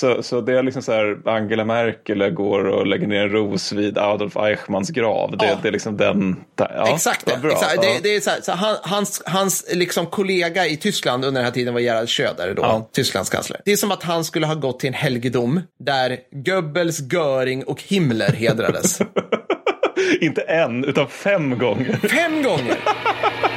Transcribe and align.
Så, 0.00 0.22
så 0.22 0.40
det 0.40 0.58
är 0.58 0.62
liksom 0.62 0.82
så 0.82 0.92
här, 0.92 1.18
Angela 1.24 1.64
Merkel 1.64 2.30
går 2.30 2.64
och 2.64 2.86
lägger 2.86 3.06
ner 3.06 3.20
en 3.22 3.30
ros 3.30 3.72
vid 3.72 3.98
Adolf 3.98 4.36
Eichmanns 4.36 4.90
grav. 4.90 5.36
Det, 5.36 5.46
Ja. 5.46 5.58
det 5.62 5.68
är 5.68 5.72
liksom 5.72 5.96
den. 5.96 6.36
Ja, 6.56 6.94
Exakt 6.94 7.26
det. 7.26 7.38
Bra. 7.42 7.50
Exakt. 7.52 7.74
Ja. 7.76 7.82
det, 7.82 7.98
det 8.02 8.16
är 8.16 8.20
så 8.20 8.30
här, 8.30 8.40
så 8.40 8.52
han, 8.52 8.76
hans 8.82 9.22
hans 9.26 9.64
liksom 9.74 10.06
kollega 10.06 10.66
i 10.66 10.76
Tyskland 10.76 11.24
under 11.24 11.40
den 11.40 11.44
här 11.44 11.52
tiden 11.52 11.74
var 11.74 11.80
Gerhard 11.80 12.08
Schröder, 12.08 12.54
då, 12.54 12.62
Ja. 12.62 12.88
Tysklands 12.92 13.30
kansler. 13.30 13.60
Det 13.64 13.72
är 13.72 13.76
som 13.76 13.90
att 13.92 14.02
han 14.02 14.24
skulle 14.24 14.46
ha 14.46 14.54
gått 14.54 14.80
till 14.80 14.88
en 14.88 14.94
helgedom 14.94 15.60
där 15.84 16.16
Goebbels, 16.32 17.00
Göring 17.12 17.64
och 17.64 17.82
Himmler 17.82 18.32
hedrades. 18.32 18.98
Inte 20.20 20.40
en, 20.42 20.84
utan 20.84 21.08
fem 21.08 21.58
gånger. 21.58 21.96
Fem 22.08 22.42
gånger! 22.42 22.76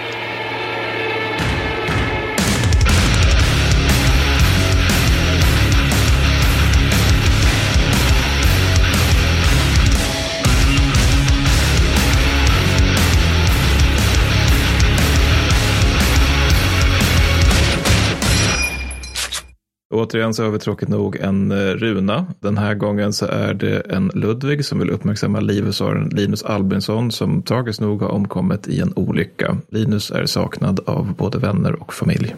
Återigen 19.93 20.33
så 20.33 20.43
har 20.43 20.52
vi 20.52 20.59
tråkigt 20.59 20.89
nog 20.89 21.15
en 21.15 21.52
eh, 21.52 21.57
runa. 21.57 22.25
Den 22.39 22.57
här 22.57 22.75
gången 22.75 23.13
så 23.13 23.25
är 23.25 23.53
det 23.53 23.79
en 23.79 24.11
Ludvig 24.13 24.66
som 24.66 24.79
vill 24.79 24.89
uppmärksamma 24.89 25.39
livhusaren 25.39 26.09
Linus 26.09 26.43
Albinsson 26.43 27.11
som 27.11 27.43
tragiskt 27.43 27.81
nog 27.81 28.02
har 28.02 28.09
omkommit 28.09 28.67
i 28.67 28.79
en 28.79 28.93
olycka. 28.95 29.57
Linus 29.69 30.11
är 30.11 30.25
saknad 30.25 30.79
av 30.85 31.16
både 31.16 31.38
vänner 31.38 31.81
och 31.81 31.93
familj. 31.93 32.35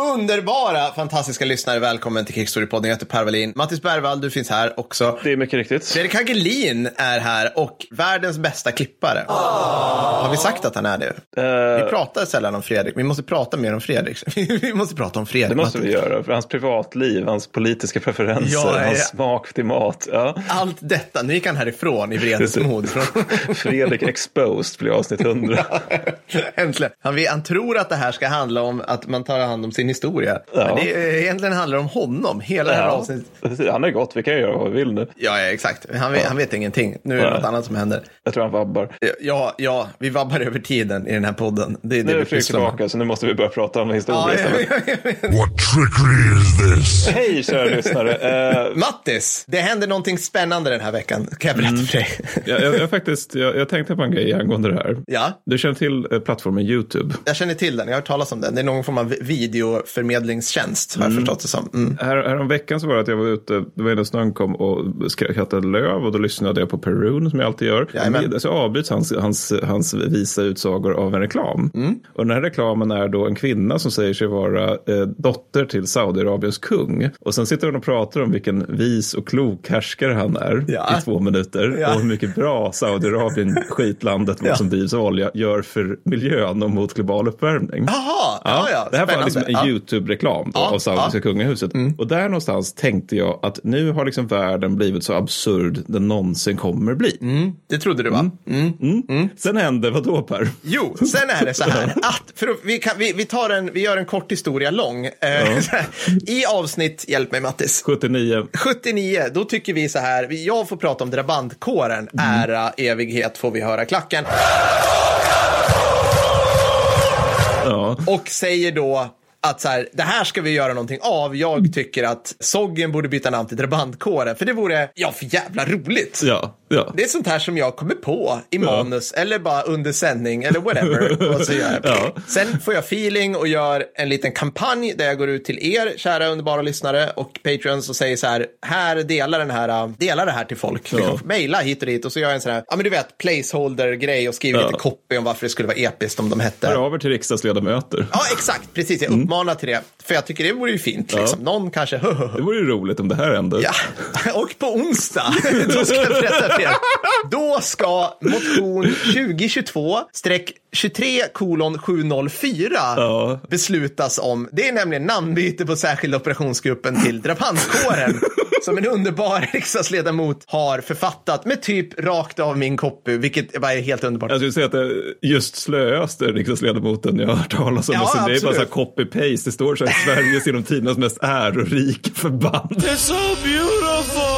Underbara, 0.00 0.92
fantastiska 0.92 1.44
lyssnare, 1.44 1.78
välkommen 1.78 2.24
till 2.24 2.34
Krigsstorypodden. 2.34 2.88
Jag 2.90 2.96
heter 2.96 3.06
Per 3.06 3.24
Wallin. 3.24 3.52
Mattis 3.56 3.82
Bergvall, 3.82 4.20
du 4.20 4.30
finns 4.30 4.50
här 4.50 4.80
också. 4.80 5.18
Det 5.24 5.32
är 5.32 5.36
mycket 5.36 5.54
riktigt. 5.54 5.86
Fredrik 5.88 6.14
Hagelin 6.14 6.88
är 6.96 7.20
här 7.20 7.52
och 7.58 7.86
världens 7.90 8.38
bästa 8.38 8.72
klippare. 8.72 9.24
Har 9.28 10.30
vi 10.30 10.36
sagt 10.36 10.64
att 10.64 10.74
han 10.74 10.86
är 10.86 10.98
det? 10.98 11.12
Vi 11.36 11.42
Eh, 11.82 11.88
pratar 11.90 12.24
sällan 12.24 12.54
om 12.54 12.62
Fredrik. 12.62 12.94
Vi 12.96 13.02
måste 13.02 13.22
prata 13.22 13.56
mer 13.56 13.74
om 13.74 13.80
Fredrik. 13.80 14.18
vi 14.62 14.74
måste 14.74 14.94
prata 14.94 15.18
om 15.20 15.26
Fredrik. 15.26 15.48
det 15.50 15.54
måste 15.56 15.78
vi 15.78 15.84
Mattis. 15.94 16.02
göra. 16.10 16.22
För 16.22 16.32
hans 16.32 16.46
privatliv, 16.48 17.26
hans 17.26 17.46
politiska 17.46 18.00
preferenser, 18.00 18.46
Ja, 18.54 18.72
ja. 18.80 18.86
hans 18.86 19.08
smak 19.08 19.52
till 19.52 19.64
mat. 19.64 20.08
Ja. 20.12 20.34
Allt 20.48 20.76
detta. 20.80 21.22
Nu 21.22 21.34
gick 21.34 21.46
han 21.46 21.56
härifrån 21.56 22.12
i 22.12 22.16
vredesmod. 22.18 22.88
Fredrik 23.54 24.02
Exposed 24.02 24.78
blir 24.78 24.90
avsnitt 24.90 25.20
100. 25.20 25.64
Äntligen. 26.54 26.92
Han, 27.02 27.18
han 27.30 27.42
tror 27.42 27.78
att 27.78 27.88
det 27.88 27.96
här 27.96 28.12
ska 28.12 28.28
handla 28.28 28.62
om 28.62 28.82
att 28.86 29.06
man 29.06 29.24
tar 29.24 29.38
hand 29.40 29.64
om 29.64 29.72
sin 29.72 29.85
historia. 29.88 30.38
Ja. 30.54 30.64
Men 30.66 30.76
det 30.76 30.94
är, 30.94 31.22
egentligen 31.22 31.54
handlar 31.54 31.76
det 31.78 31.82
om 31.82 31.88
honom. 31.88 32.40
Hela 32.40 32.70
det 32.70 32.76
här 32.76 32.84
Ja. 32.86 32.90
avsnittet. 32.90 33.70
Han 33.70 33.84
är 33.84 33.90
gott, 33.90 34.12
vi 34.14 34.22
kan 34.22 34.34
göra 34.38 34.56
vad 34.56 34.70
vi 34.72 34.78
vill 34.78 34.92
nu. 34.92 35.06
Ja, 35.16 35.38
ja, 35.40 35.44
exakt. 35.46 35.86
Han 35.96 36.12
vet, 36.12 36.24
han 36.24 36.36
vet 36.36 36.52
ingenting. 36.54 36.96
Nu 37.02 37.14
är 37.14 37.18
det 37.24 37.30
Nej. 37.30 37.38
något 37.40 37.48
annat 37.48 37.64
som 37.64 37.76
händer. 37.76 38.02
Jag 38.24 38.34
tror 38.34 38.42
han 38.42 38.52
vabbar. 38.52 38.88
Ja, 39.20 39.54
ja, 39.58 39.88
vi 39.98 40.10
vabbar 40.10 40.40
över 40.40 40.58
tiden 40.58 41.06
i 41.06 41.12
den 41.12 41.24
här 41.24 41.32
podden. 41.32 41.76
Det 41.82 41.96
är 41.98 42.02
det 42.04 42.06
Nu 42.06 42.12
är 42.12 42.18
vi 42.18 42.24
Fredrik 42.24 42.46
tillbaka, 42.46 42.88
så 42.88 42.98
nu 42.98 43.04
måste 43.04 43.26
vi 43.26 43.34
börja 43.34 43.50
prata 43.50 43.82
om 43.82 43.90
historia 43.90 44.20
Ja, 44.26 44.34
istället. 44.34 44.66
ja, 44.70 44.76
ja, 45.04 45.12
ja. 45.20 45.28
What 45.28 45.58
trickery 45.58 46.40
is 46.40 46.58
this? 46.58 47.08
Hej 47.14 47.42
kära 47.42 47.64
lyssnare. 47.64 48.16
Eh, 48.26 48.74
Mattis, 48.76 49.44
det 49.48 49.58
händer 49.58 49.86
någonting 49.86 50.18
spännande 50.18 50.70
den 50.70 50.80
här 50.80 50.92
veckan. 50.92 51.26
Kan 51.38 51.48
jag 51.48 51.56
berätta 51.56 51.72
Mm. 51.74 51.86
för 51.86 51.98
dig? 51.98 52.08
jag, 52.44 52.60
jag, 52.62 52.78
jag, 52.80 52.90
faktiskt, 52.90 53.34
jag, 53.34 53.56
jag 53.56 53.68
tänkte 53.68 53.96
på 53.96 54.02
en 54.02 54.10
grej 54.10 54.32
angående 54.34 54.68
det 54.68 54.74
här. 54.74 54.96
ja, 55.06 55.42
Du 55.46 55.58
känner 55.58 55.74
till 55.74 56.06
eh, 56.12 56.18
plattformen 56.20 56.64
YouTube. 56.64 57.14
jag 57.24 57.36
känner 57.36 57.54
till 57.54 57.76
den. 57.76 57.86
Jag 57.88 57.94
har 57.94 58.00
hört 58.00 58.06
talas 58.06 58.32
om 58.32 58.40
den. 58.40 58.54
Det 58.54 58.60
är 58.60 58.64
någon 58.64 58.84
form 58.84 58.98
av 58.98 59.14
videoförmedlingstjänst, 59.76 60.96
har 60.96 61.04
jag 61.04 61.14
förstått 61.14 61.40
det 61.40 61.48
som. 61.48 61.68
Mm. 61.74 61.96
Här, 62.00 62.16
härom 62.16 62.48
veckan 62.48 62.80
så 62.80 62.86
var 62.86 62.94
det 62.94 63.00
att 63.00 63.08
jag 63.08 63.16
var 63.16 63.26
ute, 63.26 63.64
det 63.74 63.82
var 63.82 63.92
innan 63.92 64.04
snön 64.04 64.32
kom 64.34 64.56
och 64.56 65.12
skrattade 65.12 65.66
löv 65.66 66.04
och 66.04 66.12
då 66.12 66.18
lyssnade 66.18 66.60
jag 66.60 66.68
på 66.70 66.78
Perun 66.78 67.30
som 67.30 67.38
jag 67.40 67.46
alltid 67.46 67.68
gör. 67.68 67.86
Jajamän. 67.94 68.40
Så 68.40 68.48
avbryts 68.48 68.90
hans, 68.90 69.12
hans, 69.18 69.52
hans 69.62 69.94
visa 69.94 70.42
utsagor 70.42 70.92
av 70.94 71.14
en 71.14 71.20
reklam. 71.20 71.70
Mm. 71.74 71.94
Och 72.14 72.26
den 72.26 72.34
här 72.36 72.42
reklamen 72.42 72.90
är 72.90 73.08
då 73.08 73.26
en 73.26 73.34
kvinna 73.34 73.78
som 73.78 73.90
säger 73.90 74.14
sig 74.14 74.26
vara 74.26 74.70
eh, 74.70 75.06
dotter 75.18 75.64
till 75.64 75.86
Saudiarabiens 75.86 76.58
kung. 76.58 77.10
Och 77.20 77.34
sen 77.34 77.46
sitter 77.46 77.66
hon 77.66 77.76
och 77.76 77.84
pratar 77.84 78.20
om 78.20 78.32
vilken 78.32 78.76
vis 78.76 79.14
och 79.14 79.28
klok 79.28 79.68
härskare 79.68 80.12
han 80.12 80.36
är 80.36 80.64
Ja. 80.68 80.98
i 80.98 81.02
två 81.02 81.20
minuter. 81.20 81.76
Ja. 81.80 81.94
Och 81.94 82.00
hur 82.00 82.08
mycket 82.08 82.34
bra 82.34 82.72
Saudiarabien, 82.72 83.56
skitlandet 83.70 84.38
Ja. 84.44 84.56
som 84.56 84.68
drivs 84.70 84.94
av 84.94 85.00
olja, 85.02 85.30
gör 85.34 85.62
för 85.62 85.98
miljön 86.04 86.62
och 86.62 86.70
mot 86.70 86.94
global 86.94 87.28
uppvärmning. 87.28 87.84
Jaha, 87.86 88.40
ja, 88.44 88.68
ja. 88.72 88.88
det 88.90 88.96
här 88.96 89.06
var 89.06 89.24
liksom 89.24 89.42
en 89.46 89.52
Ja. 89.52 89.65
YouTube-reklam 89.66 90.50
då 90.54 90.60
Ja, 90.60 90.74
av 90.74 90.78
saudiska 90.78 91.18
ja. 91.18 91.22
Mm. 91.22 91.22
kungahuset. 91.22 91.70
Och 91.98 92.06
där 92.06 92.22
någonstans 92.22 92.72
tänkte 92.72 93.16
jag 93.16 93.40
att 93.42 93.60
nu 93.64 93.92
har 93.92 94.04
liksom 94.04 94.26
världen 94.26 94.76
blivit 94.76 95.04
så 95.04 95.12
absurd 95.12 95.82
den 95.86 96.08
någonsin 96.08 96.56
kommer 96.56 96.94
bli. 96.94 97.18
Det 97.68 97.78
trodde 97.78 98.02
du, 98.02 98.10
va? 98.10 98.30
Mm. 98.46 99.28
Sen 99.36 99.56
hände 99.56 99.90
vad 99.90 100.04
då 100.04 100.22
Per? 100.22 100.48
Jo, 100.62 100.96
sen 100.96 101.30
är 101.30 101.44
det 101.44 101.54
så 101.54 101.64
här 101.64 101.94
att 101.96 102.32
för 102.34 102.56
vi, 102.64 102.78
kan, 102.78 102.92
vi, 102.98 103.12
vi, 103.12 103.24
tar 103.24 103.50
en, 103.50 103.72
vi 103.72 103.80
gör 103.80 103.96
en 103.96 104.04
kort 104.04 104.32
historia 104.32 104.70
lång. 104.70 105.06
Eh, 105.06 105.12
här, 105.20 105.86
I 106.26 106.46
avsnitt, 106.46 107.04
hjälp 107.08 107.32
mig 107.32 107.40
Mattis, 107.40 107.82
79. 107.82 108.46
79, 108.54 109.22
då 109.34 109.44
tycker 109.44 109.72
vi 109.72 109.88
så 109.88 109.98
här, 109.98 110.28
jag 110.30 110.68
får 110.68 110.76
prata 110.76 111.04
om 111.04 111.10
drabantkåren, 111.10 112.08
ära, 112.18 112.70
evighet 112.70 113.38
får 113.38 113.50
vi 113.50 113.60
höra 113.60 113.84
klacken. 113.84 114.24
Ja. 117.64 117.96
Och 118.06 118.28
säger 118.28 118.72
då 118.72 119.14
att 119.50 119.60
så 119.60 119.68
här, 119.68 119.88
det 119.92 120.02
här 120.02 120.24
ska 120.24 120.42
vi 120.42 120.50
göra 120.50 120.74
någonting 120.74 120.98
av. 121.02 121.36
Jag 121.36 121.72
tycker 121.74 122.04
att 122.04 122.34
Soggen 122.40 122.92
borde 122.92 123.08
byta 123.08 123.30
namn 123.30 123.48
till 123.48 123.56
drabantkåren, 123.56 124.36
för 124.36 124.44
det 124.44 124.52
vore, 124.52 124.90
ja, 124.94 125.12
för 125.12 125.34
jävla 125.34 125.64
roligt. 125.64 126.22
Ja 126.24 126.56
ja. 126.68 126.92
Det 126.96 127.02
är 127.02 127.08
sånt 127.08 127.26
här 127.26 127.38
som 127.38 127.56
jag 127.56 127.76
kommer 127.76 127.94
på 127.94 128.40
i 128.50 128.58
manus 128.58 129.12
eller 129.12 129.38
bara 129.38 129.62
under 129.62 129.92
sändning 129.92 130.42
eller 130.44 130.60
whatever. 130.60 131.34
Och 131.40 131.46
så 131.46 131.52
gör. 131.52 131.80
Ja. 131.82 132.14
Sen 132.26 132.60
får 132.60 132.74
jag 132.74 132.84
feeling 132.84 133.36
och 133.36 133.48
gör 133.48 133.84
en 133.94 134.08
liten 134.08 134.32
kampanj 134.32 134.94
där 134.98 135.04
jag 135.06 135.18
går 135.18 135.28
ut 135.28 135.44
till 135.44 135.58
er, 135.74 135.92
kära 135.96 136.26
underbara 136.28 136.62
lyssnare 136.62 137.10
och 137.16 137.38
patrons 137.42 137.88
och 137.88 137.96
säger 137.96 138.16
så 138.16 138.26
här, 138.26 138.46
här 138.66 138.96
dela 138.96 139.38
den 139.38 139.50
här, 139.50 139.92
dela 139.98 140.24
det 140.24 140.32
här 140.32 140.44
till 140.44 140.56
folk. 140.56 140.92
Liksom, 140.92 141.20
Maila 141.24 141.58
hit 141.58 141.80
och 141.80 141.86
dit 141.86 142.04
och 142.04 142.12
så 142.12 142.20
gör 142.20 142.28
jag 142.28 142.34
en 142.34 142.40
sån 142.40 142.52
här, 142.52 142.64
ja 142.68 142.76
men 142.76 142.84
du 142.84 142.90
vet, 142.90 143.18
placeholder-grej 143.18 144.28
och 144.28 144.34
skriver 144.34 144.60
Ja. 144.60 144.66
lite 144.66 144.78
copy 144.78 145.16
om 145.16 145.24
varför 145.24 145.46
det 145.46 145.50
skulle 145.50 145.68
vara 145.68 145.76
episkt 145.76 146.20
om 146.20 146.30
de 146.30 146.40
hette. 146.40 146.66
Hör 146.68 146.76
av 146.86 146.94
er 146.94 146.98
till 146.98 147.10
riksdagsledamöter. 147.10 148.06
Ja, 148.12 148.20
exakt, 148.32 148.74
precis. 148.74 149.02
Jag 149.02 149.22
uppmanar 149.22 149.54
till 149.54 149.68
det. 149.68 149.80
För 150.04 150.14
jag 150.14 150.26
tycker 150.26 150.44
det 150.44 150.52
vore 150.52 150.70
ju 150.70 150.78
fint. 150.78 151.12
Liksom. 151.14 151.40
Någon 151.40 151.70
kanske, 151.70 151.96
Det 152.36 152.42
vore 152.42 152.58
ju 152.58 152.66
roligt 152.68 153.00
om 153.00 153.08
det 153.08 153.14
här 153.14 153.34
hände. 153.34 153.60
Ja, 153.62 153.72
och 154.34 154.54
på 154.58 154.66
onsdag, 154.66 155.34
då 155.74 155.84
ska 155.84 155.94
jag 155.94 156.08
berätta 156.08 156.55
er. 156.60 156.68
Då 157.30 157.58
ska 157.60 158.10
motion 158.20 158.84
2022-23 158.84 160.04
kolon 161.32 161.78
704 161.78 162.70
Ja. 162.96 163.40
beslutas 163.50 164.18
om. 164.18 164.48
Det 164.52 164.68
är 164.68 164.72
nämligen 164.72 165.02
namnbyte 165.04 165.66
på 165.66 165.76
särskilda 165.76 166.16
operationsgruppen 166.16 167.02
till 167.04 167.20
drabantkåren. 167.22 168.20
som 168.62 168.78
en 168.78 168.86
underbar 168.86 169.48
riksdagsledamot 169.52 170.44
har 170.46 170.80
författat 170.80 171.44
med 171.44 171.62
typ 171.62 172.00
rakt 172.00 172.38
av 172.38 172.58
min 172.58 172.76
copy, 172.76 173.16
vilket 173.18 173.60
bara 173.60 173.72
är 173.72 173.80
helt 173.80 174.04
underbart. 174.04 174.30
Jag 174.30 174.38
skulle 174.40 174.52
säga 174.52 174.66
att 174.66 174.72
det 174.72 174.80
är 174.80 174.92
just 175.22 175.56
slöaste 175.56 176.24
riksdagsledamoten 176.24 177.18
jag 177.18 177.28
har 177.28 177.34
hört 177.34 177.50
talas 177.56 177.88
om. 177.88 177.94
Ja, 177.94 178.00
Alltså, 178.00 178.18
det 178.28 178.36
är 178.36 178.40
bara 178.40 178.54
så 178.54 178.58
här 178.60 178.66
copy-paste. 178.66 179.44
Det 179.44 179.52
står 179.52 179.76
så 179.76 179.86
här 179.86 179.92
Sveriges 180.04 180.46
genom 180.46 180.62
tidernas 180.62 180.98
mest 180.98 181.18
ärorika 181.22 182.10
förband. 182.14 182.70
It's 182.70 182.96
so 182.96 183.14
beautiful! 183.44 184.35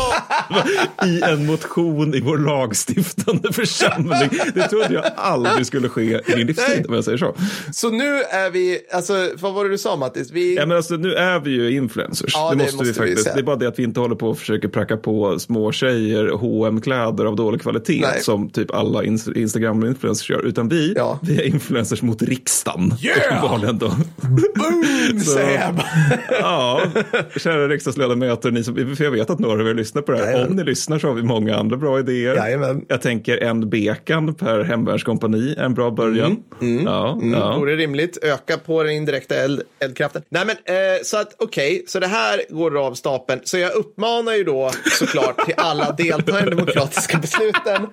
I 1.07 1.23
en 1.23 1.47
motion 1.47 2.15
i 2.15 2.21
vår 2.21 2.39
lagstiftande 2.39 3.53
församling. 3.53 4.31
Det 4.55 4.69
trodde 4.69 4.95
jag 4.95 5.05
aldrig 5.17 5.67
skulle 5.67 5.89
ske 5.89 6.03
i 6.03 6.37
min 6.37 6.47
livstid 6.47 6.87
om 6.89 6.95
jag 6.95 7.05
säger 7.05 7.19
så. 7.19 7.35
Så 7.73 7.91
nu 7.91 8.23
är 8.23 8.51
vi, 8.51 8.79
alltså 8.93 9.29
vad 9.41 9.55
var 9.55 9.65
det 9.65 9.71
du 9.71 9.79
sa 9.79 9.97
Mattis? 9.97 10.31
Vi... 10.31 10.57
Ja, 10.57 10.67
men 10.67 10.77
alltså, 10.77 10.95
nu 10.95 11.15
är 11.15 11.41
vi 11.41 11.51
ju 11.51 11.71
influencers. 11.71 12.33
Ja, 12.35 12.51
det, 12.51 12.57
det 12.57 12.63
måste, 12.63 12.77
måste 12.77 12.85
vi 12.85 12.91
vi 12.91 12.99
faktiskt. 12.99 13.23
säga. 13.25 13.35
det 13.35 13.41
är 13.41 13.45
bara 13.45 13.57
det 13.57 13.69
att 13.69 13.79
vi 13.79 13.83
inte 13.83 14.01
håller 14.01 14.17
på 14.17 14.29
och 14.29 14.39
försöker 14.39 14.69
pracka 14.69 14.97
på 14.97 15.39
små 15.39 15.73
tjejer 15.73 16.27
hm 16.69 16.81
kläder 16.81 17.25
av 17.25 17.37
dålig 17.37 17.61
kvalitet 17.63 18.01
Nej. 18.13 18.21
som 18.23 18.51
typ 18.51 18.71
alla 18.75 19.03
ins- 19.03 19.37
Instagram-influencers 19.37 20.31
gör. 20.31 20.47
Utan 20.47 20.69
vi, 20.69 20.93
Ja. 20.97 21.19
vi 21.23 21.39
är 21.41 21.43
influencers 21.47 22.03
mot 22.03 22.23
riksdagen. 22.23 22.95
Yeah! 23.03 23.73
Då. 23.79 23.89
Boom, 24.21 25.21
Så- 25.25 25.31
säger 25.31 25.61
jag 25.61 25.75
bara. 25.75 25.87
ja, 26.41 26.83
kära 27.37 27.69
riksdagsledamöter, 27.69 28.51
ni 28.51 28.65
som, 28.65 28.97
för 28.97 29.05
jag 29.05 29.11
vet 29.11 29.31
att 29.31 29.39
några 29.39 29.63
av 29.63 29.69
er 29.69 29.75
lyssnar 29.75 30.03
på 30.09 30.13
det 30.13 30.19
här. 30.19 30.27
Jajamän. 30.27 30.51
Om 30.51 30.57
ni 30.57 30.65
lyssnar 30.65 30.99
så 30.99 31.07
har 31.07 31.15
vi 31.15 31.23
många 31.23 31.57
andra 31.57 31.77
bra 31.77 31.99
idéer. 31.99 32.35
Jajamän. 32.35 32.85
Jag 32.89 33.03
tänker 33.03 33.39
en 33.43 33.71
bekan 33.71 34.35
per 34.35 34.63
hemvärnskompani 34.65 35.55
är 35.59 35.63
en 35.65 35.75
bra 35.75 35.91
början. 35.91 36.37
Ja, 36.85 37.19
ja. 37.33 37.57
Vore 37.59 37.77
rimligt. 37.77 38.19
Öka 38.25 38.57
på 38.59 38.83
den 38.83 38.93
indirekta 38.93 39.35
eld, 39.37 39.63
eldkraften. 39.81 40.23
Nej, 40.29 40.43
men 40.47 40.57
eh, 40.77 41.03
så 41.03 41.17
att 41.17 41.35
okej, 41.39 41.85
så 41.89 41.99
det 42.01 42.07
här 42.07 42.41
går 42.49 42.87
av 42.87 42.95
stapeln. 42.95 43.41
Så 43.45 43.59
jag 43.59 43.73
uppmanar 43.75 44.35
ju 44.35 44.45
då 44.45 44.71
såklart 44.99 45.45
till 45.45 45.55
alla 45.57 45.93
delta 45.99 46.41
i 46.41 46.45
de 46.45 46.51
demokratiska 46.51 47.19
besluten. 47.19 47.87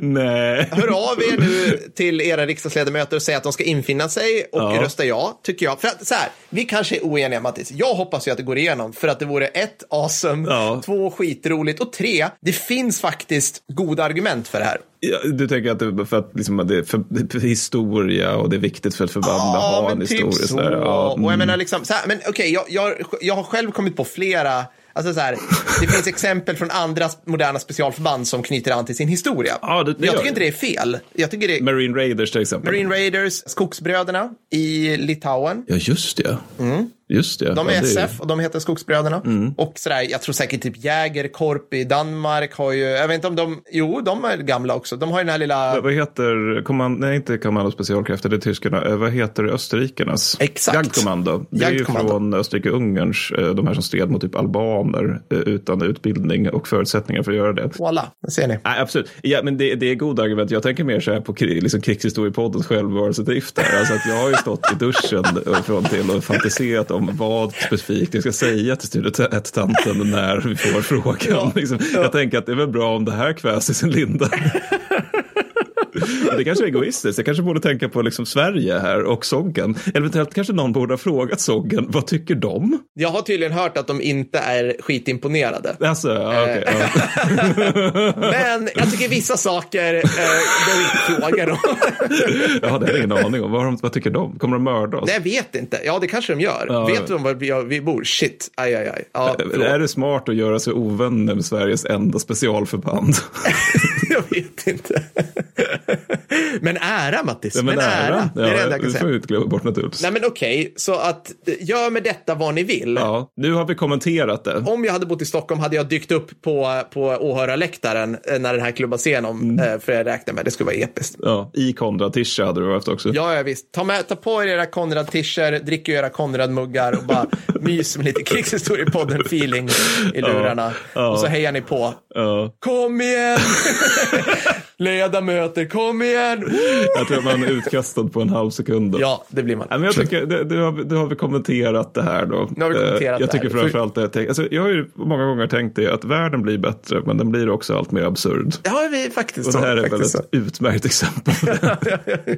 Nej. 0.00 0.68
Hör 0.72 0.88
av 0.88 1.22
er 1.22 1.38
nu 1.40 1.78
till 1.94 2.20
era 2.20 2.46
riksdagsledamöter 2.46 3.16
och 3.16 3.22
säg 3.22 3.34
att 3.34 3.42
de 3.42 3.52
ska 3.52 3.64
infinna 3.64 4.08
sig 4.08 4.46
och 4.52 4.60
Ja. 4.62 4.78
rösta 4.82 5.04
ja, 5.04 5.40
tycker 5.44 5.66
jag. 5.66 5.80
För 5.80 5.88
att 5.88 6.06
så 6.06 6.14
här, 6.14 6.28
vi 6.50 6.64
kanske 6.64 6.96
är 6.96 7.00
oeniga 7.00 7.40
Mattis. 7.40 7.70
Jag 7.72 7.94
hoppas 7.94 8.28
ju 8.28 8.30
att 8.30 8.36
det 8.36 8.42
går 8.42 8.58
igenom 8.58 8.92
för 8.92 9.08
att 9.08 9.18
det 9.18 9.24
vore 9.24 9.46
ett, 9.46 9.82
awesome, 9.90 10.48
Ja. 10.50 10.82
två, 10.84 11.10
skitroligt 11.10 11.61
och 11.80 11.92
tre, 11.92 12.26
det 12.40 12.52
finns 12.52 13.00
faktiskt 13.00 13.62
goda 13.72 14.04
argument 14.04 14.48
för 14.48 14.58
det 14.58 14.64
här. 14.64 14.78
Ja, 15.00 15.18
du 15.32 15.48
tänker 15.48 15.70
att 15.70 15.78
det 15.78 16.06
för 16.06 16.18
att 16.18 16.30
liksom, 16.34 16.60
att 16.60 16.68
det 16.68 16.78
är 16.78 16.82
för, 16.82 17.40
historia 17.40 18.36
och 18.36 18.50
det 18.50 18.56
är 18.56 18.60
viktigt 18.60 18.94
för 18.94 19.04
ett 19.04 19.10
förband 19.10 19.56
att 19.56 19.62
ha 19.62 19.90
en 19.90 20.00
historia. 20.00 20.24
typ 20.30 20.34
så. 20.40 20.46
så 20.48 20.60
här. 20.62 20.72
Ja, 20.72 21.08
Och 21.12 21.18
jag 21.22 21.26
mm. 21.26 21.38
menar 21.38 21.56
liksom, 21.56 21.84
så 21.84 21.92
här, 21.92 22.06
men 22.06 22.18
okej, 22.28 22.52
jag, 22.52 22.64
jag, 22.68 22.94
jag 23.20 23.34
har 23.34 23.42
själv 23.42 23.70
kommit 23.70 23.96
på 23.96 24.04
flera, 24.04 24.64
alltså 24.92 25.14
så 25.14 25.20
här, 25.20 25.36
det 25.80 25.86
finns 25.86 26.06
exempel 26.06 26.56
från 26.56 26.70
andra 26.70 27.08
moderna 27.24 27.58
specialförband 27.58 28.28
som 28.28 28.42
knyter 28.42 28.70
an 28.72 28.84
till 28.84 28.96
sin 28.96 29.08
historia. 29.08 29.58
Ja, 29.62 29.82
det- 29.82 29.92
det 29.94 30.06
jag 30.06 30.14
tycker 30.16 30.28
inte 30.28 30.40
det 30.40 30.48
är 30.48 30.52
fel. 30.52 30.98
Jag 31.14 31.30
tycker 31.30 31.48
det 31.48 31.58
är 31.58 31.62
Marine 31.62 31.96
Raiders 31.96 32.30
till 32.32 32.40
exempel. 32.40 32.72
Marine 32.72 32.90
Raiders, 32.94 33.42
Skogsbröderna 33.46 34.30
i 34.50 34.96
Litauen. 34.96 35.64
Ja, 35.68 35.76
just 35.76 36.16
det. 36.16 36.38
Just 37.12 37.40
det. 37.40 37.46
Mm. 37.46 37.56
De 37.56 37.68
är 37.68 37.72
ja, 37.72 37.80
det 37.80 37.86
SF 37.86 38.20
och 38.20 38.26
de 38.26 38.40
heter 38.40 38.58
Skogsbröderna. 38.58 39.22
Och 39.56 39.72
sådär, 39.78 40.06
jag 40.10 40.22
tror 40.22 40.32
säkert 40.32 40.62
typ 40.62 40.84
Jägerkorp 40.84 41.74
i 41.74 41.84
Danmark 41.84 42.54
har 42.54 42.72
ju, 42.72 42.82
jag 42.82 43.08
vet 43.08 43.14
inte 43.14 43.28
om 43.28 43.36
de, 43.36 43.62
jo 43.72 44.00
de 44.00 44.24
är 44.24 44.36
gamla 44.36 44.74
också. 44.74 44.96
De 44.96 45.10
har 45.10 45.18
ju 45.18 45.24
den 45.24 45.32
här 45.32 45.38
lilla, 45.38 45.80
Vad 45.80 45.92
heter, 45.92 46.62
kommand, 46.62 47.00
nej 47.00 47.16
inte 47.16 47.38
kommando 47.38 47.70
specialkräfter, 47.70 48.28
det 48.28 48.36
är 48.36 48.40
tyskarna. 48.40 48.84
Eh, 48.84 48.96
Vad 48.96 49.12
heter 49.12 49.44
österrikarnas? 49.44 50.36
Exakt. 50.40 50.74
Jagdkommando. 50.76 51.46
Det 51.50 51.64
är 51.64 51.72
ju 51.72 51.84
från 51.84 52.34
Österrike-Ungerns, 52.34 53.32
eh, 53.38 53.54
de 53.54 53.66
här 53.66 53.74
som 53.74 53.82
stred 53.82 54.10
mot 54.10 54.20
typ 54.20 54.36
albaner 54.36 55.20
eh, 55.30 55.38
utan 55.38 55.82
utbildning 55.82 56.50
och 56.50 56.68
förutsättningar 56.68 57.22
för 57.22 57.30
att 57.30 57.36
göra 57.36 57.52
det. 57.52 57.68
voilà, 57.78 58.02
det 58.22 58.30
ser 58.30 58.48
ni. 58.48 58.58
Nej, 58.64 58.80
absolut. 58.80 59.10
Ja, 59.22 59.40
men 59.44 59.56
det, 59.58 59.74
det 59.74 59.90
är 59.90 59.94
goda 59.94 60.22
argument. 60.22 60.50
Jag 60.50 60.62
tänker 60.62 60.84
mer 60.84 61.00
så 61.00 61.12
här 61.12 61.20
på 61.20 61.34
liksom 61.38 61.80
krigshistoriepoddens 61.80 62.66
självbevarelsedrift. 62.66 63.58
Alltså 63.58 63.94
att 63.94 64.06
jag 64.08 64.22
har 64.22 64.28
ju 64.28 64.34
stått 64.34 64.72
i 64.72 64.74
duschen 64.74 65.24
från 65.64 65.84
till 65.84 66.10
och 66.10 66.24
fantiserat 66.24 66.90
om 66.90 67.01
vad 67.12 67.52
specifikt 67.52 68.14
jag 68.14 68.22
ska 68.22 68.32
säga 68.32 68.76
till 68.76 68.88
Studio 68.88 69.10
1-tanten 69.10 70.10
när 70.10 70.36
vi 70.36 70.56
får 70.56 70.80
frågan. 70.80 71.52
Liksom, 71.54 71.78
Jag 71.94 72.12
tänker 72.12 72.38
att 72.38 72.46
det 72.46 72.52
är 72.52 72.56
väl 72.56 72.68
bra 72.68 72.96
om 72.96 73.04
det 73.04 73.12
här 73.12 73.32
kvävs 73.32 73.70
i 73.70 73.74
sin 73.74 73.90
linda. 73.90 74.28
Det 76.36 76.44
kanske 76.44 76.64
är 76.64 76.68
egoistiskt. 76.68 77.18
Jag 77.18 77.24
kanske 77.24 77.42
borde 77.42 77.60
tänka 77.60 77.88
på 77.88 78.02
liksom 78.02 78.26
Sverige 78.26 78.78
här 78.78 79.02
och 79.04 79.26
Soggen. 79.26 79.76
Eventuellt 79.94 80.34
kanske 80.34 80.52
någon 80.52 80.72
borde 80.72 80.92
ha 80.92 80.98
frågat 80.98 81.40
Soggen, 81.40 81.86
vad 81.88 82.06
tycker 82.06 82.34
de? 82.34 82.78
Jag 82.94 83.08
har 83.08 83.22
tydligen 83.22 83.52
hört 83.52 83.78
att 83.78 83.86
de 83.86 84.00
inte 84.00 84.38
är 84.38 84.76
skitimponerade. 84.80 85.76
Alltså, 85.80 86.12
ja, 86.12 86.42
okej, 86.42 86.64
ja. 86.66 88.12
Men 88.16 88.68
jag 88.74 88.90
tycker 88.90 89.08
vissa 89.08 89.36
saker 89.36 89.94
eh, 89.94 90.02
behöver 90.02 90.82
inte 90.82 91.20
fråga 91.20 91.46
dem. 91.46 91.58
Jag 92.62 92.68
hade 92.68 92.98
ingen 92.98 93.12
aning 93.12 93.42
om. 93.42 93.52
Vad, 93.52 93.64
de, 93.64 93.78
vad 93.82 93.92
tycker 93.92 94.10
de? 94.10 94.38
Kommer 94.38 94.56
de 94.56 94.64
mörda 94.64 94.98
oss? 94.98 95.06
Nej, 95.06 95.14
jag 95.14 95.24
vet 95.24 95.54
inte. 95.54 95.80
Ja, 95.84 95.98
det 95.98 96.06
kanske 96.06 96.34
de 96.34 96.40
gör. 96.40 96.66
Ja, 96.68 96.86
vet 96.86 97.08
ja. 97.08 97.14
om 97.16 97.22
var 97.22 97.34
vi, 97.34 97.64
vi 97.66 97.80
bor? 97.80 98.04
Shit, 98.04 98.50
aj, 98.54 98.74
aj, 98.74 98.88
aj. 98.88 99.04
Ja, 99.12 99.36
Är 99.64 99.78
det 99.78 99.88
smart 99.88 100.28
att 100.28 100.34
göra 100.34 100.58
sig 100.58 100.72
ovänner 100.72 101.34
med 101.34 101.44
Sveriges 101.44 101.84
enda 101.84 102.18
specialförband? 102.18 103.14
jag 104.10 104.22
vet 104.30 104.66
inte. 104.66 105.02
men 106.60 106.76
ära, 106.76 107.22
Mattis. 107.24 107.54
Ja, 107.56 107.62
men, 107.62 107.78
ära. 107.78 108.30
Det 108.34 108.40
är 108.42 108.44
det 108.44 108.50
enda 108.50 108.60
jag 108.62 108.70
kan 108.70 108.78
det 108.80 108.84
får 108.84 108.90
säga. 108.90 109.06
vi 109.06 109.14
inte 109.14 109.28
glömma 109.28 109.46
bort 109.46 109.64
naturligtvis. 109.64 110.02
Nej, 110.02 110.12
men 110.12 110.24
okej, 110.24 110.72
så 110.76 110.94
att 110.94 111.32
gör 111.60 111.90
med 111.90 112.02
detta 112.02 112.34
vad 112.34 112.54
ni 112.54 112.62
vill. 112.62 112.96
Ja, 113.00 113.30
nu 113.36 113.52
har 113.52 113.64
vi 113.66 113.74
kommenterat 113.74 114.44
det. 114.44 114.56
Om 114.56 114.84
jag 114.84 114.92
hade 114.92 115.06
bott 115.06 115.22
i 115.22 115.26
Stockholm 115.26 115.60
hade 115.60 115.76
jag 115.76 115.88
dykt 115.88 116.10
upp 116.12 116.42
på, 116.42 116.82
på 116.92 117.00
åhörarläktaren 117.02 118.16
eh, 118.32 118.38
när 118.38 118.52
den 118.52 118.62
här 118.62 118.70
klubbas 118.70 119.06
igenom. 119.06 119.40
Mm. 119.40 119.72
eh, 119.72 119.78
För 119.80 119.92
jag 119.92 120.06
räknar 120.06 120.34
med 120.34 120.44
det 120.44 120.50
skulle 120.50 120.66
vara 120.66 120.76
episkt. 120.76 121.16
Ja, 121.22 121.50
I 121.54 121.72
Konrad 121.72 122.12
Tisha 122.12 122.44
hade 122.44 122.60
du 122.60 122.72
haft 122.74 122.88
också. 122.88 123.08
Ja, 123.14 123.34
ja 123.34 123.42
visst. 123.42 123.72
Ta, 123.72 123.84
med, 123.84 124.08
ta 124.08 124.16
på 124.16 124.42
er 124.42 124.46
era 124.46 124.66
Konrad-tischer, 124.66 125.58
drick 125.64 125.88
era 125.88 126.08
Konrad-muggar 126.08 126.92
och 126.92 127.04
bara 127.04 127.26
mys 127.60 127.96
med 127.96 128.06
lite 128.06 128.22
krigshistoriepodden-feeling 128.22 129.70
i 130.14 130.20
lurarna. 130.20 130.72
ja. 130.94 131.08
Och 131.08 131.18
så 131.18 131.26
hejar 131.26 131.52
ni 131.52 131.60
på. 131.60 131.94
Ja. 132.14 132.54
Kom 132.58 133.00
igen! 133.00 133.38
Ledamöter, 134.82 135.64
kom 135.64 136.02
igen! 136.02 136.44
Jag 136.96 137.08
tror 137.08 137.22
man 137.22 137.42
är 137.44 137.50
utkastad 137.50 138.04
på 138.04 138.20
en 138.20 138.28
halv 138.28 138.50
sekund. 138.50 138.92
då. 138.92 139.00
Ja, 139.00 139.24
det 139.28 139.42
blir 139.42 139.56
man. 139.56 139.66
Nej, 139.70 139.78
men 139.78 139.86
jag 139.86 139.94
tycker, 139.94 140.26
det, 140.26 140.44
det, 140.44 140.56
har, 140.56 140.72
det 140.84 140.96
har 140.96 141.06
vi 141.06 141.16
kommenterat 141.16 141.94
det 141.94 142.02
här 142.02 142.26
då. 142.26 142.48
Nu 142.56 142.64
har 142.64 142.70
vi 142.70 142.74
kommenterat 142.76 143.02
Eh, 143.02 143.08
jag 143.08 143.20
det 143.20 143.26
tycker 143.26 143.48
framförallt 143.48 143.94
det. 143.94 144.16
Alltså, 144.28 144.48
jag 144.50 144.62
har 144.62 144.68
ju 144.68 144.86
många 144.94 145.24
gånger 145.24 145.46
tänkt 145.46 145.76
det 145.76 145.92
att 145.92 146.04
världen 146.04 146.42
blir 146.42 146.58
bättre, 146.58 147.02
men 147.06 147.16
den 147.18 147.30
blir 147.30 147.50
också 147.50 147.76
allt 147.76 147.90
mer 147.90 148.02
absurd. 148.02 148.54
Har 148.66 148.90
vi 148.90 149.10
faktiskt 149.10 149.46
Och 149.46 149.52
så. 149.52 149.58
det 149.60 149.66
här 149.66 149.76
är 149.76 149.88
väl 149.90 150.00
ett 150.00 150.28
utmärkt 150.32 150.84
exempel. 150.84 151.34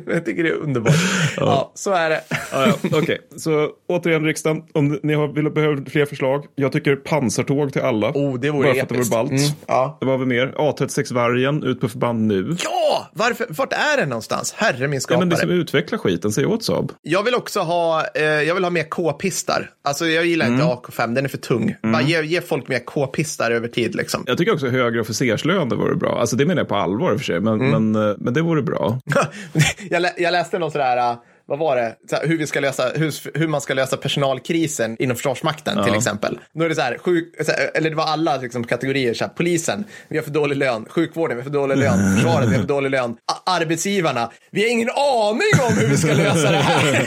jag 0.06 0.24
tycker 0.24 0.42
det 0.42 0.48
är 0.48 0.62
underbart. 0.62 0.94
Ja, 1.36 1.72
så 1.74 1.92
är 1.92 2.10
det. 2.10 2.20
Ja, 2.52 2.66
ja. 2.66 2.98
Okej, 2.98 3.18
så 3.36 3.68
återigen 3.88 4.24
riksdagen, 4.24 4.62
om 4.72 4.98
ni 5.02 5.14
har, 5.14 5.28
vill, 5.28 5.50
behöver 5.50 5.90
fler 5.90 6.06
förslag. 6.06 6.44
Jag 6.54 6.72
tycker 6.72 6.96
pansartåg 6.96 7.72
till 7.72 7.82
alla. 7.82 8.10
Oh, 8.10 8.40
det 8.40 8.50
vore 8.50 8.66
Bara 8.68 8.74
för 8.74 8.82
att 8.82 8.88
det 8.88 8.94
vore 8.94 8.98
episkt. 8.98 9.12
ballt. 9.12 9.30
Mm, 9.30 9.42
ja. 9.66 9.96
Det 10.00 10.06
var 10.06 10.18
väl 10.18 10.26
mer. 10.26 10.54
A36-vargen, 10.56 11.62
ut 11.62 11.80
på 11.80 11.88
förband 11.88 12.26
nu. 12.42 12.56
Ja, 12.64 13.08
varför, 13.12 13.46
vart 13.48 13.72
är 13.72 13.96
den 13.96 14.08
någonstans? 14.08 14.52
Herre 14.52 14.88
min 14.88 14.92
Ja, 14.94 15.00
skapare. 15.00 15.18
men 15.18 15.28
det 15.28 15.36
som 15.36 15.50
utvecklar 15.50 15.98
skiten, 15.98 16.32
säg 16.32 16.46
åt 16.46 16.64
Saab. 16.64 16.92
Jag 17.02 17.22
vill 17.22 17.34
också 17.34 17.60
ha, 17.60 18.06
eh, 18.14 18.22
jag 18.24 18.54
vill 18.54 18.64
ha 18.64 18.70
mer 18.70 18.84
K-pistar. 18.88 19.70
Alltså 19.84 20.06
jag 20.06 20.26
gillar 20.26 20.46
Mm. 20.46 20.60
inte 20.60 20.72
AK5, 20.74 21.14
den 21.14 21.24
är 21.24 21.28
för 21.28 21.38
tung. 21.38 21.76
Bara 21.82 22.02
ge, 22.02 22.22
ge 22.22 22.40
folk 22.40 22.68
mer 22.68 22.78
K-pistar 22.84 23.50
över 23.50 23.68
tid 23.68 23.94
liksom. 23.94 24.24
Jag 24.26 24.38
tycker 24.38 24.52
också 24.54 24.68
högre 24.68 25.00
officerslöner 25.00 25.76
vore 25.76 25.94
bra. 25.96 26.20
Alltså 26.20 26.36
det 26.36 26.46
menar 26.46 26.60
jag 26.60 26.68
på 26.68 26.76
allvar 26.76 27.12
i 27.12 27.14
och 27.14 27.18
för 27.18 27.24
sig, 27.24 27.40
men, 27.40 27.54
Mm. 27.60 27.92
men, 27.92 28.08
eh, 28.10 28.16
men 28.18 28.34
det 28.34 28.42
vore 28.42 28.62
bra. 28.62 28.98
jag, 29.90 30.02
lä 30.02 30.12
jag 30.18 30.32
läste 30.32 30.58
någon 30.58 30.70
sådär, 30.70 30.96
äh, 30.96 31.16
vad 31.46 31.58
var 31.58 31.76
det, 31.76 31.96
så 32.10 32.16
här, 32.16 32.26
hur, 32.26 32.38
vi 32.38 32.46
ska 32.46 32.60
lösa, 32.60 32.90
hur, 32.94 33.38
hur 33.38 33.48
man 33.48 33.60
ska 33.60 33.74
lösa 33.74 33.96
personalkrisen 33.96 34.96
inom 34.98 35.16
Försvarsmakten 35.16 35.84
till 35.84 35.94
exempel. 35.94 36.38
Då 36.54 36.64
är 36.64 36.68
det 36.68 36.74
så 36.74 36.80
här, 36.80 36.98
sjuk, 36.98 37.34
eller 37.74 37.90
det 37.90 37.96
var 37.96 38.04
alla 38.04 38.36
liksom, 38.36 38.64
kategorier, 38.64 39.14
så 39.14 39.24
här, 39.24 39.32
polisen, 39.36 39.84
vi 40.08 40.16
har 40.16 40.24
för 40.24 40.30
dålig 40.30 40.56
lön, 40.56 40.86
sjukvården, 40.90 41.36
vi 41.36 41.42
har 41.42 41.50
för 41.50 41.58
dålig 41.58 41.76
lön, 41.78 42.14
försvaret, 42.16 42.48
vi 42.48 42.52
har 42.52 42.60
för 42.60 42.68
dålig 42.68 42.90
lön, 42.90 43.16
arbetsgivarna, 43.46 44.30
vi 44.50 44.62
har 44.62 44.70
ingen 44.70 44.88
aning 44.90 45.68
om 45.68 45.74
hur 45.78 45.88
vi 45.88 45.96
ska 45.96 46.12
lösa 46.12 46.50
det 46.50 46.56
här. 46.56 47.06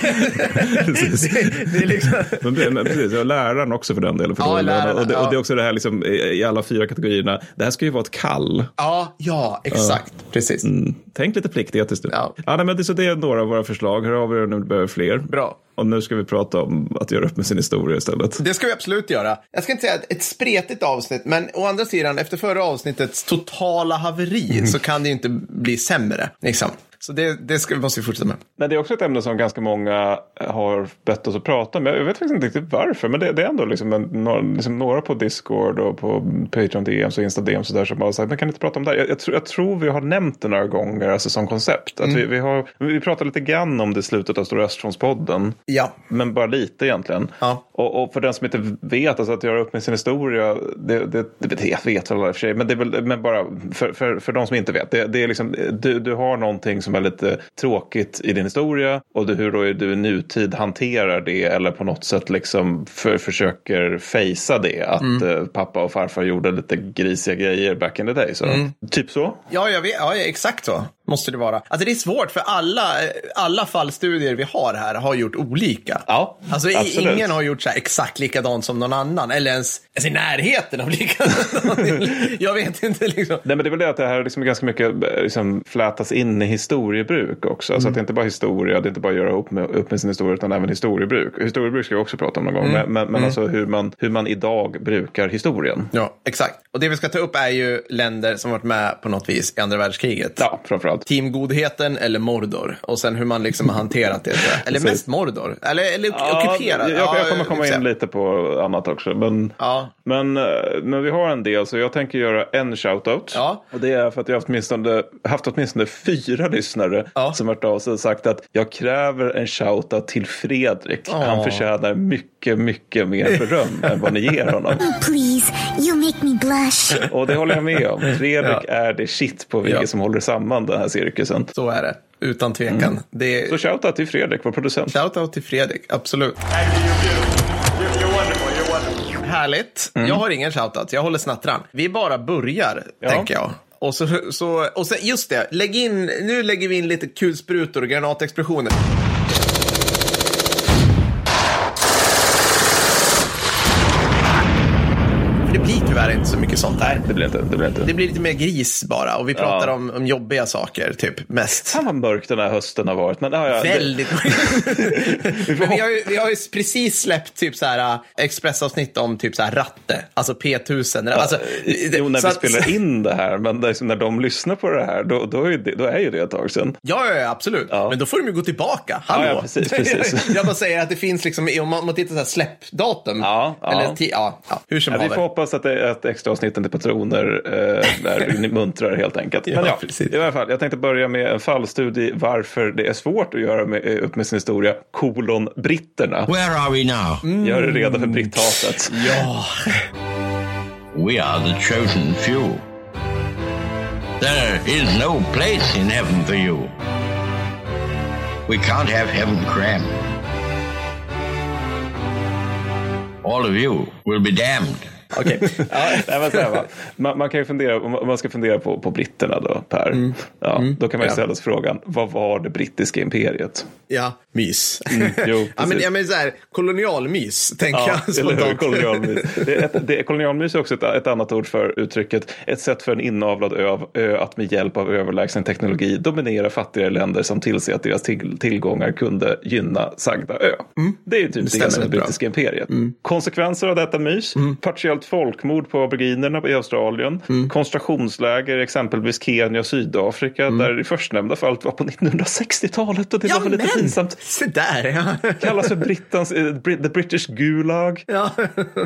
Precis. 0.85 1.33
det, 1.33 1.41
det 1.71 1.83
är 1.83 1.87
liksom, 1.87 2.13
Men, 2.73 2.85
precis, 2.85 3.13
och 3.13 3.25
läraren 3.25 3.71
också 3.71 3.93
för 3.93 4.01
den 4.01 4.17
delen. 4.17 4.35
För 4.35 4.43
Ja, 4.43 4.61
läraren, 4.61 4.97
och, 4.97 5.07
det, 5.07 5.15
och 5.15 5.23
ja. 5.23 5.29
det 5.29 5.35
är 5.35 5.39
också 5.39 5.55
det 5.55 5.63
här 5.63 5.73
liksom, 5.73 6.03
i 6.05 6.43
alla 6.43 6.63
fyra 6.63 6.87
kategorierna. 6.87 7.41
Det 7.55 7.63
här 7.63 7.71
ska 7.71 7.85
ju 7.85 7.91
vara 7.91 8.01
ett 8.01 8.11
kall. 8.11 8.65
ja, 8.77 9.15
ja, 9.17 9.61
exakt, 9.63 10.13
precis. 10.31 10.63
Mm. 10.63 10.95
Tänk 11.13 11.35
lite 11.35 11.49
pliktetiskt. 11.49 12.05
Ja. 12.11 12.35
nej, 12.47 12.65
men 12.65 12.77
det, 12.77 12.83
så 12.83 12.93
det 12.93 13.05
är 13.05 13.15
några 13.15 13.41
av 13.41 13.47
våra 13.47 13.63
förslag. 13.63 14.05
Hör 14.05 14.26
av 14.27 14.37
er 14.37 14.43
om 14.43 14.49
ni 14.49 14.65
behöver 14.65 14.87
fler. 14.87 15.17
Bra. 15.17 15.57
Och 15.75 15.85
nu 15.85 16.01
ska 16.01 16.15
vi 16.15 16.23
prata 16.23 16.61
om 16.61 16.97
att 17.01 17.11
göra 17.11 17.25
upp 17.25 17.37
med 17.37 17.45
sin 17.45 17.57
historia 17.57 17.97
istället. 17.97 18.43
Det 18.43 18.53
ska 18.53 18.67
vi 18.67 18.73
absolut 18.73 19.09
göra. 19.09 19.37
Jag 19.51 19.63
ska 19.63 19.71
inte 19.71 19.81
säga 19.81 19.95
ett, 19.95 20.11
ett 20.11 20.23
spretigt 20.23 20.83
avsnitt, 20.83 21.21
men 21.25 21.49
å 21.53 21.65
andra 21.65 21.85
sidan, 21.85 22.17
efter 22.17 22.37
förra 22.37 22.63
avsnittets 22.63 23.23
totala 23.23 23.95
haveri 23.95 24.67
så 24.67 24.79
kan 24.79 25.03
det 25.03 25.09
ju 25.09 25.13
inte 25.13 25.29
bli 25.49 25.77
sämre. 25.77 26.29
Liksom. 26.41 26.71
Så 26.99 27.13
det, 27.13 27.47
det 27.47 27.59
ska, 27.59 27.75
måste 27.75 27.99
vi 27.99 28.05
fortsätta 28.05 28.27
med. 28.27 28.37
Men 28.55 28.69
det 28.69 28.75
är 28.75 28.79
också 28.79 28.93
ett 28.93 29.01
ämne 29.01 29.21
som 29.21 29.37
ganska 29.37 29.61
många 29.61 30.19
har 30.47 30.87
bett 31.05 31.27
oss 31.27 31.35
att 31.35 31.43
prata 31.43 31.77
om. 31.77 31.85
Jag 31.85 32.03
vet 32.03 32.17
faktiskt 32.17 32.33
inte 32.33 32.47
riktigt 32.47 32.71
varför. 32.71 33.09
Men 33.09 33.19
det, 33.19 33.31
det 33.31 33.43
är 33.43 33.47
ändå 33.47 33.65
liksom, 33.65 33.93
en, 33.93 34.01
några, 34.01 34.41
liksom 34.41 34.79
några 34.79 35.01
på 35.01 35.13
Discord 35.13 35.79
och 35.79 35.97
på 35.97 36.23
Patreon 36.51 36.83
DMs 36.83 37.17
och 37.17 37.23
Insta 37.23 37.41
där 37.41 37.85
som 37.85 37.97
bara 37.97 38.13
sagt, 38.13 38.29
men 38.29 38.37
kan 38.37 38.47
inte 38.47 38.59
prata 38.59 38.79
om 38.79 38.85
det 38.85 38.91
här? 38.91 38.97
Jag, 38.97 39.09
jag, 39.09 39.19
tror, 39.19 39.35
jag 39.35 39.45
tror 39.45 39.75
vi 39.75 39.89
har 39.89 40.01
nämnt 40.01 40.41
det 40.41 40.47
några 40.47 40.67
gånger 40.67 41.09
alltså 41.09 41.29
som 41.29 41.47
koncept. 41.47 41.99
Att 41.99 42.13
vi, 42.13 42.25
vi, 42.25 42.39
har, 42.39 42.69
vi 42.77 42.99
pratade 42.99 43.25
lite 43.25 43.39
grann 43.39 43.79
om 43.79 43.93
det 43.93 43.99
i 43.99 44.03
slutet 44.03 44.37
av 44.37 44.43
Stora 44.43 44.63
Östfrontspodden. 44.63 45.53
Ja. 45.65 45.93
Men 46.07 46.33
bara 46.33 46.45
lite 46.45 46.85
egentligen. 46.85 47.31
Ja. 47.39 47.63
Och, 47.71 48.03
och 48.03 48.13
för 48.13 48.21
den 48.21 48.33
som 48.33 48.45
inte 48.45 48.77
vet, 48.81 49.19
alltså 49.19 49.33
att 49.33 49.43
göra 49.43 49.59
upp 49.59 49.73
med 49.73 49.83
sin 49.83 49.93
historia, 49.93 50.57
det, 50.77 51.05
det, 51.05 51.25
det 51.39 51.61
vet 51.85 52.11
väl 52.11 52.17
alla 52.17 52.27
i 52.27 52.31
och 52.31 52.35
för 52.35 52.39
sig, 52.39 52.53
men 52.53 52.67
det 52.67 52.73
är 52.73 52.75
väl, 52.75 53.03
men 53.03 53.21
bara 53.21 53.45
för, 53.71 53.93
för, 53.93 54.19
för 54.19 54.31
de 54.31 54.47
som 54.47 54.55
inte 54.55 54.71
vet, 54.71 54.91
det, 54.91 55.07
det 55.07 55.23
är 55.23 55.27
liksom, 55.27 55.55
du, 55.71 55.99
du 55.99 56.13
har 56.13 56.37
någonting 56.37 56.81
som 56.87 56.95
är 56.95 57.01
lite 57.01 57.37
tråkigt 57.61 58.21
i 58.23 58.33
din 58.33 58.43
historia 58.43 59.01
och 59.13 59.27
du, 59.27 59.35
hur 59.35 59.51
då 59.51 59.61
är 59.61 59.73
du 59.73 59.93
i 59.93 59.95
nutid 59.95 60.53
hanterar 60.53 61.21
det 61.21 61.43
eller 61.43 61.71
på 61.71 61.83
något 61.83 62.03
sätt 62.03 62.29
liksom 62.29 62.85
för, 62.85 63.17
försöker 63.17 63.97
fejsa 63.97 64.59
det, 64.59 64.83
att 64.83 65.21
eh, 65.21 65.45
pappa 65.45 65.83
och 65.83 65.91
farfar 65.91 66.23
gjorde 66.23 66.51
lite 66.51 66.75
grisiga 66.75 67.35
grejer 67.35 67.75
back 67.75 67.99
in 67.99 68.05
the 68.05 68.13
day. 68.13 68.35
Så. 68.35 68.45
Typ 68.91 69.11
så. 69.11 69.37
Ja, 69.49 69.69
jag 69.69 69.81
vet, 69.81 69.95
ja, 69.99 70.15
exakt 70.15 70.65
så. 70.65 70.83
Måste 71.07 71.31
det 71.31 71.37
vara. 71.37 71.61
Alltså 71.67 71.85
det 71.85 71.91
är 71.91 71.95
svårt 71.95 72.31
för 72.31 72.39
alla, 72.45 72.93
alla 73.35 73.65
fallstudier 73.65 74.35
vi 74.35 74.43
har 74.43 74.73
här 74.73 74.95
har 74.95 75.15
gjort 75.15 75.35
olika. 75.35 76.01
Ja, 76.07 76.37
Alltså 76.51 76.69
absolut. 76.77 77.13
ingen 77.13 77.31
har 77.31 77.41
gjort 77.41 77.61
så 77.61 77.69
exakt 77.69 78.19
likadant 78.19 78.65
som 78.65 78.79
någon 78.79 78.93
annan. 78.93 79.31
Eller 79.31 79.51
ens, 79.51 79.81
ens 79.95 80.05
i 80.05 80.09
närheten 80.09 80.81
av 80.81 80.89
likadant. 80.89 82.09
Jag 82.39 82.53
vet 82.53 82.83
inte 82.83 83.07
liksom. 83.07 83.37
Nej, 83.43 83.55
men 83.55 83.57
det 83.57 83.67
är 83.67 83.69
väl 83.69 83.79
det 83.79 83.89
att 83.89 83.97
det 83.97 84.07
här 84.07 84.23
liksom 84.23 84.43
ganska 84.43 84.65
mycket 84.65 84.87
eh, 85.03 85.21
liksom 85.21 85.63
flätas 85.67 86.11
in 86.11 86.41
i 86.41 86.45
historiebruk 86.45 87.45
också. 87.45 87.73
Mm. 87.73 87.81
Så 87.81 87.87
att 87.87 87.93
det 87.93 87.97
är 87.97 88.01
inte 88.01 88.13
bara 88.13 88.25
historia, 88.25 88.79
det 88.81 88.87
är 88.87 88.89
inte 88.89 88.99
bara 88.99 89.11
att 89.13 89.17
göra 89.19 89.31
upp 89.31 89.51
med, 89.51 89.63
upp 89.69 89.91
med 89.91 90.01
sin 90.01 90.09
historia, 90.09 90.33
utan 90.33 90.51
även 90.51 90.69
historiebruk. 90.69 91.33
Historiebruk 91.41 91.85
ska 91.85 91.95
vi 91.95 92.01
också 92.01 92.17
prata 92.17 92.39
om 92.39 92.45
någon 92.45 92.57
Mm. 92.57 92.63
gång, 92.65 92.73
men, 92.73 92.93
men, 92.93 93.11
men 93.11 93.23
alltså 93.23 93.47
hur 93.47 93.65
man, 93.65 93.91
hur 93.97 94.09
man 94.09 94.27
idag 94.27 94.77
brukar 94.81 95.29
historien. 95.29 95.89
Ja, 95.91 96.17
exakt. 96.25 96.55
Och 96.71 96.79
det 96.79 96.89
vi 96.89 96.97
ska 96.97 97.09
ta 97.09 97.19
upp 97.19 97.35
är 97.35 97.47
ju 97.49 97.81
länder 97.89 98.35
som 98.35 98.51
varit 98.51 98.63
med 98.63 99.01
på 99.01 99.09
något 99.09 99.29
vis 99.29 99.53
i 99.57 99.59
andra 99.59 99.77
världskriget. 99.77 100.33
Ja, 100.39 100.59
framförallt. 100.63 100.96
Team 101.05 101.31
Godheten 101.31 101.97
eller 101.97 102.19
Mordor. 102.19 102.77
Och 102.81 102.99
sen 102.99 103.15
hur 103.15 103.25
man 103.25 103.43
liksom 103.43 103.69
har 103.69 103.75
hanterat 103.75 104.23
det. 104.23 104.33
Eller 104.65 104.79
mest 104.79 105.07
Mordor. 105.07 105.55
Eller, 105.61 105.93
eller 105.95 106.09
Ja, 106.09 106.43
ockuperad. 106.53 106.89
jag, 106.91 106.97
jag 106.99 107.29
kommer 107.29 107.43
komma 107.43 107.67
in 107.67 107.83
lite 107.83 108.07
på 108.07 108.37
annat 108.65 108.87
också. 108.87 109.09
Men, 109.09 109.53
Ja. 109.59 109.89
men, 110.05 110.37
eh, 110.37 110.43
men 110.83 111.03
vi 111.03 111.09
har 111.09 111.29
en 111.29 111.43
del, 111.43 111.67
så 111.67 111.77
jag 111.77 111.93
tänker 111.93 112.17
göra 112.17 112.45
en 112.51 112.75
shoutout. 112.77 113.31
Ja. 113.35 113.63
Och 113.71 113.79
det 113.79 113.91
är 113.93 114.11
för 114.11 114.21
att 114.21 114.27
jag 114.27 114.35
har 114.35 114.39
haft 114.39 114.47
åtminstone, 114.49 115.03
haft 115.23 115.47
åtminstone 115.47 115.85
fyra 115.85 116.47
lyssnare 116.47 117.05
Ja. 117.15 117.33
som 117.33 117.47
varit 117.47 117.63
av 117.63 117.79
sig 117.79 117.93
och 117.93 117.99
sagt 117.99 118.27
att 118.27 118.41
jag 118.51 118.71
kräver 118.71 119.29
en 119.37 119.47
shoutout 119.47 120.07
till 120.07 120.25
Fredrik. 120.25 121.01
Ja. 121.07 121.23
Han 121.25 121.43
förtjänar 121.43 121.93
mycket, 121.95 122.59
mycket 122.59 123.07
mer 123.07 123.37
beröm 123.39 123.67
än 123.91 123.99
vad 123.99 124.13
ni 124.13 124.19
ger 124.19 124.45
honom. 124.51 124.73
Please, 125.05 125.53
you 125.79 125.95
make 125.95 126.17
me 126.25 126.37
blush. 126.41 127.11
Och 127.13 127.27
det 127.27 127.35
håller 127.35 127.55
jag 127.55 127.63
med 127.63 127.87
om. 127.87 128.01
Fredrik 128.01 128.57
Ja. 128.67 128.73
är 128.73 128.93
det 128.93 129.07
shit 129.07 129.49
på 129.49 129.59
vilket 129.59 129.81
Ja. 129.81 129.87
som 129.87 129.99
håller 129.99 130.19
samman 130.19 130.65
den 130.65 130.79
här 130.79 130.86
cirkusen. 130.89 131.47
Så 131.55 131.69
är 131.69 131.81
det. 131.81 131.95
Utan 132.19 132.53
tvekan. 132.53 132.83
Mm. 132.83 132.99
Det 133.11 133.43
är... 133.43 133.47
Så 133.49 133.57
shoutout 133.57 133.95
till 133.95 134.07
Fredrik, 134.07 134.41
vår 134.43 134.51
producent. 134.51 134.93
Shoutout 134.93 135.33
till 135.33 135.43
Fredrik, 135.43 135.81
absolut. 135.89 136.35
Härligt. 139.23 139.91
Mm. 139.95 140.07
Jag 140.07 140.15
har 140.15 140.29
ingen 140.29 140.51
shoutout, 140.51 140.93
jag 140.93 141.01
håller 141.01 141.17
snattran. 141.19 141.63
Vi 141.71 141.89
bara 141.89 142.17
börjar, 142.17 142.83
Ja. 142.99 143.09
tänker 143.09 143.33
jag. 143.33 143.51
Och 143.79 143.95
så, 143.95 144.07
så, 144.31 144.67
och 144.75 144.87
sen, 144.87 144.97
just 145.01 145.29
det, 145.29 145.47
lägg 145.51 145.75
in, 145.75 146.05
nu 146.05 146.43
lägger 146.43 146.67
vi 146.67 146.77
in 146.77 146.87
lite 146.87 147.07
kulsprutor 147.07 147.81
och 147.81 147.87
granatexplosioner. 147.89 148.71
För 155.45 155.53
det 155.53 155.59
blir 155.59 155.81
tyvärr 155.87 156.09
inte 156.27 156.35
så 156.35 156.41
mycket 156.41 156.59
sånt 156.59 156.81
här. 156.81 157.01
Det 157.07 157.13
blir 157.13 157.25
inte. 157.25 157.41
Det 157.41 157.57
blir 157.57 157.67
inte. 157.67 157.83
Det 157.83 157.93
blir 157.93 158.07
lite 158.07 158.19
mer 158.19 158.31
gris 158.33 158.83
bara 158.83 159.15
och 159.17 159.29
vi 159.29 159.33
pratar 159.33 159.67
Ja. 159.67 159.73
om, 159.73 159.89
om 159.95 160.07
jobbiga 160.07 160.45
saker, 160.45 160.93
typ, 160.97 161.29
mest. 161.29 161.67
Fan 161.69 161.85
vad 161.85 161.95
mörk 161.95 162.27
den 162.27 162.39
här 162.39 162.49
hösten 162.49 162.87
har 162.87 162.95
varit. 162.95 163.21
Men 163.21 163.33
har 163.33 163.47
jag, 163.47 163.63
Väldigt 163.63 164.07
Men 165.59 165.69
vi 165.69 165.79
har, 165.79 165.89
ju, 165.89 166.03
vi 166.07 166.17
har 166.17 166.29
ju 166.29 166.35
precis 166.53 167.01
släppt 167.01 167.35
typ 167.35 167.55
så 167.55 167.65
här 167.65 167.79
äh, 167.93 167.99
expressavsnitt 168.17 168.97
om 168.97 169.17
typ 169.17 169.35
så 169.35 169.43
här 169.43 169.51
ratte, 169.51 170.05
alltså 170.13 170.33
P1000. 170.33 171.11
Alltså, 171.11 171.37
Jo, 171.65 172.09
när 172.09 172.21
vi 172.21 172.27
att- 172.27 172.35
spelar 172.35 172.69
in 172.75 173.03
det 173.03 173.13
här, 173.13 173.37
men 173.37 173.59
när 173.81 173.95
de 173.95 174.19
lyssnar 174.19 174.55
på 174.55 174.69
det 174.69 174.85
här, 174.85 175.03
då, 175.03 175.25
då, 175.25 175.43
är, 175.45 175.57
det, 175.57 175.75
då 175.75 175.83
är 175.85 175.99
ju 175.99 176.11
det 176.11 176.19
ett 176.23 176.31
tag 176.31 176.51
sedan. 176.51 176.75
Ja, 176.81 177.05
ja, 177.09 177.15
ja, 177.15 177.29
absolut. 177.29 177.67
Ja. 177.69 177.89
Men 177.89 177.99
då 177.99 178.05
får 178.05 178.17
de 178.17 178.27
ju 178.27 178.33
gå 178.33 178.41
tillbaka. 178.41 179.01
Hallå? 179.05 179.23
Ja, 179.25 179.33
ja, 179.33 179.41
precis, 179.41 179.69
precis. 179.69 180.29
Jag 180.35 180.45
bara 180.45 180.55
säger 180.55 180.81
att 180.81 180.89
det 180.89 180.95
finns 180.95 181.25
liksom, 181.25 181.49
om 181.61 181.67
man, 181.67 181.79
om 181.79 181.85
man 181.85 181.95
tittar 181.95 182.09
så 182.13 182.17
här 182.17 182.25
släppdatum. 182.25 183.19
Ja, 183.19 183.55
ja. 183.61 183.71
Eller 183.71 183.95
ja, 183.99 184.41
ja, 184.49 184.61
hur 184.67 184.79
som 184.79 184.93
Ja, 184.93 184.99
vi 185.01 185.09
får 185.09 185.21
hoppas 185.21 185.53
att 185.53 185.63
det 185.63 185.89
ett 185.91 186.05
extra 186.17 186.31
avsnitten 186.31 186.63
till 186.63 186.71
patroner 186.71 187.41
eh, 187.45 188.03
där 188.03 188.35
ni 188.39 188.47
muntrar 188.51 188.97
helt 188.97 189.17
enkelt. 189.17 189.47
Ja, 189.47 189.55
Men 189.55 189.65
ja, 189.65 189.77
precis. 189.81 190.13
i 190.13 190.17
alla 190.17 190.31
fall, 190.31 190.49
jag 190.49 190.59
tänkte 190.59 190.77
börja 190.77 191.07
med 191.07 191.27
en 191.27 191.39
fallstudie 191.39 192.11
varför 192.15 192.71
det 192.71 192.87
är 192.87 192.93
svårt 192.93 193.33
att 193.33 193.41
göra 193.41 193.65
med, 193.65 193.85
eh, 193.85 194.03
upp 194.03 194.15
med 194.15 194.27
sin 194.27 194.35
historia, 194.35 194.73
kolon 194.91 195.49
britterna. 195.55 196.25
Where 196.25 196.55
are 196.57 196.71
we 196.71 196.83
now? 196.83 197.45
Gör 197.47 197.63
er 197.63 197.71
redo 197.71 197.99
för 197.99 198.07
britthatet. 198.07 198.91
Ja, 199.07 199.45
We 200.95 201.23
are 201.23 201.39
the 201.53 201.59
chosen 201.61 202.13
few. 202.13 202.49
There 204.19 204.59
is 204.65 204.99
no 204.99 205.21
place 205.33 205.79
in 205.79 205.89
heaven 205.89 206.23
for 206.25 206.35
you. 206.35 206.57
We 208.49 208.57
can't 208.57 208.89
have 208.89 209.09
heaven 209.09 209.37
crammed. 209.45 209.93
All 213.23 213.45
of 213.45 213.55
you 213.55 213.85
will 214.05 214.21
be 214.23 214.31
damned. 214.31 214.96
Okej. 215.17 215.39
Ja, 216.33 216.65
man, 216.95 217.17
man 217.17 217.29
kan 217.29 217.39
ju 217.39 217.45
fundera, 217.45 217.81
om 217.81 218.07
man 218.07 218.17
ska 218.17 218.29
fundera 218.29 218.59
på, 218.59 218.79
på 218.79 218.91
britterna 218.91 219.39
då, 219.39 219.63
Per. 219.69 220.13
Ja, 220.39 220.63
Då 220.79 220.87
kan 220.87 220.97
man 220.99 221.07
ju 221.07 221.13
ställa 221.13 221.35
sig 221.35 221.43
frågan, 221.43 221.79
vad 221.85 222.11
var 222.11 222.39
det 222.39 222.49
brittiska 222.49 223.01
imperiet? 223.01 223.65
ja, 223.87 224.13
mys. 224.31 224.81
Mm, 224.91 225.11
jo, 225.27 225.47
ja, 225.57 225.65
men, 225.65 225.79
ja, 225.79 225.89
men 225.89 226.05
så 226.05 226.13
här, 226.13 226.33
kolonialmys, 226.51 227.57
tänker 227.57 227.79
Ja, 227.79 228.01
jag 228.07 228.19
eller 228.19 228.31
hur? 228.31 228.37
spontant. 228.37 228.59
Kolonialmys. 228.59 229.35
Det 229.45 229.55
är, 229.55 229.63
ett, 229.63 229.87
det 229.87 229.99
är, 229.99 230.03
kolonialmys 230.03 230.55
är 230.55 230.59
också 230.59 230.73
ett, 230.73 230.83
ett 230.83 231.07
annat 231.07 231.31
ord 231.31 231.47
för 231.47 231.79
uttrycket. 231.79 232.33
Ett 232.47 232.59
sätt 232.59 232.83
för 232.83 232.91
en 232.91 233.01
inavlad 233.01 233.53
ö, 233.53 233.77
ö 233.93 234.17
att 234.17 234.37
med 234.37 234.51
hjälp 234.51 234.77
av 234.77 234.93
överlägsen 234.93 235.43
teknologi 235.43 235.97
dominera 235.97 236.49
fattigare 236.49 236.89
länder 236.89 237.23
som 237.23 237.41
tillser 237.41 237.73
att 237.73 237.83
deras 237.83 238.01
till, 238.01 238.37
tillgångar 238.37 238.91
kunde 238.91 239.39
gynna 239.43 239.93
sagda 239.97 240.33
ö. 240.33 240.55
Det 241.05 241.17
är 241.17 241.21
ju 241.21 241.31
typ 241.31 241.51
det, 241.51 241.81
det 241.81 241.89
brittiska 241.89 242.25
imperiet. 242.25 242.69
Konsekvenser 243.01 243.67
av 243.67 243.75
detta 243.75 243.99
mys. 243.99 244.33
Partiellt 244.97 245.05
folkmord 245.05 245.69
på 245.69 245.83
aboriginerna 245.83 246.49
i 246.49 246.53
Australien. 246.53 247.21
Koncentrationsläger 247.49 248.57
i 248.57 248.63
exempelvis 248.63 249.23
Kenya 249.23 249.59
och 249.59 249.65
Sydafrika. 249.65 250.49
Där 250.49 250.79
i 250.79 250.83
förstnämnda 250.83 251.35
fallet 251.35 251.65
var 251.65 251.71
på 251.71 251.83
1960-talet 251.83 253.13
och 253.13 253.19
det 253.19 253.27
Ja, 253.27 253.39
var 253.39 253.49
lite 253.49 253.63
men! 253.75 253.81
pinsamt. 253.81 254.17
Se 254.19 254.45
där, 254.45 254.83
ja. 255.23 255.31
Kallas 255.41 255.67
för 255.67 255.75
Brittans, 255.75 256.31
eh, 256.31 256.55
the 256.55 256.89
British 256.89 257.27
Gulag. 257.27 258.03
ja. 258.07 258.31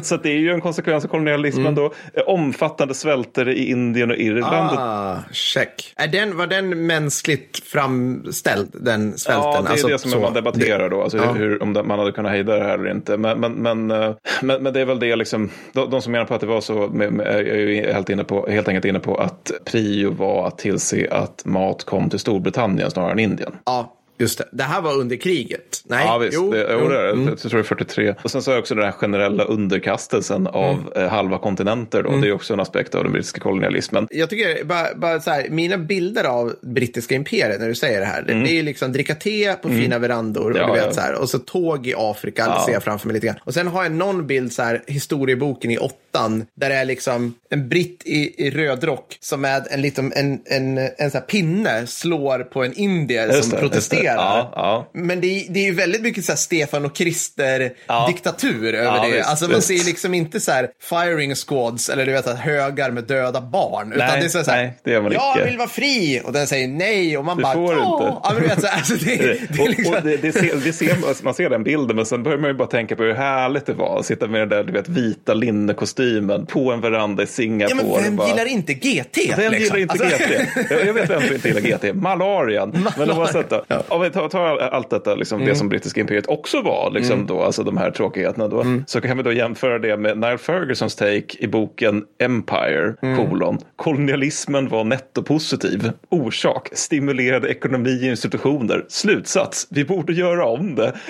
Så 0.01 0.17
det 0.17 0.29
är 0.29 0.37
ju 0.37 0.51
en 0.51 0.61
konsekvens 0.61 1.03
av 1.05 1.09
kolonialismen 1.09 1.75
då. 1.75 1.85
Eh, 2.13 2.23
Omfattande 2.25 2.93
svälter 2.93 3.49
i 3.49 3.69
Indien 3.69 4.11
och 4.11 4.17
Irland. 4.17 4.79
Ah, 4.79 5.17
check. 5.31 5.93
Är 5.95 6.07
den, 6.07 6.37
var 6.37 6.47
den 6.47 6.85
mänskligt 6.87 7.63
framställd, 7.65 8.67
den 8.73 9.17
svälten? 9.17 9.43
Ja, 9.53 9.61
det 9.61 9.67
är 9.67 9.71
Alltså, 9.71 9.87
det 9.87 9.99
som 9.99 10.11
så. 10.11 10.19
man 10.19 10.33
debatterar 10.33 10.89
då. 10.89 11.01
Alltså 11.03 11.17
Ja. 11.17 11.31
hur, 11.33 11.63
om 11.63 11.73
det- 11.73 11.83
man 11.83 11.99
hade 11.99 12.11
kunnat 12.11 12.31
hejda 12.31 12.55
det 12.57 12.63
här 12.63 12.73
eller 12.79 12.91
inte. 12.91 13.17
Men, 13.17 13.39
men, 13.39 13.51
men, 13.53 13.91
eh, 13.91 14.13
men, 14.41 14.63
men 14.63 14.73
det 14.73 14.81
är 14.81 14.85
väl 14.85 14.99
det 14.99 15.15
liksom. 15.15 15.49
De, 15.73 15.89
de 15.89 16.00
som 16.01 16.11
menar 16.11 16.25
på 16.25 16.33
att 16.33 16.41
det 16.41 16.47
var 16.47 16.61
så 16.61 16.83
är 17.23 17.43
ju 17.43 17.93
helt, 17.93 18.09
inne 18.09 18.23
på, 18.23 18.47
helt 18.49 18.67
enkelt 18.67 18.85
inne 18.85 18.99
på 18.99 19.15
att 19.15 19.51
prio 19.65 20.11
var 20.11 20.47
att 20.47 20.57
tillse 20.57 21.07
att 21.11 21.45
mat 21.45 21.83
kom 21.83 22.09
till 22.09 22.19
Storbritannien 22.19 22.91
snarare 22.91 23.11
än 23.11 23.19
Indien. 23.19 23.57
Ja, 23.65 23.93
just 24.21 24.37
det. 24.37 24.45
Det 24.51 24.63
här 24.63 24.81
var 24.81 24.93
under 24.97 25.15
kriget. 25.15 25.81
Nej, 25.85 26.05
Ja 26.05 26.17
visst, 26.17 26.33
jo, 26.33 26.51
det, 26.51 26.67
jo, 26.71 26.79
jo. 26.81 26.87
det. 26.89 27.09
Mm. 27.09 27.27
Jag 27.27 27.39
tror 27.39 27.51
det 27.51 27.57
är 27.59 27.63
43. 27.63 28.15
Och 28.23 28.31
sen 28.31 28.41
så 28.41 28.51
är 28.51 28.59
också 28.59 28.75
den 28.75 28.83
här 28.85 28.91
generella 28.91 29.43
underkastelsen 29.43 30.47
av 30.47 30.93
eh, 30.95 31.07
halva 31.07 31.37
kontinenter. 31.37 32.03
Då. 32.03 32.09
Mm. 32.09 32.21
Det 32.21 32.27
är 32.27 32.31
också 32.33 32.53
en 32.53 32.59
aspekt 32.59 32.95
av 32.95 33.03
den 33.03 33.11
brittiska 33.11 33.39
kolonialismen. 33.39 34.07
Jag 34.11 34.29
tycker 34.29 34.63
bara, 34.63 34.95
bara 34.95 35.19
så 35.19 35.31
här, 35.31 35.47
mina 35.49 35.77
bilder 35.77 36.23
av 36.23 36.53
brittiska 36.61 37.15
imperiet 37.15 37.59
när 37.61 37.67
du 37.67 37.75
säger 37.75 37.99
det 37.99 38.05
här, 38.05 38.21
det, 38.21 38.33
det 38.33 38.49
är 38.49 38.53
ju 38.53 38.63
liksom 38.63 38.91
dricka 38.91 39.15
te 39.15 39.53
på 39.53 39.69
fina 39.69 39.99
verandor 39.99 40.51
och, 40.51 40.57
Mm. 40.61 40.69
Ja, 40.69 40.75
du 40.75 40.81
vet, 40.85 40.95
så 40.95 41.01
här, 41.01 41.15
och 41.21 41.29
så 41.29 41.39
tåg 41.39 41.87
i 41.87 41.93
Afrika, 41.97 42.43
Ja. 42.47 42.63
ser 42.65 42.73
jag 42.73 42.83
framför 42.83 43.07
mig 43.07 43.13
lite 43.13 43.27
grann. 43.27 43.35
Och 43.43 43.53
sen 43.53 43.67
har 43.67 43.83
jag 43.83 43.91
någon 43.91 44.27
bild, 44.27 44.53
så 44.53 44.63
här, 44.63 44.83
historieboken 44.87 45.71
i 45.71 45.77
åttan, 46.11 46.45
där 46.55 46.69
det 46.69 46.75
är 46.75 46.85
liksom 46.85 47.33
en 47.49 47.69
britt 47.69 48.01
i, 48.05 48.45
i 48.47 48.49
röd 48.51 48.83
rock 48.83 49.17
som 49.19 49.41
med 49.41 49.67
en, 49.71 49.81
liten, 49.81 50.13
en, 50.15 50.39
en, 50.45 50.77
en 50.97 51.11
så 51.11 51.17
här 51.17 51.25
pinne 51.25 51.87
slår 51.87 52.39
på 52.39 52.63
en 52.63 52.73
indier 52.73 53.27
Just 53.27 53.31
som 53.31 53.35
det, 53.37 53.39
just 53.39 53.51
det. 53.51 53.57
protesterar. 53.97 54.15
Ja, 54.15 54.51
ja. 54.55 54.89
Men 54.93 55.21
det, 55.21 55.27
är- 55.27 55.53
det 55.53 55.59
är 55.59 55.63
ju 55.65 55.73
väldigt 55.73 56.01
mycket 56.01 56.25
så 56.25 56.35
Stefan 56.35 56.85
och 56.85 56.95
Krister-diktatur 56.95 58.73
över 58.73 58.97
Ja, 58.97 59.03
det. 59.07 59.11
visst, 59.17 59.29
alltså 59.29 59.45
man 59.45 59.55
visst. 59.55 59.67
ser 59.67 59.85
liksom 59.85 60.13
inte 60.13 60.39
så 60.39 60.51
här 60.51 60.69
firing 60.89 61.35
squads 61.35 61.89
eller 61.89 62.05
du 62.05 62.11
vet 62.11 62.27
att 62.27 62.39
högar 62.39 62.91
med 62.91 63.03
döda 63.03 63.41
barn. 63.41 63.93
utan 63.93 64.07
Nej, 64.07 64.19
det 64.19 64.25
är 64.25 64.29
så 64.29 64.43
så 64.43 64.51
här, 64.51 64.63
nej, 64.63 64.77
det 64.83 64.91
gör 64.91 65.01
man 65.01 65.11
jag 65.11 65.35
icke. 65.37 65.45
vill 65.45 65.57
vara 65.57 65.67
fri. 65.69 66.21
Och 66.25 66.33
den 66.33 66.47
säger 66.47 66.67
nej 66.67 67.17
och 67.17 67.25
man 67.25 67.37
Du 67.37 67.43
bara, 67.43 67.53
får 67.53 67.77
"Åh." 67.77 67.91
inte. 67.93 68.19
Ja, 68.23 68.31
men 68.33 68.41
du 68.41 68.47
vet, 68.49 68.61
så 68.61 68.67
här, 68.67 68.77
alltså, 68.77 68.93
det, 68.93 69.15
det, 69.15 69.59
är 69.59 69.61
och, 69.61 69.69
liksom, 69.69 69.93
och 69.95 70.01
det, 70.03 70.17
det 70.17 70.31
ser, 70.31 70.55
det 70.63 70.73
ser, 70.73 71.23
man 71.23 71.33
ser 71.33 71.49
den 71.49 71.63
bilden 71.63 71.95
men 71.95 72.05
sen 72.05 72.23
börjar 72.23 72.37
man 72.37 72.49
ju 72.49 72.53
bara 72.53 72.67
tänka 72.67 72.95
på 72.95 73.03
hur 73.03 73.13
härligt 73.13 73.65
det 73.65 73.73
var 73.73 73.99
att 73.99 74.05
sitta 74.05 74.27
med 74.27 74.41
den 74.41 74.49
där 74.49 74.63
du 74.63 74.73
vet, 74.73 74.89
vita 74.89 75.33
linnekostymen 75.33 76.00
på 76.47 76.71
en 76.71 76.81
veranda 76.81 77.23
i 77.23 77.27
Singapore. 77.27 77.77
ja, 77.79 77.85
men 77.93 78.03
vem 78.03 78.15
bara, 78.15 78.27
gillar 78.27 78.45
inte 78.45 78.73
GT? 78.73 79.17
Vem 79.37 79.51
liksom? 79.51 79.77
gillar 79.77 79.77
inte 79.77 79.91
Alltså- 79.91 80.23
GT? 80.23 80.47
Jag 80.69 80.85
jag 80.87 80.93
vet 80.93 81.09
vem 81.09 81.21
som 81.21 81.35
inte 81.35 81.47
gillar 81.47 81.61
GT. 81.61 81.93
Malarian. 81.95 82.87
Men 82.97 83.11
oavsett 83.11 83.49
då. 83.49 83.55
Av 83.67 83.83
om 83.87 84.01
vi 84.01 84.09
tar, 84.09 84.29
tar 84.29 84.57
allt 84.57 84.89
detta, 84.89 85.15
liksom, 85.15 85.37
Mm. 85.37 85.49
det 85.49 85.55
som 85.55 85.69
brittiska 85.69 86.01
imperiet 86.01 86.27
också 86.27 86.61
var, 86.61 86.91
liksom, 86.91 87.25
då, 87.25 87.43
alltså 87.43 87.63
de 87.63 87.77
här 87.77 87.91
tråkigheterna, 87.91 88.47
då, 88.47 88.61
Mm. 88.61 88.83
så 88.87 89.01
kan 89.01 89.17
vi 89.17 89.23
då 89.23 89.31
jämföra 89.33 89.79
det 89.79 89.97
med 89.97 90.17
Niall 90.17 90.37
Fergusons 90.37 90.95
take 90.95 91.23
i 91.39 91.47
boken 91.47 92.03
Empire, 92.23 92.93
Mm. 93.01 93.17
kolon. 93.17 93.57
Kolonialismen 93.75 94.69
var 94.69 94.83
nettopositiv. 94.83 95.91
Orsak, 96.09 96.69
stimulerade 96.73 97.49
ekonomi 97.49 97.99
och 98.01 98.03
institutioner. 98.09 98.85
Slutsats, 98.89 99.67
vi 99.69 99.85
borde 99.85 100.13
göra 100.13 100.45
om 100.45 100.75
det. 100.75 100.93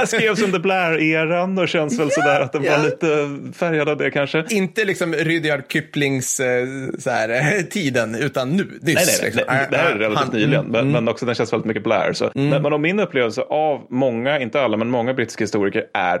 Äh, 0.00 0.06
Skrevs 0.06 0.42
under 0.42 0.58
Blair-eran 0.58 1.58
och 1.58 1.68
känns 1.68 1.98
väl 1.98 2.10
sådär 2.10 2.40
att 2.40 2.52
den 2.52 2.64
ja. 2.64 2.76
var 2.76 2.84
lite 2.84 3.06
färgad 3.52 3.88
av 3.88 3.96
det 3.96 4.10
kanske. 4.10 4.44
Inte 4.50 4.84
liksom 4.84 5.14
Rudyard 5.14 5.72
Kiplings 5.72 6.40
eh, 6.40 6.66
så 6.98 7.10
här, 7.10 7.28
eh, 7.28 7.62
tiden, 7.62 8.14
utan 8.14 8.50
nu, 8.50 8.64
nyss. 8.64 8.82
Nej, 8.82 8.94
nej, 8.94 9.18
liksom. 9.22 9.42
nej. 9.48 9.66
Det 9.70 9.76
här 9.76 9.90
är 9.90 9.98
relativt 9.98 10.24
Han- 10.32 10.40
nyligen, 10.40 10.66
men, 10.66 10.80
mm. 10.80 10.92
men 10.92 11.08
också 11.08 11.26
den 11.26 11.34
känns 11.34 11.52
väldigt 11.52 11.66
mycket 11.66 11.82
Blair. 11.84 12.12
Så. 12.12 12.30
Men, 12.34 12.62
men 12.62 12.72
om 12.72 12.82
min 12.82 13.00
upplevelse 13.00 13.42
av 13.42 13.86
många, 13.90 14.38
inte 14.40 14.60
alla, 14.60 14.76
men 14.76 14.90
många 14.90 15.14
brittiska 15.14 15.44
historiker 15.44 15.84
är 15.94 16.20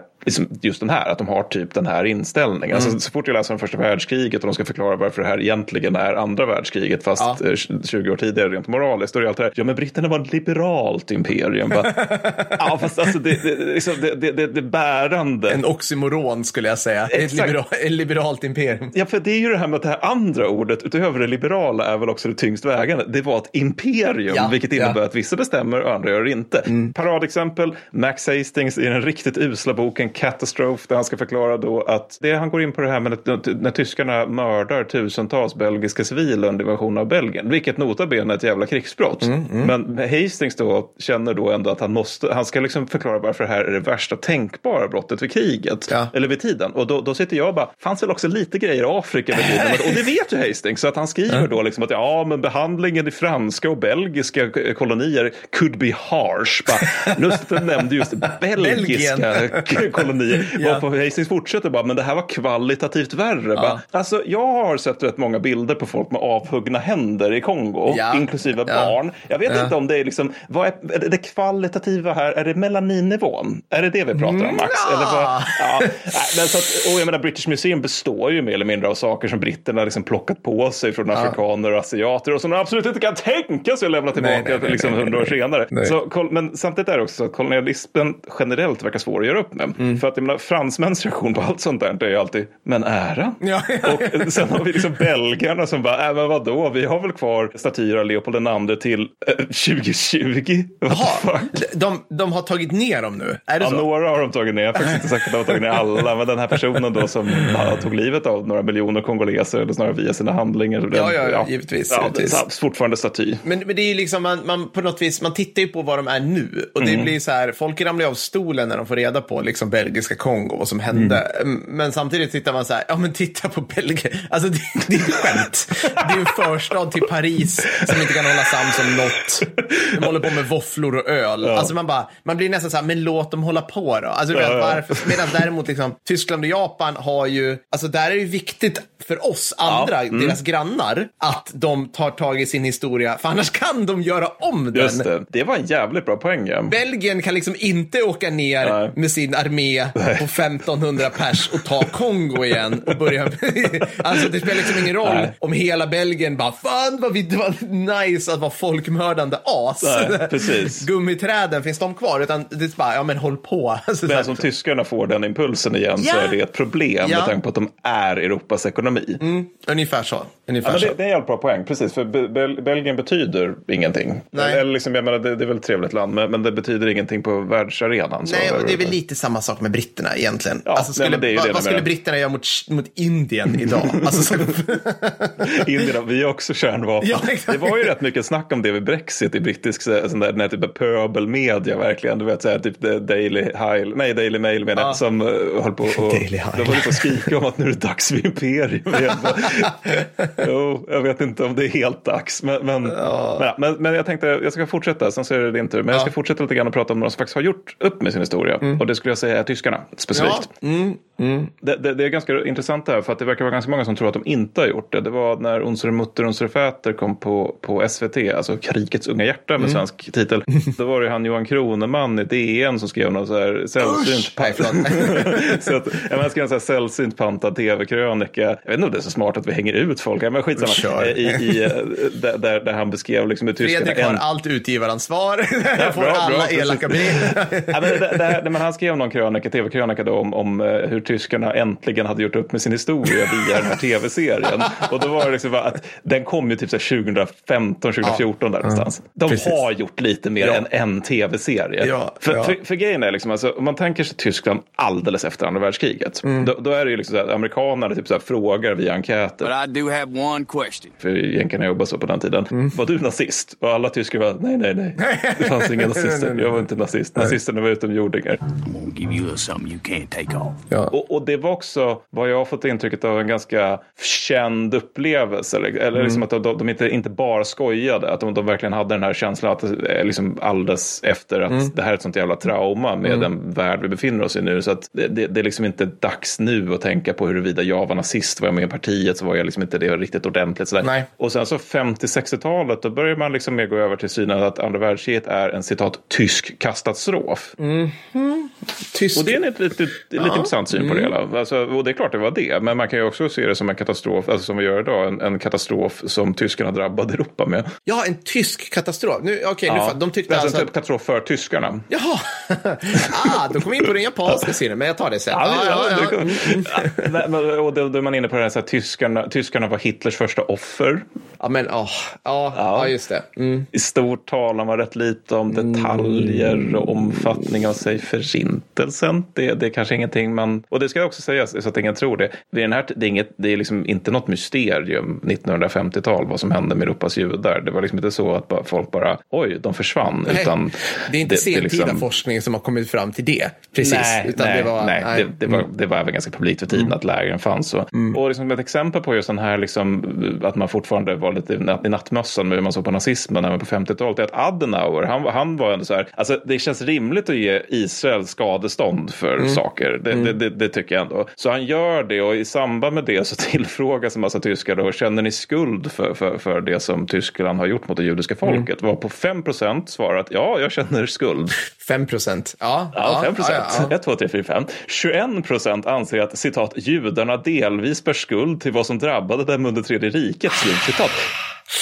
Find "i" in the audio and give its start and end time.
28.78-28.84, 48.82-48.86, 53.08-53.10, 67.32-67.40, 142.40-142.46, 189.34-189.40, 222.18-222.24, 231.06-231.10, 231.10-231.64, 259.76-259.80, 284.36-284.42, 288.64-288.66, 323.72-323.78, 351.54-351.56, 351.86-351.88, 362.36-362.44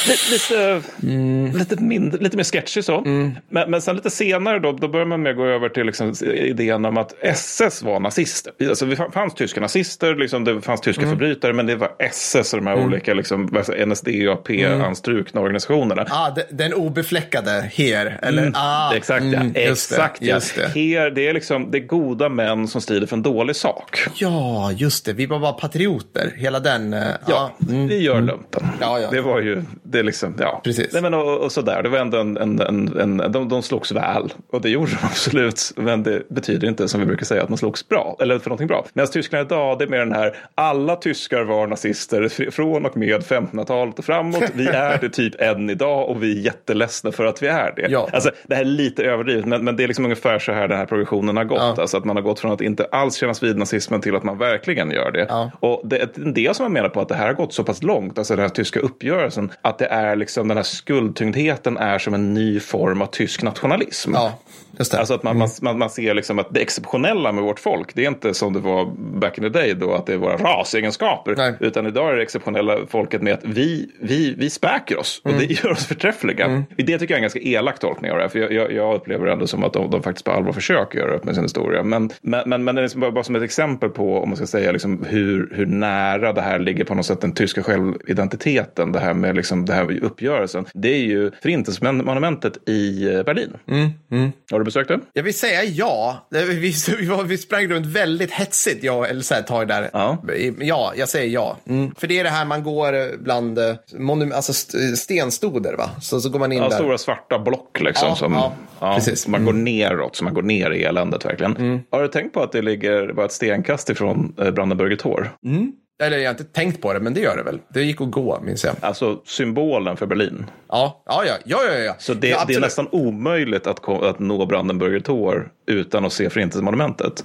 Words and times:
Lite, 0.08 0.30
lite, 0.30 1.58
lite, 1.58 1.82
mindre, 1.82 2.20
lite 2.22 2.36
mer 2.36 2.44
sketchy 2.44 2.82
så. 2.82 3.00
Men, 3.48 3.70
men 3.70 3.82
sen 3.82 3.96
lite 3.96 4.10
senare 4.10 4.58
då, 4.58 4.72
då 4.72 4.88
börjar 4.88 5.06
man 5.06 5.22
med 5.22 5.30
att 5.30 5.36
gå 5.36 5.44
över 5.46 5.68
till 5.68 5.86
liksom 5.86 6.12
idén 6.24 6.84
om 6.84 6.96
att 6.96 7.14
SS 7.20 7.82
var 7.82 8.00
nazister. 8.00 8.52
Alltså 8.68 8.86
det 8.86 8.96
fanns 9.12 9.34
tyska 9.34 9.60
nazister, 9.60 10.14
liksom, 10.14 10.44
det 10.44 10.60
fanns 10.60 10.80
tyska 10.80 11.02
förbrytare, 11.02 11.52
men 11.52 11.66
det 11.66 11.76
var 11.76 11.90
SS 11.98 12.52
och 12.54 12.60
de 12.60 12.66
här 12.66 12.84
olika 12.84 13.14
liksom, 13.14 13.46
vad 13.52 13.66
säger 13.66 13.78
jag, 13.80 13.88
NSDAP-anstrukna 13.88 15.40
organisationerna. 15.40 16.06
Ah, 16.10 16.30
de- 16.30 16.42
den 16.50 16.74
obefläckade 16.74 17.70
här. 17.76 18.18
Eller, 18.22 18.52
ah, 18.54 18.94
Exakt, 18.94 19.24
ja. 19.24 19.40
mm, 19.40 19.46
just 19.46 19.90
det, 19.90 19.96
Exakt, 19.96 20.22
ja. 20.22 20.40
Det. 20.56 20.80
Här, 20.80 21.10
det 21.10 21.28
är 21.28 21.32
liksom 21.34 21.70
det 21.70 21.78
är 21.78 21.86
goda 21.86 22.28
män 22.28 22.68
som 22.68 22.80
strider 22.80 23.06
för 23.06 23.16
en 23.16 23.22
dålig 23.22 23.56
sak. 23.56 23.98
Ja, 24.14 24.72
just 24.72 25.04
det. 25.04 25.12
Vi 25.12 25.26
var 25.26 25.38
bara 25.38 25.52
patrioter. 25.52 26.32
Hela 26.36 26.60
den. 26.60 26.92
eh, 26.94 27.02
Ja, 27.28 27.50
mm. 27.68 27.88
vi 27.88 27.98
gör 28.02 28.20
lumpen. 28.20 28.66
Ja, 28.80 28.98
ja. 29.00 29.08
Det 29.10 29.20
var 29.20 29.40
ju, 29.40 29.62
det 29.82 29.98
är 29.98 30.02
liksom, 30.02 30.34
ja. 30.38 30.60
Precis. 30.64 30.92
Nej, 30.92 31.02
men 31.02 31.14
och, 31.14 31.38
och 31.38 31.52
sådär, 31.52 31.82
det 31.82 31.88
var 31.88 31.98
ändå 31.98 32.18
en, 32.18 32.36
en, 32.36 32.60
en, 32.60 33.20
en 33.20 33.32
de, 33.32 33.48
de 33.48 33.62
slogs 33.62 33.92
väl. 33.92 34.32
Och 34.50 34.60
det 34.60 34.68
gjorde 34.68 34.90
de 34.90 34.96
absolut. 35.06 35.72
Men 35.76 36.02
det 36.02 36.28
betyder 36.28 36.68
inte, 36.68 36.88
som 36.88 37.00
vi 37.00 37.06
brukar 37.06 37.24
säga, 37.24 37.42
att 37.42 37.48
man 37.48 37.58
slogs 37.58 37.88
bra. 37.88 38.16
Eller 38.20 38.38
för 38.38 38.50
någonting 38.50 38.66
bra. 38.66 38.86
Medan 38.92 39.10
Tyskland 39.10 39.46
idag, 39.46 39.78
det 39.78 39.84
är 39.84 39.88
mer 39.88 39.98
den 39.98 40.12
här, 40.12 40.36
alla 40.54 40.96
tyskar 40.96 41.42
var 41.44 41.66
nazister 41.66 42.22
fr- 42.22 42.50
från 42.50 42.86
och 42.86 42.96
med 42.96 43.22
1500-talet 43.22 43.98
och 43.98 44.04
framåt. 44.04 44.50
Vi 44.54 44.66
är 44.66 44.98
det 45.00 45.08
typ 45.08 45.34
än 45.40 45.70
idag 45.70 46.08
och 46.08 46.22
vi 46.22 46.38
är 46.38 46.44
jätteledsna 46.44 47.12
för 47.12 47.24
att 47.24 47.42
vi 47.42 47.46
är 47.46 47.72
det. 47.76 47.86
Ja. 47.90 48.08
Alltså, 48.12 48.30
det 48.46 48.54
här 48.54 48.62
är 48.62 48.66
lite 48.66 49.04
överdrivet, 49.04 49.46
men, 49.46 49.64
men 49.64 49.76
det 49.76 49.82
är 49.82 49.86
liksom 49.88 50.04
ungefär 50.04 50.38
så 50.38 50.52
här 50.52 50.68
den 50.68 50.78
här 50.78 50.86
progressionen 50.86 51.36
har 51.36 51.44
gått. 51.44 51.58
Ja. 51.58 51.74
Alltså 51.78 51.96
att 51.96 52.04
man 52.04 52.16
har 52.16 52.22
gått 52.22 52.40
från 52.40 52.52
att 52.52 52.60
inte 52.60 52.84
alls 52.92 53.16
kännas 53.16 53.42
vid 53.42 53.56
nazismen 53.56 54.00
till 54.00 54.16
att 54.16 54.22
man 54.22 54.38
verkligen 54.38 54.90
gör 54.90 55.10
det. 55.10 55.26
Ja. 55.28 55.50
Och 55.60 55.82
det 55.84 55.98
är 55.98 56.08
en 56.14 56.34
del 56.34 56.54
som 56.54 56.64
man 56.64 56.72
menar 56.72 56.88
på 56.88 57.00
att 57.00 57.08
det 57.08 57.14
här 57.14 57.26
har 57.26 57.34
gått 57.34 57.54
så 57.54 57.64
pass 57.64 57.82
långt, 57.82 58.18
alltså 58.18 58.36
den 58.36 58.42
här 58.42 58.48
tyska 58.48 58.80
uppgörelsen, 58.80 59.50
att 59.68 59.78
det 59.78 59.86
är 59.86 60.16
liksom 60.16 60.48
den 60.48 60.56
här 60.56 60.64
skuldtyngdheten 60.64 61.76
är 61.76 61.98
som 61.98 62.14
en 62.14 62.34
ny 62.34 62.60
form 62.60 63.02
av 63.02 63.06
tysk 63.06 63.42
nationalism. 63.42 64.14
Ja. 64.14 64.38
Alltså 64.78 65.14
att 65.14 65.22
man, 65.22 65.38
man, 65.38 65.48
man, 65.62 65.78
man 65.78 65.90
ser 65.90 66.14
liksom 66.14 66.38
att 66.38 66.54
det 66.54 66.60
exceptionella 66.60 67.32
med 67.32 67.44
vårt 67.44 67.60
folk, 67.60 67.94
det 67.94 68.04
är 68.04 68.08
inte 68.08 68.34
som 68.34 68.52
det 68.52 68.60
var 68.60 68.86
back 69.20 69.38
in 69.38 69.44
the 69.44 69.48
day 69.58 69.74
då, 69.74 69.94
att 69.94 70.06
det 70.06 70.12
är 70.12 70.16
våra 70.16 70.36
rasegenskaper. 70.36 71.34
Nej. 71.36 71.54
Utan 71.60 71.86
idag 71.86 72.12
är 72.12 72.16
det 72.16 72.22
exceptionella 72.22 72.76
folket 72.88 73.22
med 73.22 73.34
att 73.34 73.44
vi, 73.44 73.88
vi, 74.00 74.34
vi 74.38 74.50
späker 74.50 74.98
oss 74.98 75.20
och 75.24 75.30
Mm. 75.36 75.48
det 75.48 75.54
gör 75.64 75.70
oss 75.70 75.86
förträffliga. 75.86 76.64
Det 76.76 76.84
tycker 76.84 76.94
jag 76.98 77.10
är 77.10 77.16
en 77.16 77.22
ganska 77.22 77.40
elak 77.40 77.78
tolkning 77.78 78.10
av 78.10 78.16
det 78.16 78.22
här, 78.22 78.28
för 78.28 78.38
jag, 78.38 78.52
jag, 78.52 78.72
jag 78.72 78.94
upplever 78.94 79.26
det 79.26 79.32
ändå 79.32 79.46
som 79.46 79.64
att 79.64 79.72
de, 79.72 79.90
de 79.90 80.02
faktiskt 80.02 80.24
på 80.24 80.30
allvar 80.32 80.52
försöker 80.52 80.98
göra 80.98 81.14
upp 81.14 81.24
med 81.24 81.34
sin 81.34 81.44
historia. 81.44 81.82
Men, 81.82 82.10
men, 82.22 82.42
men, 82.48 82.64
men 82.64 82.74
det 82.74 82.80
är 82.80 82.82
liksom 82.82 83.00
bara, 83.00 83.10
bara 83.10 83.24
som 83.24 83.36
ett 83.36 83.42
exempel 83.42 83.90
på, 83.90 84.18
om 84.18 84.28
man 84.28 84.36
ska 84.36 84.46
säga, 84.46 84.72
liksom 84.72 85.04
hur, 85.08 85.52
hur 85.54 85.66
nära 85.66 86.32
det 86.32 86.40
här 86.40 86.58
ligger 86.58 86.84
på 86.84 86.94
något 86.94 87.06
sätt 87.06 87.20
den 87.20 87.32
tyska 87.32 87.62
självidentiteten, 87.62 88.92
det 88.92 88.98
här 89.00 89.14
med 89.14 89.36
liksom, 89.36 89.64
det 89.66 89.72
här 89.72 90.04
uppgörelsen. 90.04 90.66
Det 90.74 90.88
är 90.88 91.04
ju 91.04 91.30
Förintelsemonumentet 91.42 92.68
i 92.68 93.14
eh, 93.14 93.22
Berlin. 93.22 93.52
Mm, 94.10 94.32
Har 94.66 94.70
du 94.82 94.84
besökt 94.84 94.88
det? 94.88 95.00
Jag 95.12 95.22
vill 95.22 95.34
säga 95.34 95.64
ja. 95.64 96.26
Vi, 96.30 96.74
vi, 96.98 97.06
var, 97.06 97.24
vi 97.24 97.38
sprang 97.38 97.66
runt 97.68 97.86
väldigt 97.86 98.30
hetsigt, 98.30 98.84
jag 98.84 98.98
och 98.98 99.08
Elsa 99.08 99.38
ett 99.38 99.46
tag 99.46 99.68
där. 99.68 99.90
Ja. 99.92 100.18
ja 100.60 100.92
jag 100.96 101.08
säger 101.08 101.30
ja. 101.30 101.56
För 101.96 102.06
det 102.06 102.18
är 102.20 102.24
det 102.24 102.30
här 102.30 102.44
man 102.44 102.62
går 102.62 102.92
eh, 102.94 103.06
bland 103.18 103.58
eh, 103.58 103.74
monum- 103.92 104.32
alltså 104.34 104.52
st- 104.52 104.96
stenstoder, 104.96 105.76
va? 105.76 105.90
Så, 106.00 106.20
så 106.20 106.28
går 106.28 106.38
man 106.38 106.52
in 106.52 106.58
Ja, 106.62 106.68
där. 106.68 106.76
stora 106.76 106.98
svarta 106.98 107.38
block 107.38 107.80
liksom. 107.80 108.08
Ja, 108.08 108.16
som, 108.16 108.32
ja, 108.32 108.52
ja, 108.80 108.94
precis. 108.94 109.26
Man 109.28 109.44
går 109.44 109.52
neråt, 109.52 110.16
så 110.16 110.24
man 110.24 110.34
går 110.34 110.42
ner 110.42 110.70
i 110.70 110.82
eländet 110.84 111.24
verkligen. 111.24 111.82
Har 111.90 112.02
du 112.02 112.08
tänkt 112.08 112.32
på 112.34 112.42
att 112.42 112.52
det 112.52 112.62
ligger 112.62 113.12
bara 113.12 113.26
ett 113.26 113.32
stenkast 113.32 113.90
ifrån 113.90 114.34
eh, 114.38 114.50
Brandenburger 114.50 114.96
Tor? 114.96 115.30
Eller 116.02 116.18
jag 116.18 116.24
har 116.24 116.30
inte 116.30 116.44
tänkt 116.44 116.82
på 116.82 116.92
det, 116.92 117.00
men 117.00 117.14
det 117.14 117.20
gör 117.20 117.36
det 117.36 117.42
väl. 117.42 117.60
Det 117.68 117.82
gick 117.82 118.00
att 118.00 118.10
gå, 118.10 118.40
minns 118.42 118.64
jag. 118.64 118.74
Alltså 118.80 119.20
symbolen 119.24 119.96
för 119.96 120.06
Berlin. 120.06 120.50
Ja, 120.68 121.02
ja, 121.06 121.24
ja. 121.26 121.34
ja, 121.44 121.58
ja, 121.72 121.78
ja. 121.78 121.94
Så 121.98 122.14
det, 122.14 122.28
ja, 122.28 122.44
det 122.46 122.54
är 122.54 122.60
nästan 122.60 122.88
omöjligt 122.92 123.66
att, 123.66 123.88
att 123.88 124.18
nå 124.18 124.46
Brandenburger 124.46 125.00
Tor 125.00 125.50
utan 125.66 126.04
att 126.04 126.12
se 126.12 126.30
Förintelsemonumentet. 126.30 127.24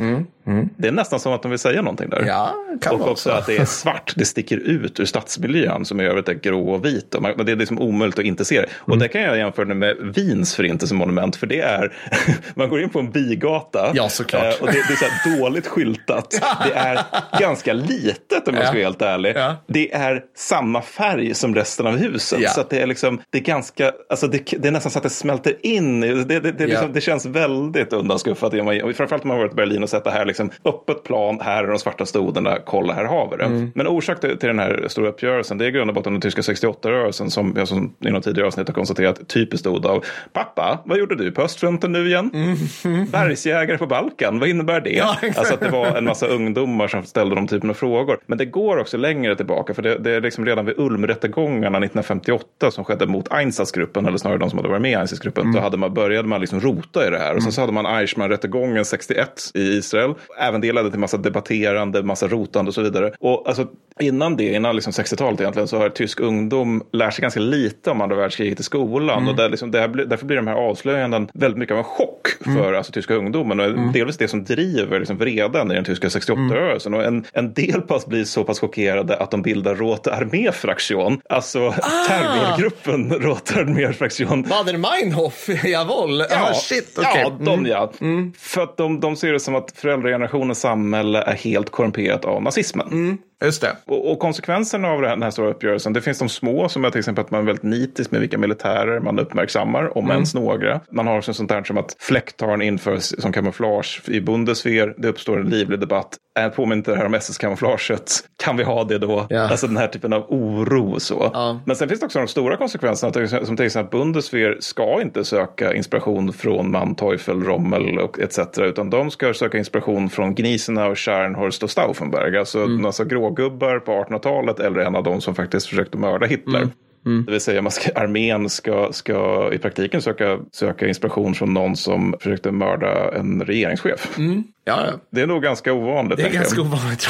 Det 0.77 0.88
är 0.88 0.91
nästan 0.91 1.19
som 1.19 1.34
att 1.34 1.41
de 1.41 1.49
vill 1.51 1.60
säga 1.60 1.82
någonting 1.82 2.10
där. 2.10 2.17
Mm, 2.17 2.27
Ja, 2.30 2.56
kan 2.82 3.01
och 3.01 3.08
också 3.12 3.30
så. 3.30 3.36
att 3.36 3.45
det 3.45 3.58
är 3.58 3.65
svart, 3.65 4.13
det 4.15 4.25
sticker 4.25 4.58
ut 4.58 4.99
ur 4.99 5.06
stadsmiljön 5.06 5.86
som 5.86 6.01
i 6.01 6.06
övrigt 6.06 6.30
är 6.30 6.34
grå 6.34 6.69
och 6.69 6.86
vit. 6.86 7.15
Och 7.15 7.21
man, 7.21 7.45
det 7.45 7.51
är 7.51 7.56
liksom 7.56 7.80
omöjligt 7.80 8.19
att 8.19 8.25
inte 8.25 8.45
se 8.45 8.62
det. 8.62 8.67
Och 8.73 8.88
Mm. 8.89 8.99
det 8.99 9.08
kan 9.08 9.21
jag 9.21 9.38
jämföra 9.38 9.65
med 9.65 9.95
Wiens 10.15 10.56
förintelsemonument. 10.56 11.36
För 11.36 11.47
det 11.47 11.60
är, 11.60 11.93
man 12.56 12.69
går 12.69 12.82
in 12.82 12.89
på 12.89 12.99
en 12.99 13.12
bigata. 13.12 13.91
Ja, 13.93 14.10
såklart. 14.10 14.43
eh, 14.43 14.62
Och 14.62 14.67
det, 14.67 14.73
det 14.73 14.93
är 14.93 15.36
så 15.36 15.39
dåligt 15.41 15.67
skyltat. 15.67 16.32
Det 16.67 16.73
är 16.73 16.99
ganska 17.39 17.73
litet 17.73 18.47
om 18.47 18.56
jag 18.56 18.63
ska 18.63 18.73
vara 18.73 18.84
helt 18.84 19.01
ärlig. 19.01 19.34
Ja. 19.36 19.56
Det 19.67 19.93
är 19.93 20.21
samma 20.38 20.82
färg 20.82 21.34
som 21.34 21.56
resten 21.56 21.88
av 21.88 21.97
huset. 21.97 22.39
Ja. 22.41 22.49
Så 22.49 22.63
det 22.69 22.80
är 22.82 22.88
liksom, 22.88 23.21
det 23.30 23.38
är 23.38 23.41
ganska, 23.43 23.91
alltså 24.10 24.27
det, 24.27 24.54
det 24.60 24.67
är 24.67 24.71
nästan 24.71 24.91
så 24.91 24.99
att 24.99 25.04
det 25.04 25.10
smälter 25.10 25.54
in. 25.62 26.01
Det, 26.01 26.23
det, 26.23 26.39
det, 26.51 26.67
liksom, 26.67 27.01
känns 27.01 27.25
väldigt 27.25 27.93
undanskuffat. 27.93 28.51
Framförallt 28.95 29.23
om 29.23 29.27
man 29.27 29.38
varit 29.38 29.51
i 29.51 29.56
Berlin 29.56 29.84
och 29.84 29.89
sett 29.89 30.04
det 30.04 30.12
här 30.12 30.25
liksom 30.31 30.49
öppet 30.65 31.03
plan, 31.03 31.39
här 31.41 31.63
är 31.63 31.67
de 31.67 31.79
svarta 31.79 32.05
stoderna, 32.05 32.57
kolla 32.65 32.93
här 32.93 33.05
har 33.05 33.29
vi 33.31 33.37
det. 33.37 33.43
Mm. 33.45 33.71
Men 33.75 33.87
orsak 33.87 34.19
till, 34.19 34.37
till 34.37 34.47
den 34.47 34.59
här 34.59 34.85
stora 34.87 35.09
uppgörelsen, 35.09 35.57
det 35.57 35.65
är 35.65 35.69
i 35.69 35.71
grund 35.71 35.89
och 35.89 35.95
botten 35.95 36.13
den 36.13 36.21
tyska 36.21 36.41
68-rörelsen 36.41 37.29
som 37.29 37.53
jag 37.57 37.67
som 37.67 37.93
i 38.05 38.09
något 38.09 38.23
tidigare 38.23 38.47
avsnitt 38.47 38.67
har 38.67 38.73
konstaterat 38.73 39.27
typiskt 39.27 39.51
bestod 39.51 39.85
av 39.85 40.05
pappa, 40.33 40.79
vad 40.85 40.97
gjorde 40.99 41.15
du 41.15 41.31
på 41.31 41.41
östfronten 41.41 41.91
nu 41.91 42.07
igen? 42.07 42.31
Bergsjägare 43.11 43.77
på 43.77 43.85
Balkan, 43.87 44.39
vad 44.39 44.49
innebär 44.49 44.81
det? 44.81 44.99
Mm. 44.99 45.15
Ja, 45.21 45.29
alltså 45.37 45.53
att 45.53 45.59
det 45.59 45.69
var 45.69 45.97
en 45.97 46.03
massa 46.05 46.27
ungdomar 46.27 46.87
som 46.87 47.03
ställde 47.03 47.35
de 47.35 47.47
typen 47.47 47.69
av 47.69 47.73
frågor. 47.73 48.17
Men 48.25 48.37
det 48.37 48.45
går 48.45 48.77
också 48.77 48.97
längre 48.97 49.35
tillbaka, 49.35 49.73
för 49.73 49.81
det, 49.81 49.97
det 49.97 50.11
är 50.11 50.21
liksom 50.21 50.45
redan 50.45 50.65
vid 50.65 50.79
Ulmrättegångarna 50.79 51.77
1958 51.77 52.71
som 52.71 52.83
skedde 52.85 53.07
mot 53.07 53.33
Einsatzgruppen, 53.33 54.05
eller 54.05 54.17
snarare 54.17 54.37
de 54.39 54.49
som 54.49 54.59
hade 54.59 54.69
varit 54.69 54.81
med 54.81 54.91
i 54.91 54.95
Einsatzgruppen, 54.95 55.41
Mm. 55.41 55.53
så 55.53 55.59
hade 55.59 55.77
man, 55.77 55.93
började 55.93 56.27
man 56.27 56.41
liksom 56.41 56.59
rota 56.59 57.07
i 57.07 57.09
det 57.09 57.17
här. 57.17 57.35
Och 57.35 57.43
sen 57.43 57.51
så 57.51 57.61
hade 57.61 57.73
man 57.73 57.85
Eichmann-rättegången 57.85 58.83
61 58.83 59.51
i 59.53 59.61
Israel. 59.61 60.13
Även 60.39 60.62
det 60.62 60.71
ledde 60.71 60.89
till 60.89 60.99
massa 60.99 61.17
debatterande, 61.17 62.03
massa 62.03 62.27
rotande 62.27 62.69
och 62.69 62.75
så 62.75 62.81
vidare. 62.81 63.12
Och 63.19 63.43
alltså, 63.47 63.67
innan 63.99 64.38
det, 64.38 64.43
innan 64.53 64.75
liksom 64.75 64.93
60-talet 64.93 65.39
egentligen, 65.39 65.67
så 65.67 65.77
har 65.77 65.89
tysk 65.89 66.19
ungdom 66.19 66.84
lärt 66.91 67.13
sig 67.13 67.21
ganska 67.21 67.39
lite 67.39 67.91
om 67.91 68.01
andra 68.01 68.15
världskriget 68.15 68.60
i 68.60 68.63
skolan. 68.63 69.17
Mm. 69.17 69.29
Och 69.29 69.36
där 69.36 69.49
liksom, 69.49 69.71
blir- 69.71 70.05
därför 70.05 70.25
blir 70.25 70.38
de 70.38 70.47
här 70.47 70.55
avslöjanden 70.55 71.29
väldigt 71.34 71.57
mycket 71.57 71.73
av 71.73 71.77
en 71.77 71.84
chock 71.84 72.27
Mm. 72.45 72.57
för 72.57 72.73
alltså, 72.73 72.91
tyska 72.91 73.13
ungdomen. 73.13 73.60
Och 73.60 73.93
delvis 73.93 74.17
det 74.17 74.27
som 74.27 74.43
driver 74.43 74.99
liksom, 74.99 75.17
vreden 75.17 75.71
i 75.71 75.75
den 75.75 75.84
tyska 75.84 76.07
68-rörelsen. 76.07 76.93
Och 76.95 77.03
en, 77.03 77.25
en 77.34 77.53
del 77.53 77.81
pass 77.81 78.05
blir 78.05 78.23
så 78.23 78.43
pass 78.43 78.60
chockerade 78.60 79.17
att 79.17 79.31
de 79.31 79.41
bildar 79.41 79.75
Rote 79.75 80.13
Armee-fraktion. 80.13 81.21
Alltså 81.29 81.67
Ah! 81.67 82.07
terrorgruppen 82.07 83.13
Rote 83.13 83.53
Armee-fraktion. 83.60 84.43
Bader-Meinhof, 84.45 85.49
jawohl. 85.67 86.19
Ja, 86.29 86.53
shit, 86.53 86.95
okej. 86.97 87.21
Ja, 87.23 87.38
de 87.39 87.51
Mm. 87.60 87.71
ja. 87.71 87.91
För 88.39 88.62
att 88.62 88.77
de, 88.77 88.99
de 88.99 89.15
ser 89.15 89.34
det 89.34 89.39
som 89.39 89.55
att 89.55 89.71
generationens 90.12 90.60
samhälle 90.60 91.21
är 91.21 91.36
helt 91.36 91.69
korrumperat 91.69 92.26
av 92.26 92.43
nazismen. 92.43 92.88
Mm. 92.88 93.17
Just 93.41 93.62
det. 93.62 93.75
Och, 93.86 94.12
och 94.12 94.19
konsekvenserna 94.19 94.88
av 94.88 95.01
den 95.01 95.23
här 95.23 95.32
stora 95.32 95.49
uppgörelsen, 95.49 95.93
det 95.93 96.01
finns 96.01 96.19
de 96.19 96.30
små 96.30 96.69
som 96.69 96.86
är 96.86 96.89
till 96.89 96.99
exempel 96.99 97.25
att 97.25 97.32
man 97.32 97.41
är 97.41 97.45
väldigt 97.45 97.63
nitisk 97.63 98.12
med 98.12 98.21
vilka 98.21 98.38
militärer 98.38 98.99
man 98.99 99.19
uppmärksammar, 99.19 99.97
om 99.97 100.06
Mm. 100.06 100.15
ens 100.15 100.34
några. 100.34 100.80
Man 100.91 101.08
har 101.08 101.17
också 101.17 101.34
sånt 101.34 101.49
där 101.49 101.63
som 101.63 101.77
att 101.77 101.95
fläcktarn 101.99 102.62
införs 102.62 103.04
som 103.04 103.34
kamouflage 103.34 104.01
i 104.08 104.21
Bundeswehr. 104.21 104.93
Det 104.97 105.08
uppstår 105.08 105.39
en 105.39 105.49
livlig 105.49 105.80
debatt. 105.80 106.17
Äh, 106.39 106.49
Påminner 106.49 106.75
inte 106.75 106.91
det 106.91 106.97
här 106.97 107.06
om 107.06 107.13
SS-kamouflaget? 107.13 108.12
Kan 108.43 108.58
vi 108.58 108.63
ha 108.63 108.84
det 108.84 108.97
då? 108.97 109.25
Ja. 109.30 109.49
Alltså 109.49 109.67
den 109.67 109.77
här 109.77 109.88
typen 109.88 110.13
av 110.13 110.25
oro 110.30 110.91
och 110.93 111.01
så. 111.01 111.30
Ja. 111.34 111.60
Men 111.65 111.75
sen 111.75 111.88
finns 111.88 111.99
det 111.99 112.06
också 112.06 112.19
de 112.19 112.27
stora 112.27 112.58
konsekvenserna, 112.58 113.27
som 113.45 113.58
till 113.58 113.65
exempel 113.65 113.86
att 113.86 113.91
Bundeswehr 113.91 114.58
ska 114.60 115.01
inte 115.01 115.23
söka 115.23 115.73
inspiration 115.73 116.34
från 116.34 116.71
Manteuffel, 116.71 117.43
Rommel 117.43 117.99
och 117.99 118.19
etc. 118.19 118.39
Utan 118.58 118.89
de 118.89 119.12
ska 119.12 119.34
söka 119.34 119.58
inspiration 119.58 120.10
från 120.10 120.36
Gneisenau, 120.36 120.95
Scharnhorst 120.95 121.63
och 121.63 121.69
Stauffenberg. 121.69 122.38
Alltså 122.38 122.63
mm. 122.63 122.86
alltså 122.86 123.06
grågubbar 123.31 123.79
på 123.79 123.91
1800-talet 123.91 124.59
eller 124.59 124.79
en 124.79 124.95
av 124.95 125.03
de 125.03 125.21
som 125.21 125.35
faktiskt 125.35 125.67
försökte 125.67 125.97
mörda 125.97 126.25
Hitler. 126.25 126.67
Det 127.03 127.31
vill 127.31 127.41
säga 127.41 127.61
man 127.61 127.71
ska, 127.71 127.91
armén 127.91 128.49
ska, 128.49 128.89
ska 128.91 129.49
i 129.53 129.57
praktiken 129.57 130.01
söka, 130.01 130.39
söka 130.51 130.87
inspiration 130.87 131.33
från 131.33 131.53
någon 131.53 131.75
som 131.75 132.15
försökte 132.19 132.51
mörda 132.51 133.11
en 133.15 133.41
regeringschef. 133.41 134.17
Ja, 134.17 134.23
ja. 134.65 134.91
Det 135.12 135.21
är 135.21 135.28
nog 135.28 135.43
ganska 135.43 135.74
ovanligt. 135.74 136.17
Det 136.17 136.24
är 136.24 136.30
ganska 136.30 136.62
ovanligt. 136.62 137.08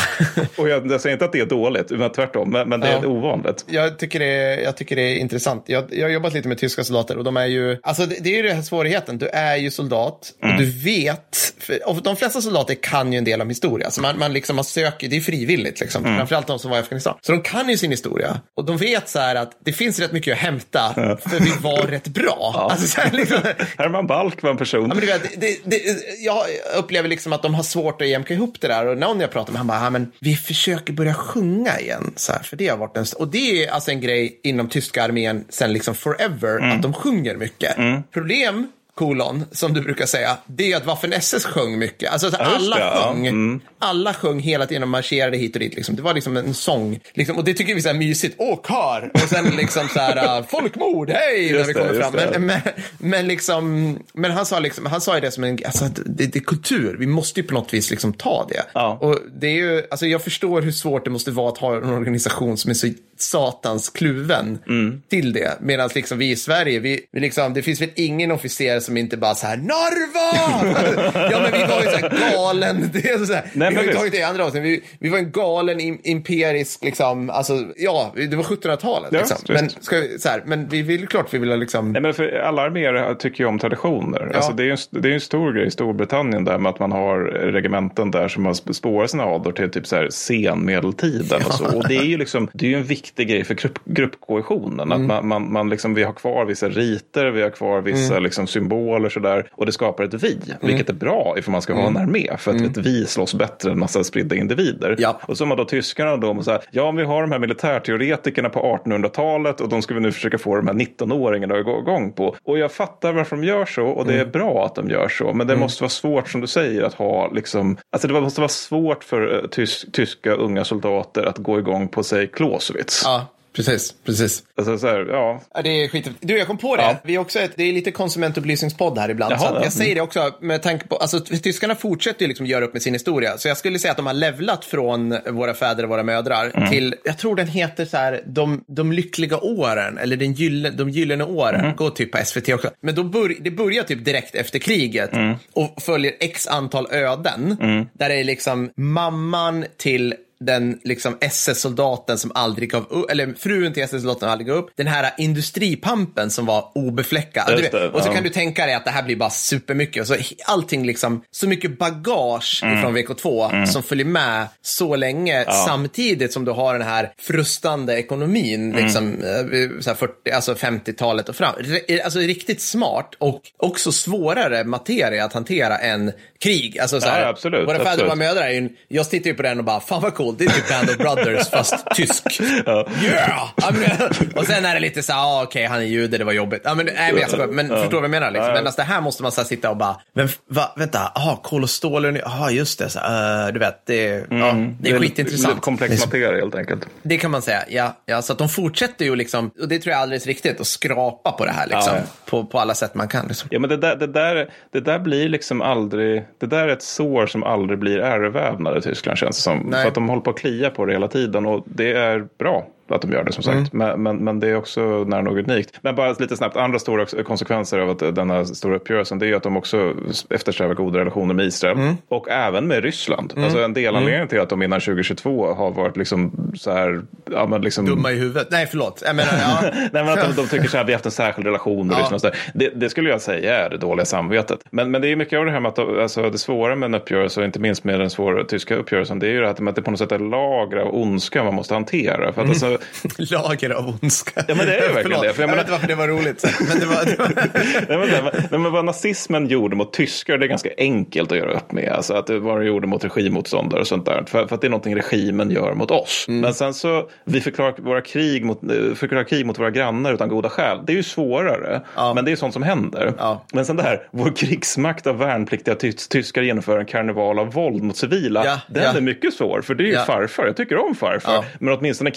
Och 0.56 0.70
jag, 0.70 0.92
jag 0.92 1.02
säger 1.02 1.14
inte 1.14 1.26
att 1.26 1.32
det 1.32 1.40
är 1.40 1.46
dåligt, 1.46 1.92
utan 1.92 2.12
tvärtom. 2.12 2.50
Men, 2.52 2.70
men 2.70 2.80
det 2.80 2.88
är 2.88 3.00
Ja. 3.02 3.08
ovanligt. 3.08 3.66
Jag 3.68 4.00
tycker, 4.00 4.20
det 4.20 4.26
är, 4.26 4.58
jag 4.64 4.78
tycker 4.78 4.96
det 4.96 5.02
är 5.02 5.16
intressant. 5.16 5.64
Jag, 5.68 5.84
jag 5.92 6.06
har 6.06 6.10
jobbat 6.10 6.34
lite 6.34 6.48
med 6.48 6.58
tyska 6.58 6.84
soldater 6.84 7.18
och 7.18 7.24
de 7.24 7.38
är 7.38 7.46
ju, 7.46 7.78
alltså 7.84 8.06
det, 8.06 8.16
det 8.24 8.30
är 8.30 8.36
ju 8.36 8.42
den 8.42 8.56
här 8.56 8.64
svårigheten. 8.64 9.18
Du 9.18 9.28
är 9.28 9.56
ju 9.56 9.72
soldat 9.72 10.32
och 10.42 10.58
du 10.58 10.66
vet, 10.66 11.54
för, 11.60 11.90
och 11.90 12.04
de 12.04 12.16
flesta 12.16 12.42
soldater 12.42 12.76
kan 12.76 13.12
ju 13.14 13.18
en 13.18 13.24
del 13.24 13.42
om 13.42 13.50
historia. 13.50 13.92
Så 13.92 14.02
man, 14.02 14.20
man 14.20 14.34
liksom 14.34 14.56
man 14.56 14.66
söker, 14.66 15.08
det 15.08 15.18
är 15.18 15.22
frivilligt 15.22 15.80
liksom. 15.80 16.04
Framförallt 16.04 16.48
de 16.48 16.60
som 16.60 16.72
var 16.72 16.78
i 16.78 16.82
Afghanistan. 16.82 17.18
Så 17.22 17.32
de 17.32 17.42
kan 17.42 17.70
ju 17.70 17.78
sin 17.78 17.92
historia 17.92 18.42
och 18.58 18.66
de 18.66 18.78
vet 18.78 19.10
så 19.10 19.20
här 19.20 19.36
att 19.36 19.52
det 19.66 19.74
finns 19.74 20.00
rätt 20.00 20.12
mycket 20.12 20.34
att 20.34 20.40
hämta 20.40 20.94
för 20.96 21.40
vi 21.44 21.52
var 21.62 21.88
rätt 21.88 22.08
bra. 22.08 22.68
Alltså, 22.72 22.88
så 22.88 23.02
här, 23.02 23.12
liksom, 23.12 23.38
Herman 23.78 24.08
Balk 24.08 24.42
var 24.42 24.50
en 24.50 24.58
person. 24.58 24.82
Ja, 24.82 24.88
men 24.88 25.00
du 25.00 25.06
vet, 25.06 25.42
det, 25.42 25.58
det, 25.66 25.82
jag 26.20 26.46
upplever 26.78 27.10
liksom 27.10 27.34
att 27.34 27.41
de 27.44 27.56
har 27.56 27.64
svårt 27.64 28.02
att 28.02 28.08
jämka 28.08 28.34
ihop 28.34 28.62
det 28.62 28.68
där. 28.68 28.88
Och 28.88 28.98
någon 28.98 29.20
jag 29.20 29.32
pratar 29.32 29.52
med, 29.52 29.58
han 29.58 29.68
bara, 29.68 29.84
ja, 29.84 29.90
men 29.90 30.12
vi 30.20 30.36
försöker 30.36 30.94
börja 30.94 31.14
sjunga 31.14 31.80
igen. 31.80 32.14
Så 32.16 32.34
här, 32.34 32.44
för 32.44 32.58
det 32.58 32.68
har 32.68 32.78
varit 32.78 32.98
en, 32.98 33.06
och 33.18 33.28
det 33.28 33.66
är 33.66 33.72
alltså 33.72 33.92
en 33.92 34.02
grej 34.02 34.40
inom 34.44 34.70
tyska 34.70 35.04
armén 35.04 35.46
sen 35.50 35.74
liksom 35.74 35.96
forever, 35.96 36.60
att 36.76 36.82
de 36.82 36.94
sjunger 36.94 37.38
mycket. 37.38 37.76
Problem, 38.12 38.72
kolon, 38.96 39.46
som 39.52 39.74
du 39.74 39.82
brukar 39.82 40.06
säga, 40.06 40.38
det 40.46 40.72
är 40.72 40.78
att 40.78 40.86
Waffen 40.86 41.14
SS 41.14 41.46
sjöng 41.46 41.80
mycket. 41.80 42.12
Alltså 42.12 42.28
just 42.28 42.40
alla 42.40 42.76
det, 42.76 42.82
ja. 42.82 43.14
sjöng. 43.14 43.62
Alla 43.80 44.14
sjöng 44.14 44.40
hela 44.40 44.66
tiden 44.68 44.84
och 44.84 44.90
marscherade 44.90 45.38
hit 45.38 45.54
och 45.56 45.60
dit. 45.60 45.76
Liksom. 45.76 45.96
Det 45.96 46.02
var 46.02 46.14
liksom 46.14 46.38
en 46.38 46.54
sång. 46.54 47.00
Liksom, 47.14 47.38
och 47.38 47.44
det 47.44 47.54
tycker 47.54 47.76
vi 47.76 47.90
är 47.90 47.94
mysigt. 47.94 48.36
Åh, 48.38 48.60
kar! 48.64 49.12
Och 49.14 49.20
sen 49.20 49.46
liksom 49.46 49.88
så 49.88 50.00
här, 50.00 50.40
uh, 50.40 50.46
folkmord, 50.48 51.10
hej! 51.10 51.52
När 51.52 51.58
vi 51.58 51.64
det, 51.64 51.74
kommer 51.74 51.94
just 51.94 52.02
fram. 52.02 52.14
det. 52.14 52.40
Men, 52.40 52.46
men, 52.46 52.62
men, 52.98 53.28
liksom, 53.28 53.98
men 54.14 54.32
han 54.32 54.46
sa, 54.46 54.60
liksom, 54.60 54.86
han 54.86 55.02
sa 55.02 55.16
ju 55.16 55.22
det 55.22 55.32
som 55.32 55.44
en, 55.44 55.60
alltså, 55.66 55.86
det, 56.06 56.26
det 56.26 56.40
är 56.40 56.44
kultur. 56.44 56.96
Vi 57.00 57.08
måste 57.08 57.40
ju 57.40 57.48
på 57.48 57.54
något 57.54 57.74
vis 57.74 57.92
liksom 57.92 58.14
ta 58.14 58.46
det. 58.50 58.64
Ja. 58.74 58.98
Och 59.02 59.20
det 59.40 59.48
är 59.48 59.56
ju, 59.56 59.84
alltså 59.92 60.06
jag 60.06 60.24
förstår 60.24 60.62
hur 60.62 60.72
svårt 60.72 61.06
det 61.06 61.12
måste 61.12 61.32
vara 61.32 61.50
att 61.50 61.58
ha 61.58 61.76
en 61.78 61.90
organisation 61.90 62.58
som 62.58 62.70
är 62.70 62.76
så 62.76 62.88
satans 63.18 63.90
kluven 63.90 64.60
Mm. 64.68 65.02
till 65.10 65.34
det. 65.34 65.58
Medan 65.62 65.90
liksom 65.96 66.18
vi 66.18 66.32
i 66.32 66.36
Sverige, 66.36 66.80
vi, 66.80 67.06
vi 67.12 67.20
liksom, 67.20 67.54
det 67.54 67.62
finns 67.62 67.82
väl 67.82 67.90
ingen 67.96 68.32
officer 68.32 68.80
som 68.80 68.91
inte 68.98 69.18
bara 69.18 69.36
så 69.36 69.48
här, 69.48 69.58
Narva! 69.58 71.32
ja 71.32 71.40
men 71.42 71.52
vi 71.52 71.66
var 71.74 71.82
ju 71.82 71.90
så 71.90 71.98
här 71.98 72.34
galen, 72.36 72.90
det 72.94 73.10
är 73.10 73.26
så 73.26 73.34
här, 73.34 73.44
Nej, 73.54 73.70
vi 73.70 73.76
har 73.76 73.84
ju 73.84 73.94
tagit 73.94 74.12
det 74.12 74.18
i 74.18 74.24
andra 74.24 74.46
avsnitt, 74.46 74.64
vi, 74.64 74.84
vi 75.00 75.10
var 75.10 75.18
en 75.18 75.32
galen 75.32 75.80
im, 75.80 76.00
imperisk, 76.04 76.84
liksom, 76.84 77.30
alltså 77.30 77.54
ja, 77.78 78.14
det 78.16 78.36
var 78.36 78.44
1700-talet. 78.44 79.10
Ja, 79.12 79.20
liksom. 79.20 79.38
men, 79.48 79.70
ska 79.70 79.96
vi, 80.00 80.20
så 80.20 80.30
här, 80.30 80.44
men 80.46 80.68
vi 80.68 80.82
vill 80.82 81.08
klart 81.08 81.34
vi 81.34 81.38
vill 81.38 81.50
ha 81.50 81.56
liksom, 81.56 81.92
Nej, 81.92 82.02
men 82.02 82.14
för 82.14 82.40
alla 82.40 82.62
arméer 82.62 83.14
tycker 83.16 83.44
ju 83.44 83.48
om 83.48 83.60
traditioner. 83.60 84.32
Alltså, 84.36 84.54
det 84.54 84.64
är 84.64 84.66
ju 84.66 84.72
en, 84.72 84.78
det 85.02 85.10
är 85.10 85.14
en 85.14 85.22
stor 85.22 85.54
grej 85.54 85.68
i 85.68 85.72
Storbritannien 85.72 86.44
där 86.44 86.58
med 86.58 86.70
att 86.70 86.80
man 86.80 86.92
har 86.92 87.20
regementen 87.52 88.12
där 88.12 88.28
som 88.28 88.46
har 88.46 88.54
sp- 88.54 88.74
spårat 88.74 89.12
sina 89.12 89.24
ador 89.24 89.52
till 89.52 89.70
typ 89.72 89.88
så 89.88 89.96
här 89.96 90.10
senmedeltiden 90.10 91.42
och 91.46 91.54
så. 91.54 91.78
Och 91.78 91.88
det 91.88 91.96
är 91.98 92.04
ju 92.04 92.18
liksom, 92.18 92.50
det 92.54 92.66
är 92.66 92.70
ju 92.70 92.76
en 92.76 92.84
viktig 92.84 93.28
grej 93.30 93.44
för 93.44 93.54
grupp, 93.54 93.80
gruppkohesionen. 93.86 94.92
Att 94.92 95.02
man, 95.02 95.28
man, 95.28 95.52
man 95.52 95.70
liksom, 95.70 95.94
vi 95.94 96.04
har 96.04 96.14
kvar 96.14 96.46
vissa 96.46 96.70
riter, 96.70 97.26
vi 97.32 97.42
har 97.42 97.50
kvar 97.50 97.82
vissa 97.82 98.20
liksom, 98.20 98.48
symboler 98.48 98.71
sådär. 99.10 99.48
Och 99.52 99.66
det 99.66 99.72
skapar 99.72 100.04
ett 100.04 100.14
vi, 100.14 100.40
vilket 100.62 100.90
är 100.90 100.94
bra 100.94 101.36
ifall 101.38 101.52
man 101.52 101.62
ska 101.62 101.74
ha 101.74 101.88
en 101.88 101.98
armé. 101.98 102.38
För 102.38 102.52
att 102.56 102.62
ett 102.62 102.78
vi 102.78 103.06
slåss 103.06 103.34
bättre 103.34 103.72
än 103.72 103.80
massa 103.80 104.04
spridda 104.04 104.36
individer. 104.36 104.96
Ja. 105.00 105.20
Och 105.22 105.38
så 105.38 105.44
har 105.44 105.48
man 105.48 105.58
då 105.58 105.66
tyskarna 105.66 106.18
då, 106.18 106.30
och 106.30 106.46
så 106.46 106.52
här, 106.52 106.62
ja 106.72 106.92
vi 106.92 107.04
har 107.04 107.22
de 107.22 107.32
här 107.32 107.40
militärteoretikerna 107.40 108.50
på 108.50 108.80
1800-talet 108.86 109.62
och 109.62 109.70
de 109.70 109.82
ska 109.82 109.94
vi 109.94 110.00
nu 110.00 110.12
försöka 110.12 110.38
få 110.38 110.56
de 110.56 110.68
här 110.68 110.74
19-åringarna 110.74 111.60
att 111.60 111.66
gå 111.66 111.80
igång 111.80 112.12
på. 112.12 112.36
Och 112.44 112.58
jag 112.58 112.72
fattar 112.72 113.14
varför 113.14 113.36
de 113.36 113.44
gör 113.44 113.66
så 113.66 113.86
och 113.86 114.06
det 114.06 114.20
är 114.20 114.26
bra 114.26 114.66
att 114.66 114.76
de 114.76 114.90
gör 114.90 115.08
så. 115.08 115.34
Men 115.34 115.48
det 115.48 115.56
måste 115.56 115.84
vara 115.84 115.90
svårt 115.90 116.30
som 116.30 116.42
du 116.42 116.48
säger 116.48 116.84
att 116.84 116.94
ha 116.94 117.32
liksom, 117.32 117.78
alltså 117.92 118.08
det 118.08 118.22
måste 118.22 118.42
vara 118.42 118.50
svårt 118.50 119.04
för 119.04 119.36
eh, 119.36 119.50
tys 119.50 119.86
tyska 119.92 120.34
unga 120.34 120.64
soldater 120.64 121.24
att 121.24 121.38
gå 121.38 121.60
igång 121.60 121.88
på 121.88 122.04
sig 122.04 122.28
Clausewitz. 122.28 123.02
ja, 123.06 123.28
precis, 123.56 123.94
precis. 124.06 124.44
Alltså 124.58 124.78
så 124.78 124.88
här, 124.88 125.06
ja. 125.10 125.42
Ja, 125.54 125.62
det 125.62 125.70
är 125.70 125.88
skit. 125.88 126.10
Du, 126.20 126.38
jag 126.38 126.48
kom 126.48 126.58
på 126.58 126.76
det. 126.76 126.82
Ja. 126.82 126.96
Vi 127.04 127.16
är 127.16 127.20
också 127.20 127.40
ett, 127.40 127.52
det 127.56 127.64
är 127.64 127.74
lite 127.74 127.92
konsumentupplysningspodd 127.92 128.98
här 128.98 129.10
ibland. 129.10 129.32
Jaha, 129.34 129.40
så 129.40 129.60
jag 129.64 129.74
säger 129.74 129.96
det 129.96 130.02
också 130.02 130.32
med 130.42 130.62
tanke 130.62 130.88
på, 130.88 130.96
alltså 130.98 131.20
tyskarna 131.20 131.76
fortsätter 131.76 132.22
ju 132.22 132.28
liksom 132.28 132.46
göra 132.46 132.66
upp 132.66 132.74
med 132.74 132.82
sin 132.82 132.94
historia. 132.94 133.38
Så 133.38 133.48
jag 133.48 133.58
skulle 133.58 133.80
säga 133.80 133.92
att 133.92 133.98
de 133.98 134.06
har 134.06 134.14
levlat 134.14 134.66
från 134.66 135.18
våra 135.30 135.54
fäder 135.54 135.84
och 135.84 135.90
våra 135.90 136.04
mödrar 136.04 136.52
Mm. 136.56 136.70
till, 136.70 136.96
jag 137.04 137.18
tror 137.18 137.36
den 137.36 137.48
heter 137.48 137.86
så 137.86 137.98
här, 137.98 138.24
de, 138.28 138.64
de 138.68 138.92
lyckliga 138.92 139.38
åren, 139.38 139.98
eller 139.98 140.18
den 140.18 140.34
gyllene, 140.34 140.76
de 140.78 140.90
gyllene 140.90 141.24
åren. 141.24 141.60
Mm. 141.66 141.76
Går 141.76 141.90
typ 141.90 142.12
på 142.12 142.26
SVT 142.26 142.50
också. 142.50 142.70
Men 142.82 142.96
då 142.96 143.04
bör, 143.04 143.36
det 143.40 143.52
börjar 143.52 143.84
typ 143.84 144.06
direkt 144.06 144.36
efter 144.36 144.60
kriget 144.60 145.14
Mm. 145.14 145.36
och 145.54 145.82
följer 145.82 146.14
x 146.20 146.48
antal 146.48 146.88
öden. 146.92 147.58
Där 147.94 148.10
det 148.10 148.16
är 148.16 148.24
liksom 148.24 148.70
mamman 148.78 149.66
till 149.78 150.14
den 150.46 150.80
liksom 150.84 151.18
SS-soldaten 151.22 152.18
som 152.18 152.32
aldrig 152.36 152.72
gav 152.72 152.86
upp, 152.90 153.12
eller 153.12 153.34
frun 153.34 153.74
till 153.74 153.84
SS-soldaten 153.84 154.20
som 154.20 154.30
aldrig 154.30 154.48
gav 154.48 154.58
upp. 154.58 154.70
Den 154.76 154.88
här 154.88 155.12
industripampen 155.18 156.30
som 156.32 156.46
var 156.46 156.72
obefläckad. 156.76 157.62
Vet, 157.62 157.74
och 157.74 158.02
så 158.02 158.10
ja. 158.10 158.14
kan 158.14 158.24
du 158.24 158.30
tänka 158.30 158.66
dig 158.66 158.76
att 158.76 158.86
det 158.86 158.92
här 158.92 159.04
blir 159.04 159.16
bara 159.16 159.30
supermycket. 159.30 160.02
Och 160.02 160.08
så 160.08 160.16
allting 160.46 160.86
liksom, 160.86 161.24
så 161.32 161.48
mycket 161.48 161.78
bagage 161.78 162.62
Mm. 162.64 162.82
från 162.82 162.98
VK2 162.98 163.66
som 163.66 163.84
följer 163.84 164.06
med 164.06 164.48
så 164.62 164.96
länge 164.96 165.46
samtidigt 165.68 166.34
som 166.34 166.46
du 166.46 166.52
har 166.52 166.74
den 166.74 166.88
här 166.88 167.14
frustande 167.20 167.94
ekonomin, 168.00 168.72
Mm. 168.72 168.84
liksom, 168.84 169.08
eh, 169.14 169.82
så 169.82 169.90
här 169.90 169.96
40, 169.96 170.32
alltså 170.32 170.56
50-talet 170.56 171.30
och 171.30 171.36
fram. 171.36 171.56
Alltså 172.04 172.20
riktigt 172.20 172.62
smart 172.62 173.16
och 173.18 173.42
också 173.58 173.92
svårare 173.92 174.64
materia 174.64 175.26
att 175.26 175.34
hantera 175.34 175.78
än 175.78 176.12
krig. 176.40 176.80
Alltså, 176.80 177.02
så 177.02 177.08
här, 177.10 177.22
Ja, 177.22 177.28
absolut, 177.28 177.68
Våra 177.68 177.84
fäder 177.84 178.12
och 178.12 178.18
mödrar 178.18 178.70
jag 178.88 179.10
tittar 179.10 179.30
ju 179.30 179.34
på 179.36 179.42
den 179.44 179.58
och 179.60 179.66
bara, 179.66 179.80
fan 179.80 180.02
vad 180.02 180.14
coolt. 180.14 180.31
Coolt. 180.38 180.40
Det 180.40 180.46
är 180.46 180.50
typ 180.50 180.70
Band 180.70 180.90
of 180.90 180.98
Brothers 180.98 181.50
fast 181.50 181.86
tysk. 181.96 182.42
Yeah! 182.42 183.50
Ja, 183.56 183.72
men, 183.72 184.32
och 184.36 184.46
sen 184.46 184.66
är 184.66 184.74
det 184.74 184.80
lite 184.80 185.04
så 185.04 185.14
här, 185.14 185.20
ah, 185.20 185.44
okej, 185.44 185.66
han 185.66 185.80
är 185.80 185.86
jude, 185.86 186.18
det 186.18 186.24
var 186.24 186.34
jobbigt. 186.34 186.62
Ja, 186.64 186.74
men, 186.76 186.86
nej, 186.86 187.12
men, 187.12 187.22
jag 187.22 187.30
skojar, 187.30 187.48
men 187.48 187.68
förstår 187.68 187.90
du 187.90 187.96
vad 187.96 188.04
jag 188.04 188.12
menar? 188.12 188.32
Liksom. 188.32 188.54
Men 188.54 188.66
alltså, 188.66 188.82
det 188.82 188.88
här 188.88 189.02
måste 189.02 189.24
man 189.24 189.32
så 189.32 189.42
här, 189.42 189.48
sitta 189.48 189.70
och 189.70 189.78
bara, 189.78 189.96
men, 190.14 190.30
va, 190.50 190.74
vänta, 190.76 191.12
ah, 191.16 191.36
kol 191.36 191.64
och 191.64 191.70
stål, 191.70 192.20
ja 192.26 192.52
just 192.52 192.80
det, 192.80 192.90
så, 192.90 193.00
här, 193.00 193.48
uh, 193.48 193.54
du 193.54 193.60
vet, 193.60 193.86
det, 193.86 194.26
ja, 194.30 194.56
det 194.80 194.90
är 194.90 195.00
skitintressant. 195.00 195.50
Lite 195.50 195.62
komplex 195.62 196.06
materia 196.06 196.32
helt 196.32 196.56
enkelt. 196.56 196.86
Det 197.04 197.18
kan 197.18 197.32
man 197.32 197.42
säga, 197.42 197.64
ja. 197.70 197.98
ja. 198.06 198.22
Så 198.22 198.34
att 198.34 198.40
de 198.40 198.50
fortsätter 198.50 199.06
ju, 199.06 199.16
liksom, 199.16 199.52
och 199.62 199.68
det 199.68 199.80
tror 199.80 199.92
jag 199.92 199.98
är 199.98 200.04
alldeles 200.04 200.26
riktigt, 200.28 200.62
att 200.62 200.68
skrapa 200.68 201.32
på 201.32 201.46
det 201.46 201.52
här 201.52 201.68
liksom, 201.68 201.94
Ja. 201.96 202.02
på, 202.26 202.46
på 202.46 202.60
alla 202.60 202.76
sätt 202.76 202.96
man 202.96 203.08
kan. 203.08 203.28
Liksom. 203.28 203.50
Ja, 203.52 203.60
men 203.60 203.70
det 203.70 203.78
där, 203.78 203.96
det, 203.96 204.08
där, 204.08 204.50
det 204.72 204.80
där 204.80 205.00
blir 205.00 205.30
liksom 205.30 205.62
aldrig, 205.62 206.24
det 206.40 206.46
där 206.46 206.68
är 206.68 206.74
ett 206.74 206.84
sår 206.84 207.26
som 207.28 207.44
aldrig 207.44 207.80
blir 207.80 208.00
ärrvävnad 208.00 208.78
i 208.78 208.82
Tyskland 208.82 209.18
känns 209.18 209.36
det 209.36 209.42
som. 209.42 209.58
Nej. 209.60 209.82
För 209.82 209.88
att 209.88 209.96
de 209.96 210.04
håller 210.22 210.24
på 210.24 210.30
att 210.30 210.40
klia 210.40 210.70
på 210.70 210.86
det 210.86 210.94
hela 210.94 211.08
tiden 211.08 211.46
och 211.46 211.64
det 211.66 211.92
är 211.92 212.28
bra 212.38 212.68
att 212.94 213.02
de 213.02 213.12
gör 213.12 213.24
det 213.24 213.32
som 213.32 213.44
sagt. 213.44 213.74
Mm. 213.74 213.88
Men, 213.88 214.04
men, 214.04 214.18
men 214.18 214.40
det 214.40 214.48
är 214.48 214.56
också 214.56 214.82
nära 215.08 215.22
nog 215.22 215.38
unikt. 215.40 215.80
Men 215.82 215.96
bara 215.96 216.12
lite 216.20 216.38
snabbt, 216.38 216.58
andra 216.58 216.80
stora 216.80 217.06
konsekvenser 217.24 217.80
av 217.80 217.90
att 217.90 218.00
den 218.16 218.30
här 218.30 218.44
stora 218.44 218.76
uppgörelsen 218.76 219.20
det 219.20 219.26
är 219.26 219.28
ju 219.28 219.36
att 219.36 219.44
de 219.44 219.58
också 219.58 219.94
eftersträvar 220.30 220.74
goda 220.74 221.00
relationer 221.00 221.34
med 221.34 221.46
Israel 221.46 221.78
Mm. 221.78 221.96
och 222.08 222.30
även 222.30 222.68
med 222.68 222.84
Ryssland. 222.84 223.34
Alltså 223.38 223.64
en 223.64 223.74
delanledning 223.74 224.28
till 224.28 224.40
att 224.40 224.50
de 224.50 224.62
innan 224.64 224.80
2022 224.80 225.54
har 225.54 225.72
varit 225.72 225.98
liksom 225.98 226.52
så 226.56 226.72
här, 226.72 227.02
ja 227.32 227.48
men 227.48 227.62
liksom 227.62 227.86
Dumma 227.86 228.12
i 228.12 228.16
huvudet. 228.20 228.48
Nej, 228.52 228.68
förlåt. 228.68 229.04
Jag 229.06 229.16
menar, 229.16 229.32
ja. 229.40 229.58
Nej, 229.92 230.04
men 230.04 230.10
att 230.10 230.36
de, 230.36 230.42
de 230.42 230.48
tycker 230.48 230.68
så 230.68 230.78
här, 230.78 230.84
vi 230.86 230.92
har 230.92 230.98
haft 230.98 231.06
en 231.06 231.12
särskild 231.12 231.48
relation 231.48 231.88
med 231.88 231.96
Ja. 231.96 232.00
Ryssland. 232.02 232.26
och. 232.26 232.32
Det, 232.54 232.70
det 232.76 232.90
skulle 232.90 233.10
jag 233.10 233.22
säga 233.22 233.66
är 233.66 233.70
det 233.70 233.78
dåliga 233.78 234.06
samvetet. 234.06 234.60
Men, 234.70 234.92
men 234.92 235.02
det 235.02 235.08
är 235.08 235.16
mycket 235.16 235.40
av 235.40 235.46
det 235.46 235.52
här 235.52 235.60
med 235.60 235.70
att 235.70 235.80
alltså, 235.80 236.30
det 236.30 236.38
svåra 236.38 236.76
med 236.76 236.88
en 236.88 236.96
uppgörelse, 236.96 237.40
och 237.40 237.46
inte 237.46 237.60
minst 237.60 237.84
med 237.84 238.00
den 238.00 238.10
svåra 238.10 238.44
tyska 238.44 238.76
uppgörelsen, 238.76 239.20
det 239.20 239.28
är 239.28 239.32
ju 239.32 239.40
det 239.40 239.46
här 239.46 239.70
att 239.70 239.76
det 239.76 239.82
på 239.82 239.92
något 239.92 240.00
sätt 240.00 240.12
är 240.12 240.20
lager 240.20 240.78
av 240.78 240.96
ondska 240.96 241.44
man 241.44 241.54
måste 241.54 241.74
hantera. 241.74 242.34
För 242.34 242.42
att 242.42 242.50
alltså, 242.50 242.78
Lager 243.18 243.70
av 243.70 243.98
ondska. 244.02 244.44
Ja, 244.48 244.56
men 244.56 244.66
det 244.66 244.78
är 244.78 244.88
ju 244.88 244.94
verkligen 244.94 245.22
det, 245.22 245.34
för 245.34 245.44
jag 245.44 245.50
jag, 245.50 245.56
menar- 245.56 245.56
vet 245.56 245.62
inte 245.62 245.72
varför 245.72 245.88
det 245.88 245.96
var 245.96 246.08
roligt. 246.08 246.46
Men 246.70 246.80
det 246.80 246.86
var, 246.86 247.06
det 247.06 247.18
var... 247.18 247.32
Nej, 247.98 248.50
men, 248.52 248.62
nej, 248.62 248.72
vad 248.72 248.86
nazismen 248.86 249.48
gjorde 249.48 249.76
mot 249.76 249.94
tyskar, 249.94 250.38
det 250.38 250.46
är 250.46 250.48
ganska 250.48 250.70
enkelt 250.78 251.32
att 251.32 251.38
göra 251.38 251.52
upp 251.54 251.72
med. 251.72 251.90
Alltså 251.90 252.14
att 252.14 252.28
det, 252.28 252.40
vad 252.40 252.58
de 252.60 252.66
gjorde 252.66 252.88
mot 252.88 253.04
regimmotståndare 253.04 253.80
och 253.82 253.88
sånt 253.88 254.06
där. 254.06 254.24
För, 254.28 254.48
för 254.48 254.56
att 254.56 254.62
det 254.62 254.68
är 254.68 254.70
någonting 254.70 254.96
regimen 254.96 255.52
gör 255.52 255.74
mot 255.74 255.92
oss. 255.92 256.26
Mm. 256.28 256.42
Men 256.42 256.54
sen 256.54 256.74
så, 256.74 257.10
vi 257.26 257.42
förklarar, 257.42 257.74
våra 257.78 258.02
krig 258.02 258.46
mot, 258.46 258.60
förklarar 258.96 259.24
krig 259.24 259.46
mot 259.46 259.60
våra 259.60 259.70
grannar 259.72 260.14
utan 260.14 260.30
goda 260.30 260.50
skäl. 260.50 260.78
Det 260.88 260.94
är 260.94 260.98
ju 260.98 261.04
svårare, 261.04 261.82
Ja. 261.96 262.14
men 262.14 262.26
det 262.26 262.32
är 262.32 262.36
sånt 262.36 262.54
som 262.54 262.64
händer. 262.64 263.14
Ja. 263.18 263.46
Men 263.54 263.66
sen 263.66 263.76
det 263.76 263.84
här, 263.84 264.08
vår 264.12 264.36
krigsmakt 264.36 265.08
av 265.08 265.18
värnpliktiga 265.18 265.76
ty 265.76 265.92
tyskar 265.92 266.42
genomför 266.42 266.80
en 266.80 266.86
karneval 266.86 267.40
av 267.40 267.52
våld 267.54 267.84
mot 267.84 267.98
civila. 267.98 268.46
Ja, 268.46 268.60
den 268.68 268.96
är 268.96 269.02
mycket 269.02 269.34
svår, 269.34 269.62
för 269.62 269.76
det 269.76 269.84
är 269.84 269.88
ju 269.88 269.98
farfar. 269.98 270.46
Jag 270.46 270.56
tycker 270.58 270.78
om 270.78 270.96
farfar. 270.96 271.46
Men 271.60 271.74
åtminstone 271.74 272.12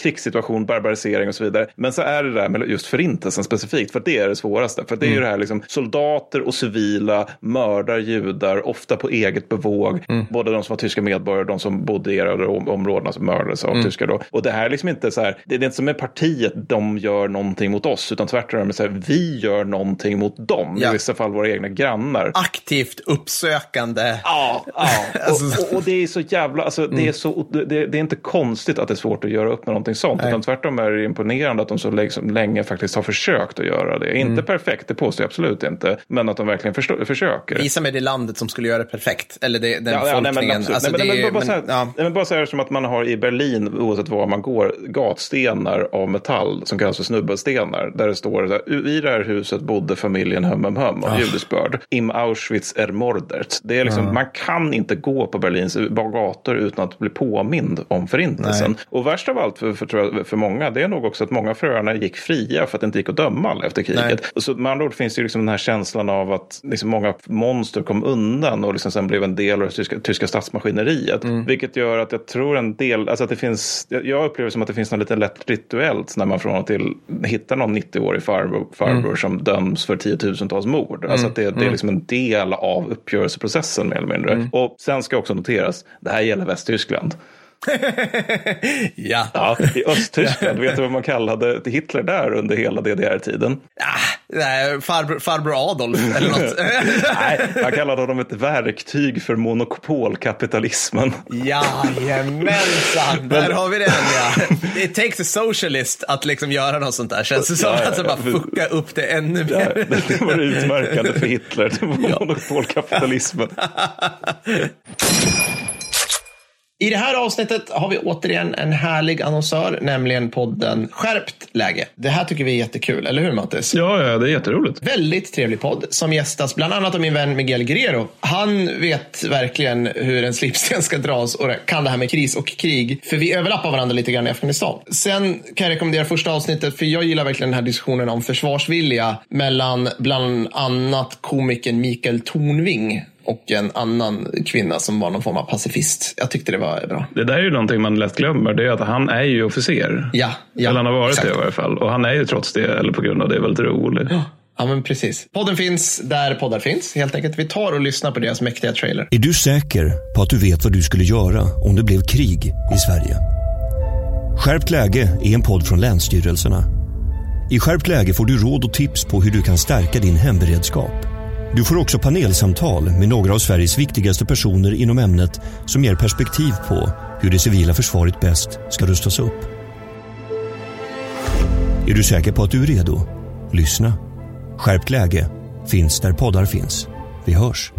krigssituation, 0.54 0.66
barbarisering 0.66 1.28
och 1.28 1.34
så 1.34 1.44
vidare. 1.44 1.66
Men 1.76 1.92
så 1.92 2.02
är 2.02 2.22
det 2.24 2.32
där 2.32 2.48
med 2.48 2.68
just 2.70 2.86
förintelsen 2.86 3.44
specifikt, 3.44 3.92
för 3.92 4.02
det 4.04 4.18
är 4.18 4.28
det 4.28 4.36
svåraste. 4.36 4.84
För 4.88 4.96
det 4.96 5.06
är 5.06 5.08
Mm. 5.08 5.14
ju 5.18 5.20
det 5.24 5.30
här 5.30 5.38
liksom, 5.38 5.62
soldater 5.66 6.40
och 6.40 6.54
civila 6.54 7.28
mördar 7.40 7.98
judar, 7.98 8.68
ofta 8.68 8.96
på 8.96 9.08
eget 9.10 9.48
bevåg. 9.48 10.00
Mm. 10.08 10.24
Både 10.30 10.52
de 10.52 10.62
som 10.62 10.72
var 10.74 10.78
tyska 10.78 11.02
medborgare 11.02 11.40
och 11.40 11.46
de 11.46 11.58
som 11.58 11.84
bodde 11.84 12.12
i 12.12 12.16
era 12.16 12.48
om- 12.48 12.68
områdena 12.68 13.12
som 13.12 13.24
mördades 13.26 13.64
av 13.64 13.70
Mm. 13.70 13.84
tyskar 13.84 14.06
då. 14.06 14.20
Och 14.30 14.42
det 14.42 14.50
här 14.50 14.66
är 14.66 14.70
liksom 14.70 14.88
inte 14.88 15.10
så 15.10 15.20
här, 15.20 15.36
det 15.44 15.54
är 15.54 15.62
inte 15.64 15.76
som 15.76 15.84
med 15.84 15.98
partiet, 15.98 16.52
de 16.68 16.98
gör 16.98 17.28
någonting 17.28 17.70
mot 17.70 17.86
oss, 17.86 18.12
utan 18.12 18.26
tvärtom, 18.26 18.72
så 18.72 18.82
här, 18.82 19.02
vi 19.06 19.38
gör 19.40 19.64
någonting 19.64 20.18
mot 20.18 20.48
dem. 20.48 20.78
Ja. 20.80 20.88
I 20.88 20.92
vissa 20.92 21.14
fall 21.14 21.30
våra 21.32 21.48
egna 21.48 21.68
grannar. 21.68 22.30
Aktivt 22.34 23.00
uppsökande. 23.06 24.16
Ja, 24.24 24.64
ja. 24.74 24.88
Alltså- 25.26 25.62
Och, 25.62 25.68
och, 25.72 25.76
och 25.76 25.82
det 25.84 26.02
är 26.02 26.06
så 26.06 26.20
jävla, 26.20 26.62
alltså, 26.62 26.86
det, 26.86 27.08
är 27.08 27.12
så, 27.12 27.46
det, 27.52 27.64
det 27.64 27.98
är 27.98 28.00
inte 28.00 28.16
konstigt 28.16 28.78
att 28.78 28.88
det 28.88 28.94
är 28.94 28.96
svårt 28.96 29.24
att 29.24 29.30
göra 29.30 29.52
upp 29.52 29.66
med 29.66 29.72
någonting 29.72 29.94
sånt. 29.94 30.22
Nej. 30.34 30.40
Utan 30.40 30.42
tvärtom 30.42 30.78
är 30.78 30.90
det 30.90 31.04
imponerande 31.04 31.62
att 31.62 31.68
de 31.68 31.78
så 31.78 31.90
liksom 31.90 32.30
länge 32.30 32.64
faktiskt 32.64 32.94
har 32.94 33.02
försökt 33.02 33.60
att 33.60 33.66
göra 33.66 33.98
det. 33.98 34.16
Inte 34.16 34.32
Mm. 34.32 34.44
perfekt, 34.44 34.88
det 34.88 34.94
påstår 34.94 35.24
jag 35.24 35.28
absolut 35.28 35.62
inte. 35.62 35.98
Men 36.08 36.28
att 36.28 36.36
de 36.36 36.46
verkligen 36.46 36.74
förstå, 36.74 37.04
försöker. 37.04 37.58
Visa 37.58 37.80
mig 37.80 37.92
det 37.92 38.00
landet 38.00 38.36
som 38.38 38.48
skulle 38.48 38.68
göra 38.68 38.78
det 38.78 38.84
perfekt. 38.84 39.38
Eller 39.40 39.58
det, 39.58 39.78
den 39.78 39.94
Ja, 39.94 40.20
nej, 40.20 40.32
folkningen. 40.32 40.56
Alltså, 40.56 40.90
nej, 40.90 41.06
men, 41.06 41.16
nej, 41.16 41.30
bara, 41.30 42.24
så 42.24 42.34
här, 42.34 42.38
nej, 42.38 42.46
som 42.46 42.60
att 42.60 42.70
man 42.70 42.84
har 42.84 43.04
i 43.04 43.16
Berlin, 43.16 43.78
oavsett 43.78 44.08
var 44.08 44.26
man 44.26 44.42
går, 44.42 44.74
gatstenar 44.86 45.88
av 45.92 46.08
metall 46.08 46.62
som 46.66 46.78
kallas 46.78 46.96
för 46.96 47.04
snubbelstenar. 47.04 47.92
Där 47.94 48.08
det 48.08 48.14
står 48.14 48.42
här, 48.42 48.88
i 48.88 49.00
det 49.00 49.10
här 49.10 49.24
huset 49.24 49.60
bodde 49.60 49.96
familjen 49.96 50.44
Höm 50.44 50.64
Höm 50.64 50.76
Höm 50.76 51.04
av 51.04 51.20
judesbörd. 51.20 51.80
Im 51.90 52.10
Auschwitz 52.10 52.74
är 52.76 52.88
mordet. 52.88 53.60
Det 53.62 53.78
är 53.80 53.84
liksom, 53.84 54.14
Man 54.14 54.26
kan 54.46 54.74
inte 54.74 54.94
gå 54.94 55.26
på 55.26 55.38
Berlins 55.38 55.76
gator 56.12 56.56
utan 56.56 56.84
att 56.84 56.98
bli 56.98 57.10
påmind 57.10 57.80
om 57.88 58.08
förintelsen. 58.08 58.76
Och 58.88 59.06
värst 59.06 59.28
av 59.28 59.38
allt 59.38 59.58
för, 59.58 59.72
för, 59.72 60.23
för 60.24 60.36
många, 60.36 60.70
det 60.70 60.82
är 60.82 60.88
nog 60.88 61.04
också 61.04 61.24
att 61.24 61.30
många 61.30 61.50
av 61.50 61.54
förarna 61.54 61.94
gick 61.94 62.16
fria 62.16 62.66
för 62.66 62.76
att 62.76 62.80
det 62.80 62.84
inte 62.84 62.98
gick 62.98 63.08
att 63.08 63.16
döma 63.16 63.50
alla 63.50 63.66
efter 63.66 63.82
kriget. 63.82 64.04
Nej. 64.34 64.42
Så 64.42 64.54
med 64.54 64.72
andra 64.72 64.84
ord 64.84 64.94
finns 64.94 65.14
det 65.14 65.18
ju 65.18 65.22
liksom 65.22 65.40
den 65.40 65.48
här 65.48 65.58
känslan 65.58 66.08
av 66.08 66.32
att 66.32 66.60
liksom 66.62 66.90
många 66.90 67.14
monster 67.26 67.82
kom 67.82 68.04
undan 68.04 68.64
och 68.64 68.72
liksom 68.72 68.92
sen 68.92 69.06
blev 69.06 69.24
en 69.24 69.34
del 69.34 69.62
av 69.62 69.68
det 69.68 69.74
tyska, 69.74 70.00
tyska 70.00 70.26
statsmaskineriet. 70.26 71.24
Mm. 71.24 71.44
Vilket 71.44 71.76
gör 71.76 71.98
att 71.98 72.12
jag 72.12 72.26
tror 72.26 72.56
en 72.56 72.76
del, 72.76 73.08
alltså 73.08 73.24
att 73.24 73.30
det 73.30 73.36
finns, 73.36 73.86
jag 73.88 74.24
upplever 74.24 74.50
som 74.50 74.62
att 74.62 74.68
det 74.68 74.74
finns 74.74 74.90
något 74.90 75.00
lite 75.00 75.16
lätt 75.16 75.50
rituellt 75.50 76.16
när 76.16 76.26
man 76.26 76.40
från 76.40 76.56
och 76.56 76.66
till 76.66 76.94
hittar 77.24 77.56
någon 77.56 77.76
90-årig 77.78 78.22
farbror, 78.22 78.66
farbror 78.72 79.04
Mm. 79.04 79.16
som 79.16 79.42
döms 79.44 79.86
för 79.86 79.96
tiotusentals 79.96 80.66
mord. 80.66 81.04
Alltså 81.04 81.26
att 81.26 81.34
det, 81.34 81.50
det 81.50 81.66
är 81.66 81.70
liksom 81.70 81.88
en 81.88 82.04
del 82.04 82.52
av 82.52 82.90
uppgörelseprocessen 82.90 83.88
mer 83.88 83.96
eller 83.96 84.06
mindre. 84.06 84.32
Mm. 84.32 84.48
Och 84.52 84.76
sen 84.78 85.02
ska 85.02 85.16
också 85.16 85.34
noteras, 85.34 85.84
det 86.00 86.10
här 86.10 86.20
gäller 86.20 86.44
Västtyskland. 86.44 87.14
ja. 88.94 89.26
Ja, 89.34 89.56
I 89.74 89.84
Östtyskland, 89.86 90.58
vet 90.58 90.76
du 90.76 90.82
vad 90.82 90.90
man 90.90 91.02
kallade 91.02 91.60
Hitler 91.70 92.02
där 92.02 92.32
under 92.34 92.56
hela 92.56 92.80
DDR-tiden? 92.80 93.60
Ah, 93.80 93.98
nej, 94.32 94.80
farbror, 94.80 95.18
farbror 95.18 95.70
Adolf 95.70 96.16
eller 96.16 96.28
något. 96.28 96.54
Nej, 97.20 97.40
han 97.62 97.72
kallade 97.72 98.00
honom 98.02 98.18
ett 98.18 98.32
verktyg 98.32 99.22
för 99.22 99.36
monopolkapitalismen. 99.36 101.12
Jajamensan, 101.30 103.28
där 103.28 103.50
har 103.50 103.68
vi 103.68 103.78
den 103.78 103.90
ja. 104.14 104.32
It 104.82 104.94
takes 104.94 105.20
a 105.20 105.24
socialist 105.24 106.04
att 106.08 106.24
liksom 106.24 106.52
göra 106.52 106.78
något 106.78 106.94
sånt 106.94 107.10
där. 107.10 107.24
Känns 107.24 107.48
det 107.48 107.56
som 107.56 107.70
Ja, 107.70 107.78
ja, 107.82 107.88
att 107.90 107.98
ja. 107.98 108.04
bara 108.04 108.16
fucka 108.16 108.66
upp 108.66 108.94
det 108.94 109.02
ännu 109.02 109.46
Ja, 109.50 109.58
mer. 109.58 109.86
det 110.08 110.20
var 110.20 110.38
utmärkande 110.38 111.12
för 111.12 111.26
Hitler, 111.26 111.72
det 111.80 111.86
var 111.86 111.96
monopolkapitalismen. 112.20 113.48
I 116.78 116.90
det 116.90 116.96
här 116.96 117.14
avsnittet 117.14 117.70
har 117.70 117.88
vi 117.88 117.98
återigen 117.98 118.54
en 118.54 118.72
härlig 118.72 119.22
annonsör, 119.22 119.78
nämligen 119.82 120.30
podden 120.30 120.88
Skärpt 120.92 121.48
läge. 121.52 121.86
Det 121.94 122.08
här 122.08 122.24
tycker 122.24 122.44
vi 122.44 122.52
är 122.52 122.56
jättekul, 122.56 123.06
eller 123.06 123.22
hur 123.22 123.32
Mattis? 123.32 123.74
Ja, 123.74 124.02
ja, 124.02 124.18
det 124.18 124.26
är 124.26 124.30
jätteroligt. 124.30 124.82
Väldigt 124.82 125.32
trevlig 125.32 125.60
podd 125.60 125.84
som 125.90 126.12
gästas 126.12 126.54
bland 126.54 126.72
annat 126.72 126.94
av 126.94 127.00
min 127.00 127.14
vän 127.14 127.36
Miguel 127.36 127.64
Guerrero. 127.64 128.08
Han 128.20 128.80
vet 128.80 129.24
verkligen 129.24 129.86
hur 129.86 130.24
en 130.24 130.34
slipsten 130.34 130.82
ska 130.82 130.98
dras 130.98 131.34
och 131.34 131.50
kan 131.66 131.84
det 131.84 131.90
här 131.90 131.96
med 131.96 132.10
kris 132.10 132.36
och 132.36 132.46
krig. 132.46 133.00
För 133.04 133.16
vi 133.16 133.32
överlappar 133.32 133.70
varandra 133.70 133.94
lite 133.94 134.12
grann 134.12 134.26
i 134.26 134.30
Afghanistan. 134.30 134.80
Sen 134.90 135.42
kan 135.54 135.66
jag 135.66 135.74
rekommendera 135.74 136.04
första 136.04 136.32
avsnittet 136.32 136.78
för 136.78 136.86
jag 136.86 137.04
gillar 137.04 137.24
verkligen 137.24 137.50
den 137.50 137.54
här 137.54 137.62
diskussionen 137.62 138.08
om 138.08 138.22
försvarsvilja 138.22 139.16
mellan 139.28 139.88
bland 139.98 140.48
annat 140.52 141.18
komikern 141.20 141.80
Mikael 141.80 142.20
Tornving 142.20 143.02
och 143.24 143.50
en 143.50 143.70
annan 143.74 144.28
kvinna 144.46 144.78
som 144.78 145.00
var 145.00 145.10
någon 145.10 145.22
form 145.22 145.36
av 145.36 145.50
pacifist. 145.50 146.14
Jag 146.16 146.30
tyckte 146.30 146.52
det 146.52 146.58
var 146.58 146.86
bra. 146.88 147.06
Det 147.14 147.24
där 147.24 147.34
är 147.34 147.42
ju 147.42 147.50
någonting 147.50 147.80
man 147.80 147.98
lätt 147.98 148.16
glömmer, 148.16 148.54
det 148.54 148.64
är 148.64 148.70
att 148.70 148.80
han 148.80 149.08
är 149.08 149.22
ju 149.22 149.44
officer. 149.44 150.10
Ja, 150.12 150.30
ja, 150.52 150.70
eller 150.70 150.76
han 150.76 150.86
har 150.86 150.92
varit 150.92 151.10
exakt. 151.10 151.28
det 151.28 151.34
i 151.34 151.38
varje 151.38 151.52
fall. 151.52 151.78
Och 151.78 151.90
han 151.90 152.04
är 152.04 152.12
ju 152.12 152.26
trots 152.26 152.52
det, 152.52 152.78
eller 152.78 152.92
på 152.92 153.02
grund 153.02 153.22
av 153.22 153.28
det, 153.28 153.40
väldigt 153.40 153.60
rolig. 153.60 154.06
Ja, 154.58 154.66
men 154.66 154.82
precis. 154.82 155.26
Podden 155.32 155.56
finns 155.56 156.00
där 156.04 156.34
poddar 156.34 156.58
finns, 156.58 156.94
helt 156.94 157.14
enkelt. 157.14 157.38
Vi 157.38 157.44
tar 157.44 157.72
och 157.72 157.80
lyssnar 157.80 158.10
på 158.10 158.20
deras 158.20 158.40
mäktiga 158.40 158.72
trailer. 158.72 159.08
Är 159.10 159.18
du 159.18 159.34
säker 159.34 160.14
på 160.16 160.22
att 160.22 160.30
du 160.30 160.38
vet 160.38 160.64
vad 160.64 160.72
du 160.72 160.82
skulle 160.82 161.04
göra 161.04 161.42
om 161.42 161.76
det 161.76 161.82
blev 161.82 162.00
krig 162.00 162.46
i 162.74 162.78
Sverige? 162.78 163.16
Skärpt 164.38 164.70
läge 164.70 165.18
är 165.22 165.34
en 165.34 165.42
podd 165.42 165.66
från 165.66 165.80
Länsstyrelserna. 165.80 166.64
I 167.50 167.60
Skärpt 167.60 167.88
läge 167.88 168.14
får 168.14 168.26
du 168.26 168.38
råd 168.38 168.64
och 168.64 168.72
tips 168.72 169.04
på 169.04 169.22
hur 169.22 169.30
du 169.30 169.42
kan 169.42 169.58
stärka 169.58 169.98
din 170.00 170.16
hemberedskap. 170.16 171.13
Du 171.56 171.64
får 171.64 171.76
också 171.76 171.98
panelsamtal 171.98 172.90
med 172.90 173.08
några 173.08 173.34
av 173.34 173.38
Sveriges 173.38 173.78
viktigaste 173.78 174.24
personer 174.24 174.74
inom 174.74 174.98
ämnet 174.98 175.40
som 175.66 175.84
ger 175.84 175.94
perspektiv 175.94 176.52
på 176.68 176.92
hur 177.20 177.30
det 177.30 177.38
civila 177.38 177.74
försvaret 177.74 178.20
bäst 178.20 178.58
ska 178.70 178.86
rustas 178.86 179.18
upp. 179.18 179.44
Är 181.86 181.94
du 181.94 182.02
säker 182.02 182.32
på 182.32 182.42
att 182.42 182.50
du 182.50 182.62
är 182.62 182.66
redo? 182.66 183.00
Lyssna. 183.52 183.92
Skärpt 184.58 184.90
läge 184.90 185.30
finns 185.66 186.00
där 186.00 186.12
poddar 186.12 186.44
finns. 186.44 186.88
Vi 187.24 187.32
hörs. 187.32 187.72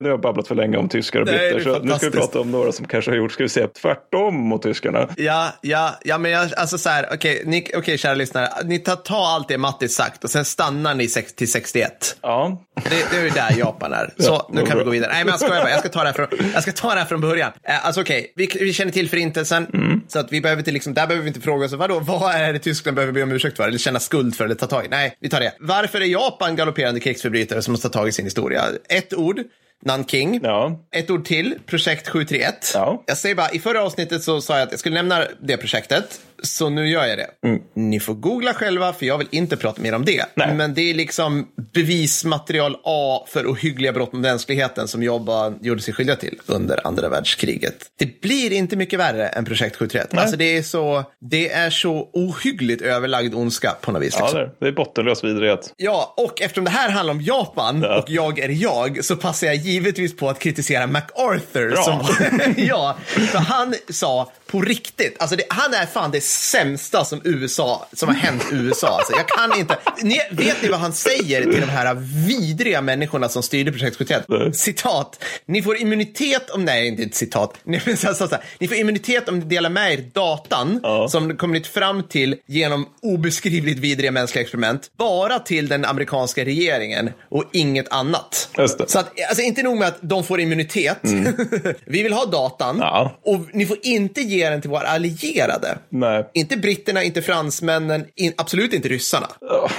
Nu 0.00 0.08
har 0.08 0.12
jag 0.12 0.20
babblat 0.20 0.48
för 0.48 0.54
länge 0.54 0.76
om 0.76 0.88
tyskar 0.88 1.20
och 1.20 1.26
britter, 1.26 1.60
så 1.60 1.78
nu 1.78 1.94
ska 1.94 2.06
vi 2.06 2.12
prata 2.12 2.40
om 2.40 2.50
några 2.50 2.72
som 2.72 2.86
kanske 2.86 3.10
har 3.10 3.16
gjort, 3.16 3.32
ska 3.32 3.42
vi 3.42 3.48
säga, 3.48 3.68
tvärtom 3.68 4.34
mot 4.34 4.62
tyskarna. 4.62 5.08
Ja, 5.16 5.52
ja, 5.60 5.98
ja, 6.04 6.18
men 6.18 6.30
jag, 6.30 6.54
alltså 6.56 6.78
så 6.78 6.88
här, 6.88 7.08
okej, 7.12 7.42
ni, 7.46 7.70
okej, 7.76 7.98
kära 7.98 8.14
lyssnare, 8.14 8.48
ni 8.64 8.78
tar, 8.78 8.96
ta 8.96 9.26
allt 9.26 9.48
det 9.48 9.58
Mattis 9.58 9.94
sagt 9.94 10.24
och 10.24 10.30
sen 10.30 10.44
stannar 10.44 10.94
ni 10.94 11.08
sex, 11.08 11.34
till 11.34 11.50
61. 11.52 12.16
Ja, 12.22 12.64
Det, 12.74 13.06
det 13.10 13.16
är 13.16 13.22
ju 13.24 13.30
där 13.30 13.58
Japan 13.58 13.92
är. 13.92 14.14
Så, 14.18 14.32
Ja, 14.32 14.48
nu 14.52 14.56
kan 14.60 14.68
vi 14.68 14.74
bra. 14.74 14.84
gå 14.84 14.90
vidare. 14.90 15.12
Nej, 15.12 15.24
men 15.24 15.30
jag 15.30 15.40
skojar 15.40 15.60
bara. 15.62 15.70
Jag 15.70 15.80
ska 15.80 15.88
ta 15.88 16.00
det 16.00 16.06
här 16.06 16.12
från, 16.14 16.28
jag 16.54 16.62
ska 16.62 16.72
ta 16.72 16.88
det 16.94 16.98
här 17.00 17.06
från 17.06 17.20
början. 17.20 17.52
Eh, 17.62 17.86
alltså 17.86 18.00
okej, 18.00 18.32
vi, 18.36 18.48
vi 18.60 18.72
känner 18.72 18.92
till 18.92 19.08
förintelsen, 19.08 19.66
Mm. 19.74 20.00
så 20.08 20.18
att 20.18 20.32
vi 20.32 20.40
behöver 20.40 20.60
inte 20.60 20.70
liksom, 20.70 20.94
där 20.94 21.06
behöver 21.06 21.22
vi 21.24 21.28
inte 21.28 21.40
fråga 21.40 21.66
oss, 21.66 21.72
vadå, 21.72 22.00
vad 22.00 22.34
är 22.34 22.52
det 22.52 22.58
Tyskland 22.58 22.94
behöver 22.94 23.12
be 23.12 23.22
om 23.22 23.32
ursäkt 23.32 23.56
för, 23.56 23.68
eller 23.68 23.78
känna 23.78 24.00
skuld 24.00 24.36
för, 24.36 24.44
eller 24.44 24.54
ta 24.54 24.66
tag 24.66 24.84
i? 24.84 24.88
Nej, 24.88 25.16
vi 25.20 25.28
tar 25.28 25.40
det. 25.40 25.52
Varför 25.60 26.00
är 26.00 26.04
Japan 26.06 26.56
galopperande 26.56 27.00
krigsförbrytare 27.00 27.62
som 27.62 27.72
måste 27.72 27.88
ta 27.88 27.98
tag 27.98 28.08
i 28.08 28.12
sin 28.12 28.24
historia? 28.24 28.64
Ett 28.88 29.14
ord, 29.14 29.40
Nanking. 29.84 30.40
ja, 30.42 30.80
Ett 30.96 31.10
ord 31.10 31.24
till, 31.24 31.54
projekt 31.66 32.08
731. 32.08 32.70
Ja. 32.74 33.02
Jag 33.06 33.16
säger 33.16 33.34
bara, 33.34 33.50
i 33.50 33.58
förra 33.58 33.82
avsnittet 33.82 34.22
så 34.22 34.40
sa 34.40 34.54
jag 34.58 34.62
att 34.66 34.70
jag 34.70 34.80
skulle 34.80 34.94
nämna 34.94 35.24
det 35.42 35.56
projektet, 35.56 36.20
så 36.42 36.68
nu 36.68 36.88
gör 36.88 37.06
jag 37.06 37.18
det. 37.18 37.28
Ni 37.74 38.00
får 38.00 38.14
googla 38.14 38.54
själva, 38.54 38.92
för 38.92 39.06
jag 39.06 39.18
vill 39.18 39.28
inte 39.30 39.56
prata 39.56 39.82
mer 39.82 39.94
om 39.94 40.04
det. 40.04 40.24
Nej. 40.34 40.54
Men 40.54 40.74
det 40.74 40.90
är 40.90 40.94
liksom 40.94 41.46
bevismaterial 41.74 42.76
A 42.84 43.24
för 43.28 43.46
ohyggliga 43.52 43.92
brott 43.92 44.12
mot 44.12 44.22
mänskligheten 44.22 44.88
som 44.88 45.02
Jobba 45.02 45.52
gjorde 45.60 45.82
sig 45.82 45.94
skyldiga 45.94 46.16
till 46.16 46.40
under 46.46 46.86
andra 46.86 47.08
världskriget. 47.08 47.74
Det 47.98 48.20
blir 48.20 48.52
inte 48.52 48.76
mycket 48.76 48.98
värre 48.98 49.28
än 49.28 49.44
projekt 49.44 49.76
731. 49.76 50.18
Alltså 50.18 50.36
det 50.36 50.56
är 50.56 50.62
så, 50.62 51.04
det 51.30 51.50
är 51.52 51.70
så 51.70 52.10
ohyggligt 52.12 52.82
överlagd 52.82 53.34
ondska 53.34 53.76
på 53.80 53.92
något 53.92 54.02
vis. 54.02 54.16
ja 54.18 54.24
Liksom. 54.24 54.48
det 54.60 54.66
är 54.66 54.72
bottenlös 54.72 55.24
vidrighet. 55.24 55.72
Ja, 55.76 56.14
och 56.16 56.40
eftersom 56.42 56.64
det 56.64 56.70
här 56.70 56.90
handlar 56.90 57.14
om 57.14 57.20
Japan 57.22 57.80
Ja. 57.82 57.98
och 57.98 58.10
jag 58.10 58.38
är 58.38 58.48
jag 58.48 59.04
så 59.04 59.16
passar 59.16 59.46
jag 59.46 59.56
givetvis 59.72 60.16
på 60.16 60.28
att 60.30 60.38
kritisera 60.38 60.86
MacArthur. 60.86 61.70
Bra. 61.70 61.82
Som, 61.82 62.06
ja, 62.56 62.96
för 63.06 63.38
han 63.38 63.74
sa 63.88 64.32
på 64.46 64.60
riktigt, 64.60 65.16
alltså 65.18 65.36
det, 65.36 65.42
han 65.48 65.74
är 65.74 65.86
fan 65.86 66.10
det 66.10 66.20
sämsta 66.20 67.04
som 67.04 67.20
USA, 67.24 67.88
som 67.92 68.08
har 68.08 68.14
hänt 68.16 68.44
USA. 68.52 68.88
Alltså, 68.88 69.12
jag 69.16 69.28
kan 69.28 69.58
inte, 69.58 69.78
ni, 70.02 70.20
vet 70.30 70.62
ni 70.62 70.68
vad 70.68 70.80
han 70.80 70.92
säger 70.92 71.42
till 71.42 71.60
de 71.60 71.66
här 71.68 71.94
vidriga 72.26 72.80
människorna 72.80 73.28
som 73.28 73.42
styrde 73.42 73.72
projekt 73.72 73.96
71? 73.96 74.24
Nej. 74.28 74.54
Citat, 74.54 75.24
ni 75.46 75.62
får 75.62 75.76
immunitet 75.76 76.50
om, 76.50 76.64
nej 76.64 76.86
inte 76.88 77.02
ett 77.02 77.14
citat, 77.14 77.54
ni, 77.64 77.80
så, 77.80 78.14
så, 78.14 78.28
så, 78.28 78.36
ni 78.58 78.68
får 78.68 78.76
immunitet 78.76 79.28
om 79.28 79.38
ni 79.38 79.44
delar 79.44 79.70
med 79.70 79.92
er 79.92 80.04
datan 80.12 80.80
Ja. 80.82 81.08
som 81.08 81.36
kommit 81.36 81.66
fram 81.66 82.02
till 82.02 82.36
genom 82.46 82.86
obeskrivligt 83.02 83.78
vidriga 83.78 84.10
mänskliga 84.10 84.42
experiment, 84.42 84.90
bara 84.98 85.38
till 85.38 85.68
den 85.68 85.84
amerikanska 85.84 86.44
regeringen 86.44 87.10
och 87.28 87.44
inget 87.52 87.92
annat. 87.92 88.48
Så 88.86 88.98
att, 88.98 89.12
alltså 89.28 89.42
inte 89.42 89.57
nog 89.64 89.78
med 89.78 89.88
att 89.88 89.98
de 90.00 90.24
får 90.24 90.40
immunitet, 90.40 90.98
vi 91.84 92.02
vill 92.02 92.12
ha 92.12 92.24
datan 92.24 92.78
Ja. 92.80 93.12
och 93.24 93.40
ni 93.52 93.66
får 93.66 93.76
inte 93.82 94.20
ge 94.20 94.50
den 94.50 94.60
till 94.60 94.70
våra 94.70 94.86
allierade. 94.88 95.78
Nej. 95.88 96.30
Inte 96.34 96.56
britterna, 96.56 97.02
inte 97.02 97.22
fransmännen, 97.22 98.04
in, 98.14 98.32
absolut 98.36 98.72
inte 98.74 98.88
ryssarna. 98.88 99.26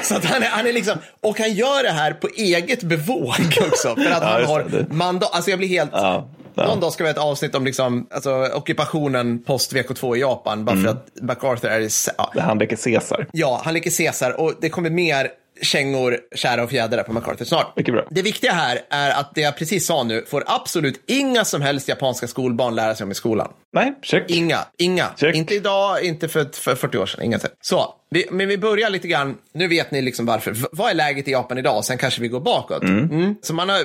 Så 0.03 0.15
att 0.15 0.25
han 0.25 0.43
är, 0.43 0.47
han 0.47 0.67
är 0.67 0.73
liksom, 0.73 0.97
och 1.21 1.39
han 1.39 1.53
gör 1.53 1.83
det 1.83 1.91
här 1.91 2.13
på 2.13 2.27
eget 2.37 2.83
bevåg 2.83 3.33
också. 3.71 3.95
För 3.95 4.11
att 4.11 4.21
Ja, 4.23 4.27
han 4.27 4.45
har 4.45 4.85
mandat, 4.93 5.29
alltså 5.35 5.49
jag 5.49 5.59
blir 5.59 5.69
helt, 5.69 5.89
Ja. 5.93 6.29
Ja. 6.55 6.67
någon 6.67 6.79
dag 6.79 6.93
ska 6.93 7.03
vi 7.03 7.07
ha 7.09 7.11
ett 7.11 7.17
avsnitt 7.23 7.55
om 7.55 7.65
liksom, 7.65 8.07
alltså, 8.11 8.49
ockupationen 8.53 9.43
post 9.43 9.73
VK2 9.73 10.15
i 10.17 10.19
Japan, 10.19 10.65
bara 10.65 10.71
Mm. 10.71 10.83
för 10.85 10.91
att 10.91 11.07
MacArthur 11.21 11.69
är, 11.69 11.87
ja, 12.17 12.31
han 12.37 12.57
leker 12.57 12.75
Caesar. 12.83 13.27
Ja, 13.31 13.61
han 13.65 13.73
leker 13.73 13.91
Caesar 13.97 14.39
och 14.39 14.53
det 14.61 14.69
kommer 14.69 14.89
mer 14.89 15.27
kängor, 15.61 16.19
kära 16.35 16.63
och 16.63 16.69
fjädrar 16.69 17.03
på 17.03 17.13
MacArthur 17.13 17.45
snart. 17.45 17.75
Mycket 17.75 17.93
bra. 17.93 18.07
Det 18.09 18.21
viktiga 18.21 18.51
här 18.51 18.79
är 18.89 19.11
att 19.19 19.35
det 19.35 19.41
jag 19.41 19.57
precis 19.57 19.85
sa 19.85 20.03
nu 20.03 20.25
får 20.27 20.43
absolut 20.47 21.03
inga 21.07 21.45
som 21.45 21.61
helst 21.61 21.87
japanska 21.87 22.27
skolbarn 22.27 22.75
lära 22.75 22.95
sig 22.95 23.03
om 23.03 23.11
i 23.11 23.15
skolan. 23.15 23.51
Nej, 23.73 23.93
check. 24.01 24.23
Inga, 24.27 24.59
inga. 24.77 25.07
Check. 25.17 25.35
Inte 25.35 25.55
idag, 25.55 26.03
inte 26.03 26.27
för, 26.27 26.49
för 26.53 26.75
40 26.75 26.97
år 26.97 27.05
sedan. 27.05 27.23
Inga 27.23 27.39
sätt. 27.39 27.53
Så, 27.61 27.95
vi, 28.11 28.25
men 28.31 28.47
vi 28.47 28.57
börjar 28.57 28.89
lite 28.89 29.07
grann. 29.07 29.37
Nu 29.53 29.67
vet 29.67 29.91
ni 29.91 30.01
liksom 30.01 30.25
varför. 30.25 30.51
V- 30.51 30.65
vad 30.71 30.89
är 30.89 30.93
läget 30.93 31.27
i 31.27 31.31
Japan 31.31 31.57
idag? 31.57 31.85
Sen 31.85 31.97
kanske 31.97 32.21
vi 32.21 32.27
går 32.27 32.39
bakåt. 32.39 32.83
Mm. 32.83 33.35
Så 33.41 33.53
man 33.53 33.69
har, 33.69 33.77
eh, 33.79 33.83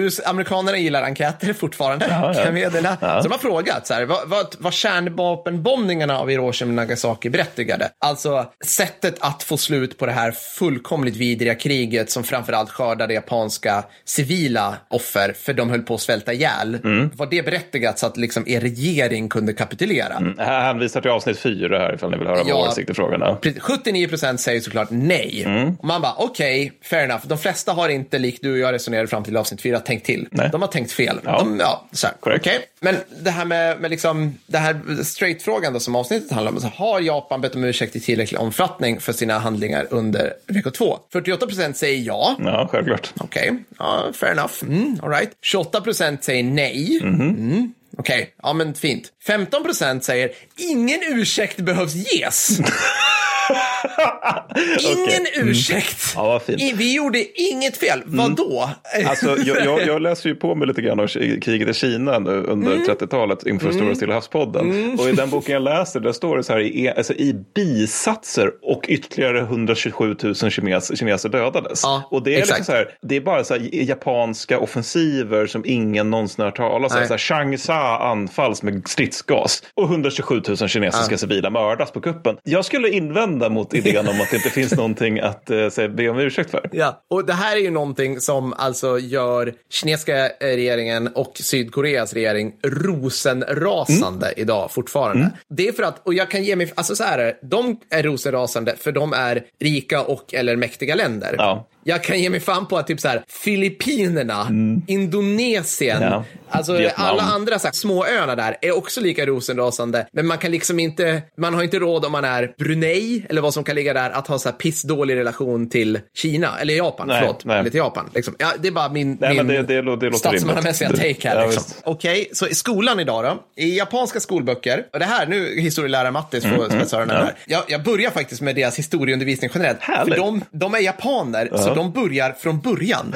US, 0.00 0.20
amerikanerna 0.26 0.78
gillar 0.78 1.02
enkäter 1.02 1.52
fortfarande, 1.52 2.06
Ja, 2.10 2.32
ja. 2.36 2.44
kan 2.44 2.54
meddela. 2.54 2.96
Ja. 3.00 3.22
Så 3.22 3.28
de 3.28 3.32
har 3.32 3.38
frågat 3.38 3.86
så 3.86 3.94
här, 3.94 4.04
vad, 4.04 4.28
vad, 4.28 4.54
vad 4.58 4.72
kärnvapenbombningarna 4.72 6.18
av 6.18 6.28
Hiroshima 6.28 6.68
och 6.70 6.74
Nagasaki 6.74 7.30
berättigade. 7.30 7.88
Alltså 7.98 8.46
sättet 8.64 9.14
att 9.20 9.42
få 9.42 9.56
slut 9.56 9.98
på 9.98 10.06
det 10.06 10.12
här 10.12 10.30
fullkomligt 10.32 11.16
vidriga 11.16 11.54
kriget 11.54 12.10
som 12.10 12.24
framförallt 12.24 12.70
skördade 12.70 13.14
japanska 13.14 13.84
civila 14.04 14.76
offer 14.90 15.32
för 15.32 15.52
de 15.52 15.70
höll 15.70 15.82
på 15.82 15.94
att 15.94 16.00
svälta 16.00 16.32
ihjäl. 16.32 16.78
Var 17.14 17.26
det 17.26 17.42
berättigat 17.44 17.98
så 17.98 18.06
att 18.06 18.16
liksom 18.16 18.44
er 18.48 18.60
regering 18.60 19.28
kunde 19.28 19.52
kapitulera? 19.52 20.34
Här 20.38 20.60
hänvisar 20.60 21.00
till 21.00 21.10
avsnitt 21.10 21.38
fyra 21.38 21.78
här 21.78 21.94
ifall 21.94 22.10
ni 22.10 22.18
vill 22.18 22.26
höra 22.26 22.38
Ja. 22.46 22.56
vår 22.56 22.68
åsikt 22.68 22.90
i 22.90 22.94
frågan. 22.94 23.36
Ja. 23.68 23.74
Precis, 23.74 24.10
79% 24.22 24.36
säger 24.36 24.60
såklart 24.60 24.88
nej. 24.90 25.42
Mm. 25.46 25.74
Och 25.78 25.84
man 25.84 26.00
bara, 26.02 26.14
okej, 26.18 26.72
fair 26.82 27.04
enough. 27.04 27.26
De 27.26 27.38
flesta 27.38 27.72
har 27.72 27.88
inte, 27.88 28.18
likt 28.18 28.42
du 28.42 28.52
och 28.52 28.58
jag 28.58 28.72
resonerade 28.72 29.08
fram 29.08 29.24
till 29.24 29.36
avsnitt 29.36 29.60
4, 29.60 29.80
tänkt 29.80 30.06
till. 30.06 30.28
Nej. 30.30 30.48
De 30.52 30.62
har 30.62 30.68
tänkt 30.68 30.92
fel. 30.92 31.20
Ja. 31.24 31.38
De, 31.38 31.60
ja, 31.60 31.88
så 31.92 32.06
här, 32.06 32.14
Korrekt. 32.20 32.46
okej. 32.46 32.60
Men 32.80 32.96
det 33.22 33.30
här 33.30 33.44
med, 33.44 33.80
med 33.80 33.90
liksom, 33.90 34.38
det 34.46 34.58
här 34.58 35.02
straight-frågan 35.02 35.72
då 35.72 35.80
som 35.80 35.96
avsnittet 35.96 36.30
handlar 36.32 36.52
om. 36.52 36.60
Så 36.60 36.68
har 36.68 37.00
Japan 37.00 37.40
bett 37.40 37.54
om 37.54 37.64
ursäkt 37.64 37.96
i 37.96 38.00
tillräcklig 38.00 38.40
omfattning 38.40 39.00
för 39.00 39.12
sina 39.12 39.38
handlingar 39.38 39.86
under 39.90 40.32
VK2? 40.46 40.98
48% 41.12 41.72
säger 41.72 42.02
ja. 42.06 42.36
ja, 42.38 42.68
självklart. 42.72 43.12
Okej, 43.20 43.52
ja, 43.78 44.04
fair 44.14 44.32
enough. 44.32 44.54
Mm, 44.62 45.00
all 45.02 45.10
right. 45.10 45.30
28% 45.54 46.18
säger 46.20 46.42
nej. 46.44 47.00
Mhm. 47.02 47.20
Mm. 47.20 47.72
Okej, 47.98 48.34
ja 48.42 48.52
men 48.52 48.74
fint. 48.74 49.12
15% 49.26 50.00
säger 50.00 50.30
ingen 50.56 51.00
ursäkt 51.02 51.56
behövs 51.56 51.94
ges. 51.94 52.58
Ingen 54.80 55.26
ursäkt. 55.48 56.14
Mm. 56.16 56.26
Ja, 56.26 56.40
fint. 56.46 56.60
I- 56.62 56.72
Vi 56.76 56.94
gjorde 56.94 57.40
inget 57.40 57.76
fel. 57.76 58.02
Vadå? 58.06 58.70
Alltså, 59.08 59.36
jag, 59.44 59.64
jag, 59.64 59.86
jag 59.86 60.02
läser 60.06 60.28
ju 60.28 60.34
på 60.34 60.54
mig 60.54 60.68
lite 60.68 60.82
grann 60.82 61.00
om 61.00 61.08
kriget 61.42 61.68
i 61.68 61.74
Kina 61.74 62.18
nu 62.18 62.30
under 62.30 62.72
Mm. 62.72 62.84
30-talet 62.86 63.46
inför 63.46 63.72
Stora 63.72 63.94
Stilla 63.94 64.14
havspodden. 64.14 64.96
Och 65.00 65.08
i 65.08 65.12
den 65.12 65.30
boken 65.30 65.52
jag 65.52 65.62
läser 65.62 66.00
där 66.00 66.12
står 66.12 66.36
det 66.36 66.42
så 66.44 66.52
här 66.52 66.60
i, 66.60 66.88
alltså, 66.96 67.12
i 67.12 67.34
bisatser 67.54 68.50
och 68.62 68.84
ytterligare 68.88 69.38
127 69.40 70.16
000 70.22 70.34
kines, 70.34 70.98
kineser 70.98 71.28
dödades. 71.28 71.80
Ja, 71.82 72.08
och 72.10 72.22
det 72.22 72.34
är, 72.34 72.36
liksom 72.38 72.64
så 72.64 72.72
här, 72.72 72.88
det 73.02 73.16
är 73.16 73.20
bara 73.20 73.44
så 73.44 73.54
här, 73.54 73.68
japanska 73.72 74.58
offensiver 74.58 75.46
som 75.46 75.62
ingen 75.66 76.10
någonsin 76.10 76.42
har 76.42 76.46
hört 76.50 76.56
talas 76.56 76.94
om. 76.94 77.00
Så 77.06 77.12
här, 77.12 77.18
Changsha 77.18 77.98
anfalls 77.98 78.62
med 78.62 78.82
stridsgas 78.88 79.62
och 79.74 79.84
127 79.84 80.42
000 80.48 80.68
kinesiska 80.68 81.18
civila 81.18 81.50
mördas 81.50 81.90
på 81.90 82.00
kuppen. 82.00 82.36
Jag 82.44 82.64
skulle 82.64 82.88
invända 82.90 83.35
mot 83.48 83.74
idén 83.74 84.08
om 84.08 84.20
att 84.20 84.30
det 84.30 84.36
inte 84.36 84.50
finns 84.50 84.72
någonting 84.76 85.20
att 85.20 85.50
eh, 85.50 85.68
säga, 85.68 85.88
be 85.88 86.08
om 86.08 86.18
ursäkt 86.18 86.50
för. 86.50 86.68
Ja, 86.72 87.02
och 87.10 87.26
det 87.26 87.32
här 87.32 87.56
är 87.56 87.60
ju 87.60 87.70
någonting 87.70 88.20
som 88.20 88.52
alltså 88.52 88.98
gör 88.98 89.54
kinesiska 89.70 90.28
regeringen 90.40 91.08
och 91.08 91.32
Sydkoreas 91.34 92.12
regering 92.12 92.52
rosenrasande 92.62 94.26
Mm. 94.26 94.34
idag 94.40 94.70
fortfarande. 94.70 95.30
Det 95.48 95.68
är 95.68 95.72
för 95.72 95.82
att, 95.82 96.06
och 96.06 96.14
jag 96.14 96.30
kan 96.30 96.44
ge 96.44 96.56
mig, 96.56 96.72
alltså 96.74 96.96
så 96.96 97.04
här 97.04 97.34
de 97.42 97.80
är 97.90 98.02
rosenrasande 98.02 98.76
för 98.76 98.92
de 98.92 99.12
är 99.12 99.44
rika 99.60 100.02
och 100.02 100.34
eller 100.34 100.56
mäktiga 100.56 100.94
länder. 100.94 101.34
Ja. 101.38 101.66
Jag 101.88 102.04
kan 102.04 102.20
ge 102.20 102.30
mig 102.30 102.40
fan 102.40 102.66
på 102.68 102.78
att 102.78 102.86
typ 102.86 103.00
så 103.00 103.08
här, 103.08 103.22
Filippinerna, 103.28 104.46
Indonesien, 104.86 105.96
Mm. 105.96 106.08
Ja. 106.12 106.24
alltså 106.48 106.72
Vietnam. 106.72 107.06
alla 107.06 107.22
andra 107.22 107.58
så 107.58 107.66
här, 107.66 107.72
små 107.72 108.06
öarna 108.06 108.34
där 108.36 108.56
är 108.62 108.76
också 108.76 109.00
lika 109.00 109.26
rosenrasande. 109.26 110.06
Men 110.12 110.26
man 110.26 110.38
kan 110.38 110.50
liksom 110.50 110.80
inte, 110.80 111.22
man 111.38 111.54
har 111.54 111.62
inte 111.62 111.78
råd 111.78 112.04
om 112.04 112.12
man 112.12 112.24
är 112.24 112.54
Brunei 112.58 113.26
eller 113.28 113.40
vad 113.42 113.54
som 113.54 113.64
kan 113.64 113.74
ligga 113.76 113.94
där 113.94 114.10
att 114.10 114.26
ha 114.28 114.38
så 114.38 114.48
här 114.48 114.56
pissdålig 114.56 115.16
relation 115.16 115.68
till 115.68 115.98
Kina, 116.16 116.58
eller 116.60 116.74
Japan, 116.74 117.08
Nej, 117.08 117.20
förlåt, 117.20 117.44
nej. 117.44 117.58
eller 117.58 117.70
till 117.70 117.78
Japan. 117.78 118.10
Liksom. 118.14 118.34
Ja, 118.38 118.48
det 118.58 118.68
är 118.68 118.72
bara 118.72 118.88
min, 118.88 119.16
Nej, 119.20 119.36
min 119.36 119.46
det- 119.46 119.62
det 119.82 119.96
det 119.96 120.12
statsmannamässiga 120.16 120.88
take 120.90 121.28
här. 121.28 121.36
Ja, 121.40 121.46
Liksom. 121.46 121.62
visst. 121.66 121.80
Okej, 121.84 122.28
så 122.32 122.46
i 122.48 122.54
skolan 122.54 123.00
idag 123.00 123.24
då, 123.24 123.62
i 123.62 123.78
japanska 123.78 124.20
skolböcker, 124.20 124.86
och 124.92 124.98
det 124.98 125.04
här, 125.04 125.26
nu 125.26 125.60
historielärare 125.60 126.10
Mattis 126.10 126.44
får 126.44 126.50
Mm, 126.56 126.70
spetsa 126.70 126.96
öronen 126.96 127.16
här. 127.16 127.34
Jag, 127.46 127.62
jag 127.68 127.82
börjar 127.82 128.10
faktiskt 128.10 128.40
med 128.40 128.56
deras 128.56 128.78
historieundervisning 128.78 129.50
generellt. 129.54 129.78
Härligt. 129.80 130.14
För 130.14 130.20
de, 130.22 130.44
de 130.50 130.74
är 130.74 130.78
japaner, 130.78 131.48
så 131.56 131.74
de 131.76 131.92
börjar 131.92 132.32
från 132.32 132.60
början. 132.60 133.14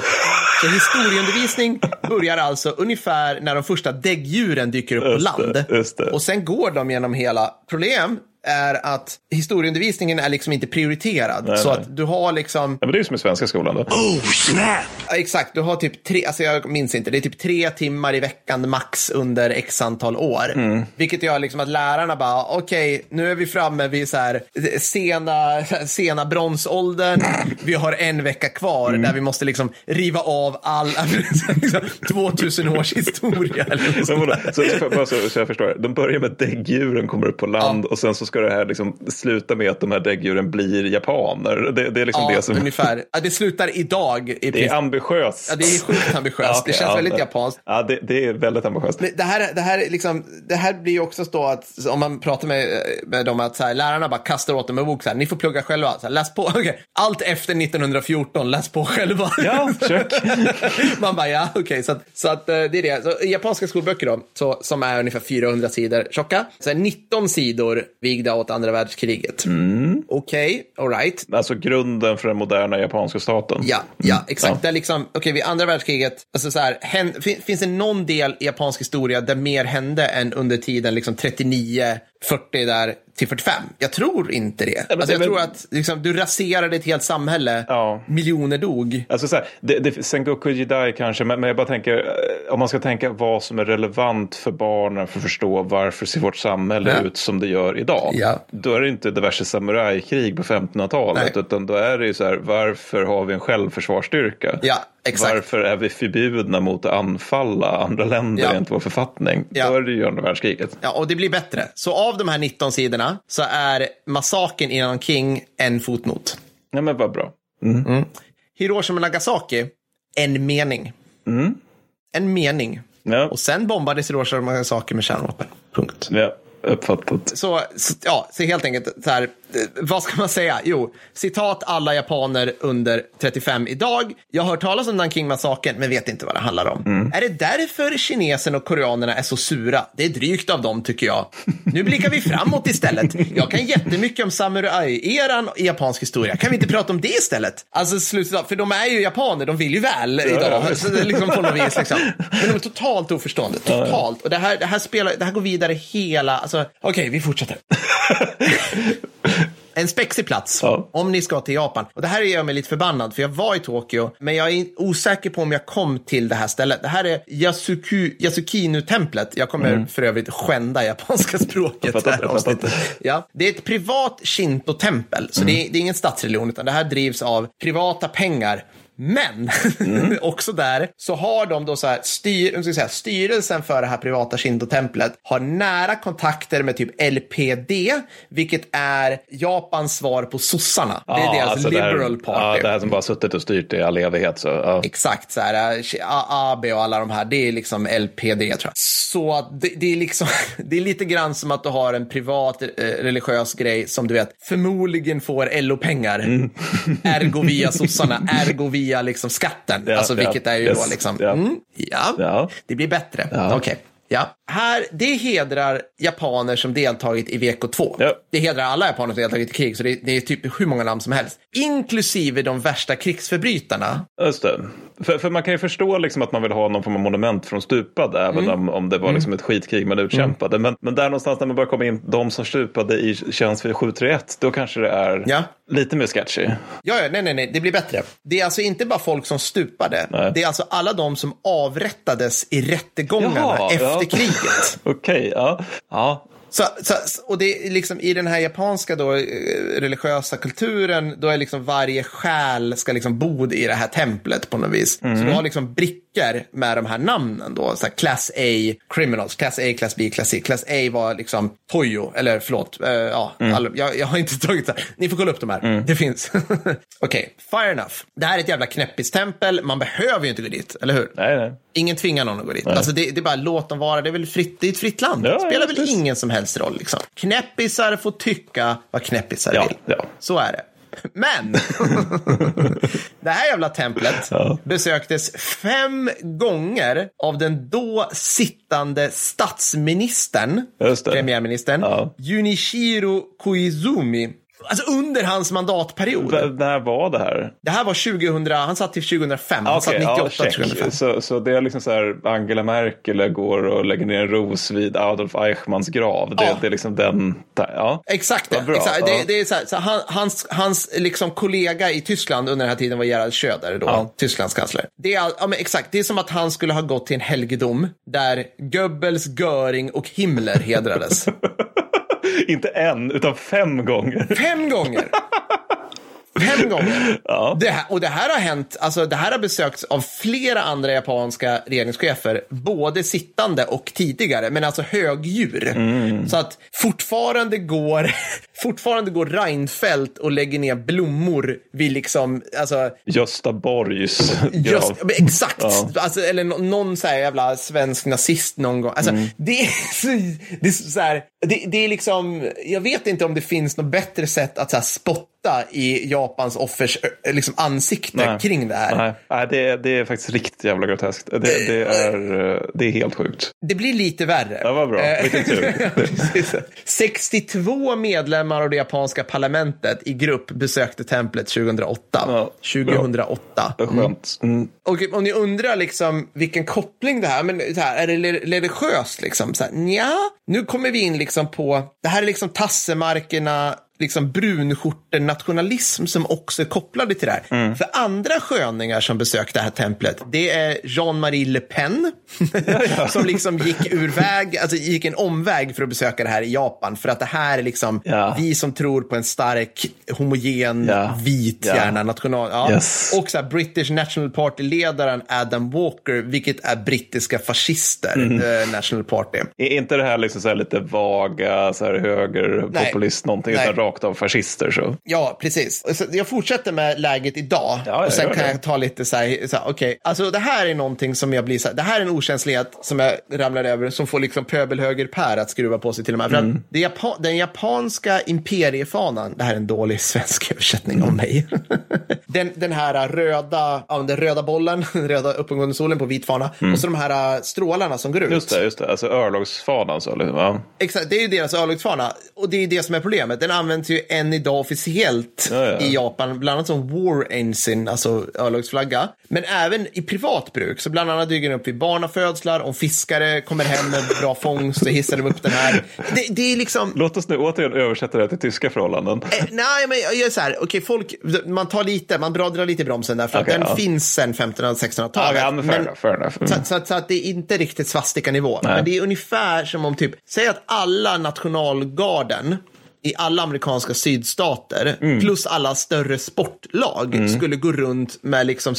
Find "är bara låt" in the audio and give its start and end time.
273.21-273.69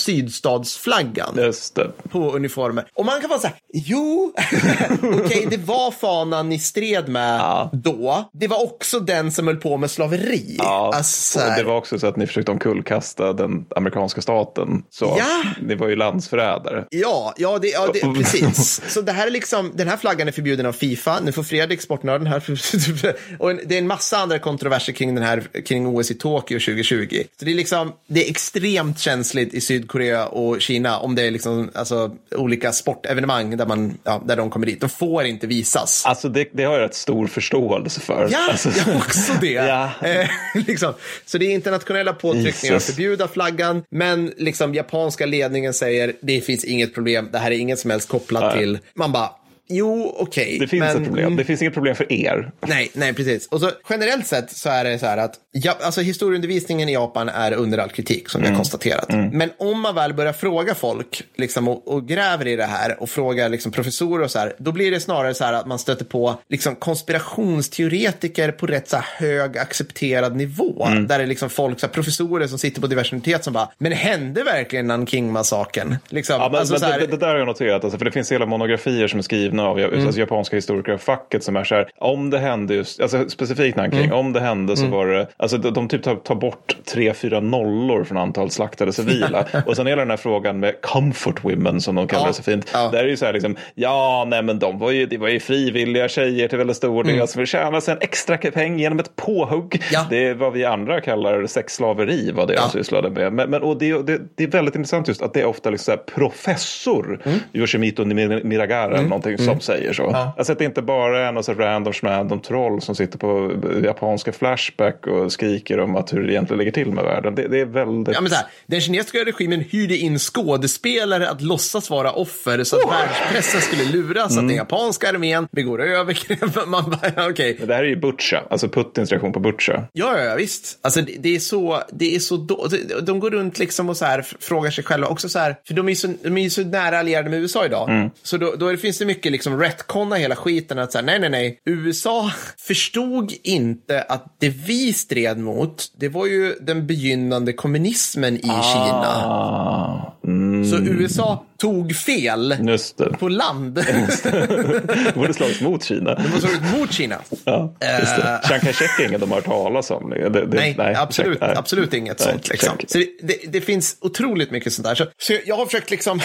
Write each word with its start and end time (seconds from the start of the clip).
det. 1.75 1.91
på 2.09 2.31
uniformer. 2.31 2.85
Och 2.93 3.05
man 3.05 3.21
kan 3.21 3.29
vara 3.29 3.39
så 3.39 3.47
här, 3.47 3.55
jo, 3.73 4.33
okej, 5.25 5.47
det 5.49 5.57
var 5.57 5.91
fanan 5.91 6.49
ni 6.49 6.59
stred 6.59 7.07
med 7.09 7.69
då. 7.73 8.29
Det 8.33 8.47
var 8.47 8.63
också 8.63 8.99
den 8.99 9.31
som 9.31 9.47
höll 9.47 9.57
på 9.57 9.77
med 9.77 9.91
slaveri. 9.91 10.55
Ja, 10.57 10.91
Alltså, 10.95 11.39
så 11.39 11.45
och 11.47 11.53
det 11.57 11.63
var 11.63 11.75
också 11.77 11.99
så 11.99 12.07
att 12.07 12.17
ni 12.17 12.27
försökte 12.27 12.51
omkullkasta 12.51 13.33
den 13.33 13.65
amerikanska 13.75 14.21
staten. 14.21 14.83
Så 14.89 15.15
Ja. 15.19 15.43
ni 15.61 15.75
var 15.75 15.87
ju 15.87 15.95
landsförrädare. 15.95 16.85
Ja, 16.89 17.33
ja, 17.37 17.59
det, 17.61 17.67
ja 17.67 17.89
det, 17.93 17.99
precis. 18.17 18.81
Så 18.93 19.01
det 19.01 19.11
här 19.11 19.27
är 19.27 19.31
liksom, 19.31 19.71
den 19.75 19.87
här 19.87 19.97
flaggan 19.97 20.27
är 20.27 20.31
förbjuden 20.31 20.65
av 20.65 20.73
Fifa. 20.73 21.19
Nu 21.19 21.31
får 21.31 21.43
Fredrik, 21.43 21.81
sportnörden 21.81 22.27
här, 22.27 22.39
och 23.39 23.51
en, 23.51 23.59
det 23.65 23.75
är 23.75 23.79
en 23.79 23.87
massa 23.87 24.10
andra 24.17 24.39
kontroverser 24.39 24.93
kring 24.93 25.15
den 25.15 25.23
här, 25.23 25.43
kring 25.65 25.87
OS 25.87 26.11
i 26.11 26.13
Tokyo 26.13 26.59
2020. 26.59 27.23
Så 27.39 27.45
det 27.45 27.51
är 27.51 27.55
liksom, 27.55 27.93
det 28.07 28.25
är 28.25 28.29
extremt 28.29 28.99
känsligt 28.99 29.53
i 29.53 29.61
Sydkorea 29.61 30.27
och 30.27 30.61
Kina 30.61 30.99
om 30.99 31.15
det 31.15 31.21
är 31.21 31.31
liksom, 31.31 31.71
alltså, 31.75 32.11
olika 32.35 32.71
sportevenemang 32.71 33.57
där, 33.57 33.65
man, 33.65 33.97
ja, 34.03 34.23
där 34.25 34.35
de 34.35 34.49
kommer 34.49 34.65
dit. 34.65 34.81
De 34.81 34.89
får 34.89 35.23
inte 35.23 35.47
visas. 35.47 36.03
Alltså 36.05 36.29
det, 36.29 36.49
det 36.51 36.63
har 36.63 36.73
jag 36.73 36.81
rätt 36.81 36.95
stor 36.95 37.27
förståelse 37.27 38.01
för. 38.01 38.29
Ja, 38.31 38.47
alltså, 38.51 38.69
jag 38.69 38.95
också 38.95 39.33
det. 39.41 39.51
Ja. 39.71 39.91
Eh, 40.01 40.29
liksom. 40.67 40.93
Så 41.25 41.37
det 41.37 41.45
är 41.45 41.53
internationella 41.53 42.13
påtryckningar 42.13 42.75
att 42.75 42.83
förbjuda 42.83 43.27
flaggan, 43.27 43.83
men 43.89 44.33
liksom 44.37 44.75
japanska 44.75 45.25
ledningen 45.25 45.73
säger 45.73 46.13
det 46.21 46.41
finns 46.41 46.65
inget 46.65 46.93
problem, 46.93 47.29
det 47.31 47.37
här 47.37 47.51
är 47.51 47.55
inget 47.55 47.79
som 47.79 47.91
helst 47.91 48.09
kopplat 48.09 48.43
Nej. 48.43 48.59
till. 48.59 48.79
Man 48.93 49.11
bara, 49.11 49.29
jo, 49.71 50.15
okej. 50.19 50.57
Det 50.59 50.67
finns 50.67 50.79
men, 50.79 50.97
ett 50.97 51.07
problem. 51.07 51.35
Det 51.35 51.43
finns 51.43 51.61
inget 51.61 51.73
problem 51.73 51.95
för 51.95 52.13
er. 52.13 52.51
Nej, 52.61 52.91
nej, 52.93 53.13
precis. 53.13 53.47
Och 53.47 53.61
så 53.61 53.71
generellt 53.89 54.27
sett 54.27 54.51
så 54.51 54.69
är 54.69 54.83
det 54.83 54.99
så 54.99 55.05
här 55.05 55.17
att 55.17 55.35
ja, 55.51 55.77
alltså, 55.81 56.01
historieundervisningen 56.01 56.89
i 56.89 56.93
Japan 56.93 57.29
är 57.29 57.53
under 57.53 57.77
all 57.77 57.89
kritik 57.89 58.29
som 58.29 58.41
vi 58.41 58.47
har 58.47 58.55
konstaterat. 58.55 59.09
Men 59.09 59.49
om 59.57 59.81
man 59.81 59.95
väl 59.95 60.13
börjar 60.13 60.33
fråga 60.33 60.75
folk 60.75 61.23
liksom, 61.35 61.67
och, 61.67 61.87
och 61.87 62.07
gräver 62.07 62.47
i 62.47 62.55
det 62.55 62.65
här 62.65 63.01
och 63.01 63.09
frågar 63.09 63.49
liksom, 63.49 63.71
professorer 63.71 64.23
och 64.23 64.31
så 64.31 64.39
här, 64.39 64.53
då 64.57 64.71
blir 64.71 64.91
det 64.91 64.99
snarare 64.99 65.33
så 65.33 65.43
här 65.43 65.53
att 65.53 65.65
man 65.65 65.79
stöter 65.79 66.05
på 66.05 66.39
liksom, 66.49 66.75
konspirationsteoretiker 66.75 68.51
på 68.51 68.67
rätt 68.67 68.89
så 68.89 68.95
här, 68.95 69.05
hög 69.17 69.57
accepterad 69.57 70.35
nivå. 70.35 70.87
Där 70.89 71.17
det 71.17 71.23
är 71.23 71.27
liksom 71.27 71.49
folk, 71.49 71.79
så 71.79 71.85
här, 71.85 71.93
professorer 71.93 72.47
som 72.47 72.59
sitter 72.59 72.81
på 72.81 72.87
diverse 72.87 73.15
universitet 73.15 73.43
som 73.43 73.53
bara, 73.53 73.69
men 73.77 73.91
hände 73.91 74.43
verkligen 74.43 74.87
Nanking-massakern? 74.87 75.95
Liksom, 76.09 76.35
Ja, 76.41 76.49
men, 76.49 76.59
alltså, 76.59 76.73
men 76.73 76.91
här, 76.91 76.99
det, 76.99 77.07
det 77.07 77.17
där 77.17 77.27
har 77.27 77.35
jag 77.35 77.47
noterat, 77.47 77.83
alltså, 77.83 77.97
för 77.97 78.05
det 78.05 78.11
finns 78.11 78.31
hela 78.31 78.45
monografier 78.45 79.07
som 79.07 79.19
är 79.19 79.23
skrivna 79.23 79.60
av 79.65 79.79
Mm. 79.79 80.05
alltså, 80.05 80.19
japanska 80.19 80.55
historiker 80.55 80.93
och 80.93 81.01
facket 81.01 81.43
som 81.43 81.55
är 81.55 81.63
så 81.63 81.75
här, 81.75 81.89
om 81.97 82.29
det 82.29 82.39
hände 82.39 82.73
just, 82.75 83.01
alltså 83.01 83.29
specifikt 83.29 83.77
Nanking, 83.77 83.99
Mm. 83.99 84.13
om 84.17 84.33
det 84.33 84.39
hände 84.39 84.77
så 84.77 84.87
var 84.87 85.07
det, 85.07 85.27
alltså 85.37 85.57
de, 85.57 85.73
de 85.73 85.87
typ 85.87 86.03
tar, 86.03 86.15
tar 86.15 86.35
bort 86.35 86.75
tre, 86.85 87.13
fyra 87.13 87.39
nollor 87.39 88.03
från 88.03 88.17
antal 88.17 88.49
slaktade 88.51 88.93
civila. 88.93 89.45
och 89.65 89.75
sen 89.75 89.87
hela 89.87 90.01
den 90.01 90.09
här 90.09 90.17
frågan 90.17 90.59
med 90.59 90.81
comfort 90.81 91.43
women 91.43 91.81
som 91.81 91.95
de 91.95 92.07
kallar 92.07 92.23
Ja. 92.23 92.27
det 92.27 92.33
så 92.33 92.43
fint. 92.43 92.69
Ja. 92.73 92.89
Där 92.91 93.03
är 93.03 93.07
ju 93.07 93.17
så 93.17 93.25
här 93.25 93.33
liksom, 93.33 93.55
ja 93.75 94.25
nej 94.27 94.43
men 94.43 94.59
de 94.59 94.79
var 94.79 94.91
ju, 94.91 95.05
det 95.05 95.17
var 95.17 95.27
ju 95.27 95.39
frivilliga 95.39 96.07
tjejer 96.09 96.47
till 96.47 96.57
väldigt 96.57 96.77
stor 96.77 97.03
del 97.03 97.27
som 97.27 97.45
tjänade 97.45 97.81
sig 97.81 97.91
en 97.91 98.01
extra 98.01 98.37
peng 98.37 98.79
genom 98.79 98.99
ett 98.99 99.15
påhugg. 99.15 99.75
Mm. 99.75 99.85
Ja. 99.91 100.05
Det 100.09 100.27
är 100.27 100.33
vad 100.33 100.53
vi 100.53 100.65
andra 100.65 101.01
kallar 101.01 101.45
sexslaveri, 101.47 102.31
vad 102.31 102.47
det 102.47 102.53
Ja. 102.53 102.61
de 102.61 102.69
sysslade 102.71 103.09
med. 103.09 103.33
Men, 103.33 103.49
men, 103.49 103.61
och 103.61 103.77
det, 103.77 104.07
det, 104.07 104.21
det 104.35 104.43
är 104.43 104.47
väldigt 104.47 104.75
intressant 104.75 105.07
just 105.07 105.21
att 105.21 105.33
det 105.33 105.41
är 105.41 105.45
ofta 105.45 105.69
liksom 105.69 105.83
så 105.85 105.91
här 105.91 105.97
professor 105.97 107.19
Mm. 107.25 107.39
Yoshimito 107.53 108.03
Mir- 108.03 108.43
Miragara 108.43 108.97
eller 108.97 109.07
någonting 109.07 109.37
som 109.45 109.59
säger 109.59 109.93
så. 109.93 110.03
Ja. 110.03 110.33
Alltså 110.37 110.53
att 110.53 110.59
det 110.59 110.65
inte 110.65 110.81
bara 110.81 111.27
är 111.27 111.31
något 111.31 111.45
så 111.45 111.53
random 111.53 111.93
random 112.01 112.39
troll 112.39 112.81
som 112.81 112.95
sitter 112.95 113.17
på 113.17 113.51
japanska 113.83 114.31
Flashback 114.31 115.07
och 115.07 115.31
skriker 115.31 115.79
om 115.79 115.95
att 115.95 116.13
hur 116.13 116.23
det 116.23 116.33
egentligen 116.33 116.59
ligger 116.59 116.71
till 116.71 116.91
med 116.91 117.03
världen. 117.03 117.35
Det, 117.35 117.47
det 117.47 117.59
är 117.59 117.65
väldigt... 117.65 118.15
Ja, 118.15 118.21
men 118.21 118.29
så 118.29 118.35
här, 118.35 118.45
den 118.65 118.81
kinesiska 118.81 119.17
regimen 119.17 119.59
hyrde 119.59 119.97
in 119.97 120.19
skådespelare 120.19 121.29
att 121.29 121.41
låtsas 121.41 121.89
vara 121.89 122.11
offer 122.11 122.63
så 122.63 122.75
att 122.75 122.91
världspressen 122.91 123.61
skulle 123.61 123.83
luras 123.83 124.37
att 124.37 124.47
den 124.47 124.55
japanska 124.55 125.09
armén 125.09 125.47
begår 125.51 125.81
övergrepp. 125.81 126.55
Man 126.67 126.95
bara, 127.01 127.29
okej. 127.29 127.57
Det 127.65 127.73
här 127.73 127.83
är 127.83 127.87
ju 127.87 127.95
Butcha, 127.95 128.43
alltså 128.49 128.69
Putins 128.69 129.11
reaktion 129.11 129.33
på 129.33 129.39
Butcha. 129.39 129.83
Ja, 129.93 130.17
ja, 130.17 130.23
ja, 130.23 130.35
visst. 130.35 130.79
Alltså, 130.81 131.01
det, 131.01 131.15
det 131.19 131.35
är 131.35 131.39
så, 131.39 131.83
det 131.91 132.15
är 132.15 132.19
så 132.19 132.37
då, 132.37 132.67
de, 133.01 133.19
går 133.19 133.29
runt 133.29 133.59
liksom 133.59 133.89
och 133.89 133.97
så 133.97 134.05
här, 134.05 134.25
frågar 134.39 134.71
sig 134.71 134.83
själva 134.83 135.07
också 135.07 135.29
så 135.29 135.39
här, 135.39 135.55
för 135.67 135.73
de 135.73 135.87
är 135.87 135.91
ju 135.91 135.95
så, 135.95 136.13
de 136.23 136.37
är 136.37 136.41
ju 136.41 136.49
så 136.49 136.61
nära 136.61 136.99
allierade 136.99 137.29
med 137.29 137.39
USA 137.39 137.65
idag. 137.65 138.09
Så 138.23 138.37
då, 138.37 138.55
då 138.55 138.77
finns 138.77 138.97
det 138.97 139.05
mycket 139.05 139.30
liksom 139.31 139.59
retconna 139.59 140.15
hela 140.15 140.35
skiten 140.35 140.79
att 140.79 140.91
så 140.91 140.97
här, 140.97 141.05
nej, 141.05 141.19
nej, 141.19 141.29
nej, 141.29 141.59
USA 141.65 142.31
förstod 142.57 143.33
inte 143.43 144.01
att 144.01 144.35
det 144.39 144.49
vi 144.49 144.93
stred 144.93 145.37
mot, 145.37 145.91
det 145.97 146.09
var 146.09 146.25
ju 146.25 146.55
den 146.61 146.87
begynnande 146.87 147.53
kommunismen 147.53 148.35
i 148.35 148.41
Kina. 148.41 149.07
Ah, 149.25 150.17
mm, 150.23 150.65
Så 150.65 150.77
USA 150.77 151.45
tog 151.61 151.95
fel 151.95 152.57
just 152.61 152.97
det. 152.97 153.17
på 153.19 153.29
land. 153.29 153.73
Det 154.23 155.11
borde 155.15 155.33
slagits 155.33 155.61
mot 155.61 155.83
Kina. 155.83 156.15
De 156.15 156.31
har 156.31 156.39
slagit 156.39 156.79
mot 156.79 156.91
Kina. 156.93 157.17
Ja, 157.43 157.73
just 157.99 158.15
det. 158.15 158.41
Chiang 158.47 158.59
Kai-shek 158.59 158.99
är 158.99 159.07
ingen 159.07 159.19
de 159.19 159.31
har 159.31 159.37
hört 159.37 159.45
talas 159.45 159.91
om. 159.91 160.09
Det, 160.09 160.29
det, 160.29 160.45
Nej, 160.77 160.95
absolut, 160.95 161.39
check, 161.39 161.41
nej. 161.41 161.57
absolut 161.57 161.93
inget 161.93 162.19
Nej, 162.19 162.29
sånt. 162.29 162.49
Liksom. 162.49 162.77
Så 162.87 162.97
det, 162.97 163.07
det, 163.21 163.37
det 163.47 163.61
finns 163.61 163.97
otroligt 164.01 164.51
mycket 164.51 164.73
sånt 164.73 164.87
där. 164.87 164.95
Så, 164.95 165.05
så 165.17 165.33
jag 165.45 165.55
har 165.55 165.65
försökt 165.65 165.91
liksom, 165.91 166.21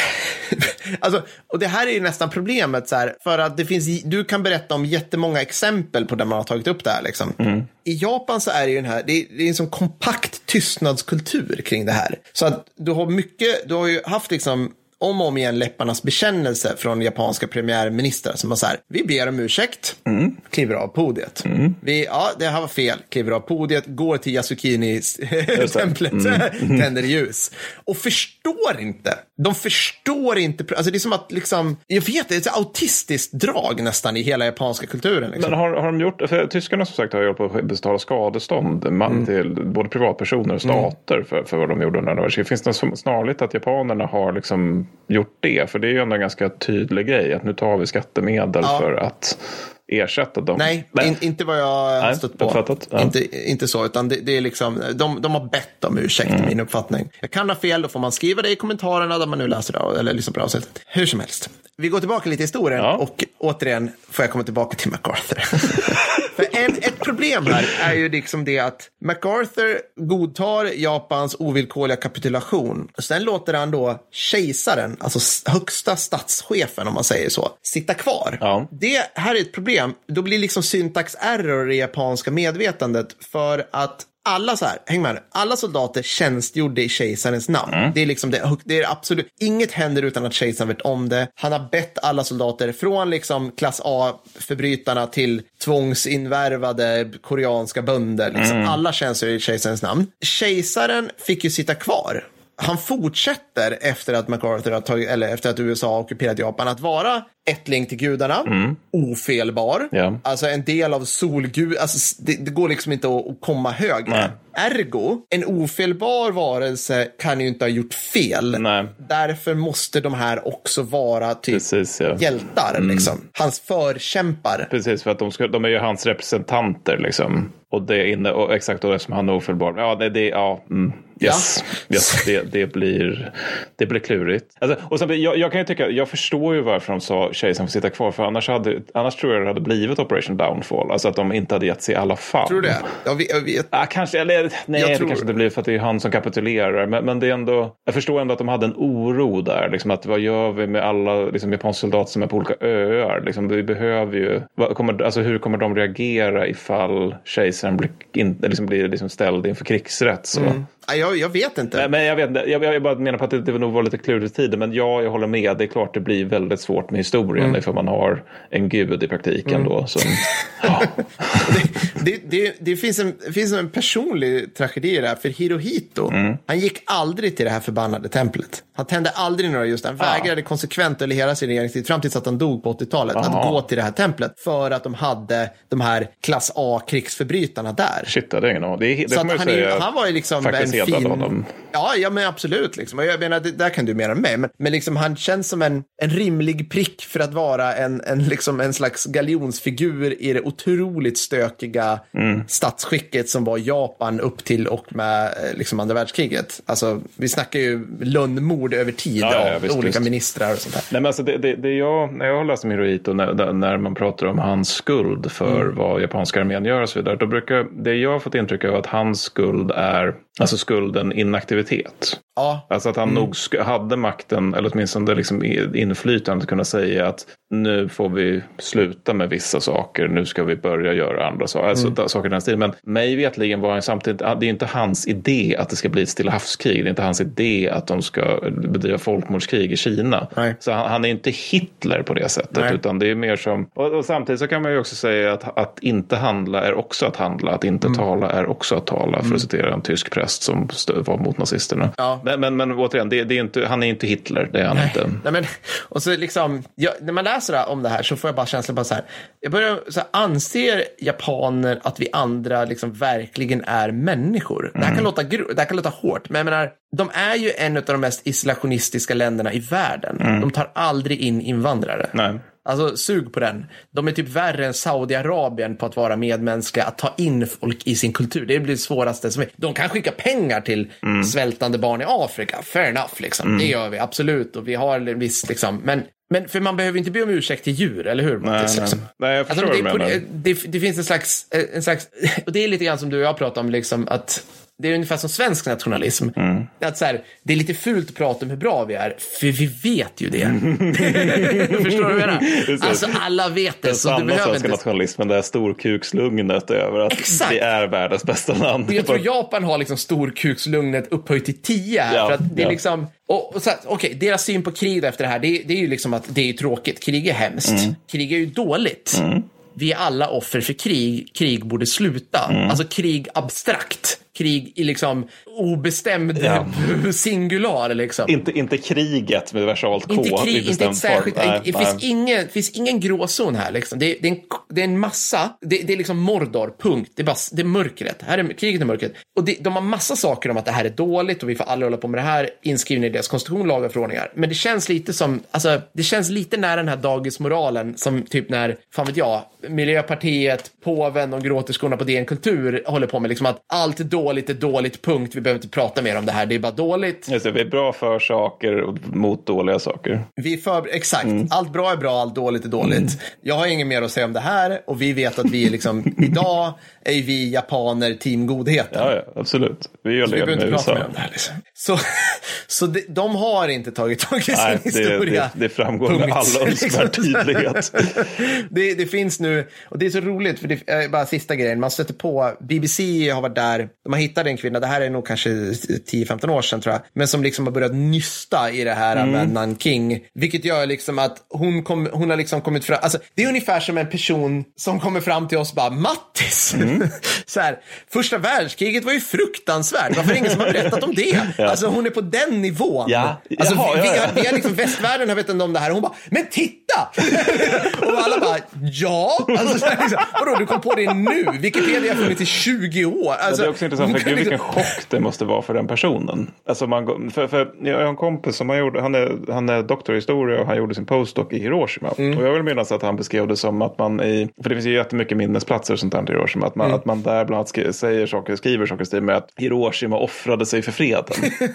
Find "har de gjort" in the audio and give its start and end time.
35.70-36.22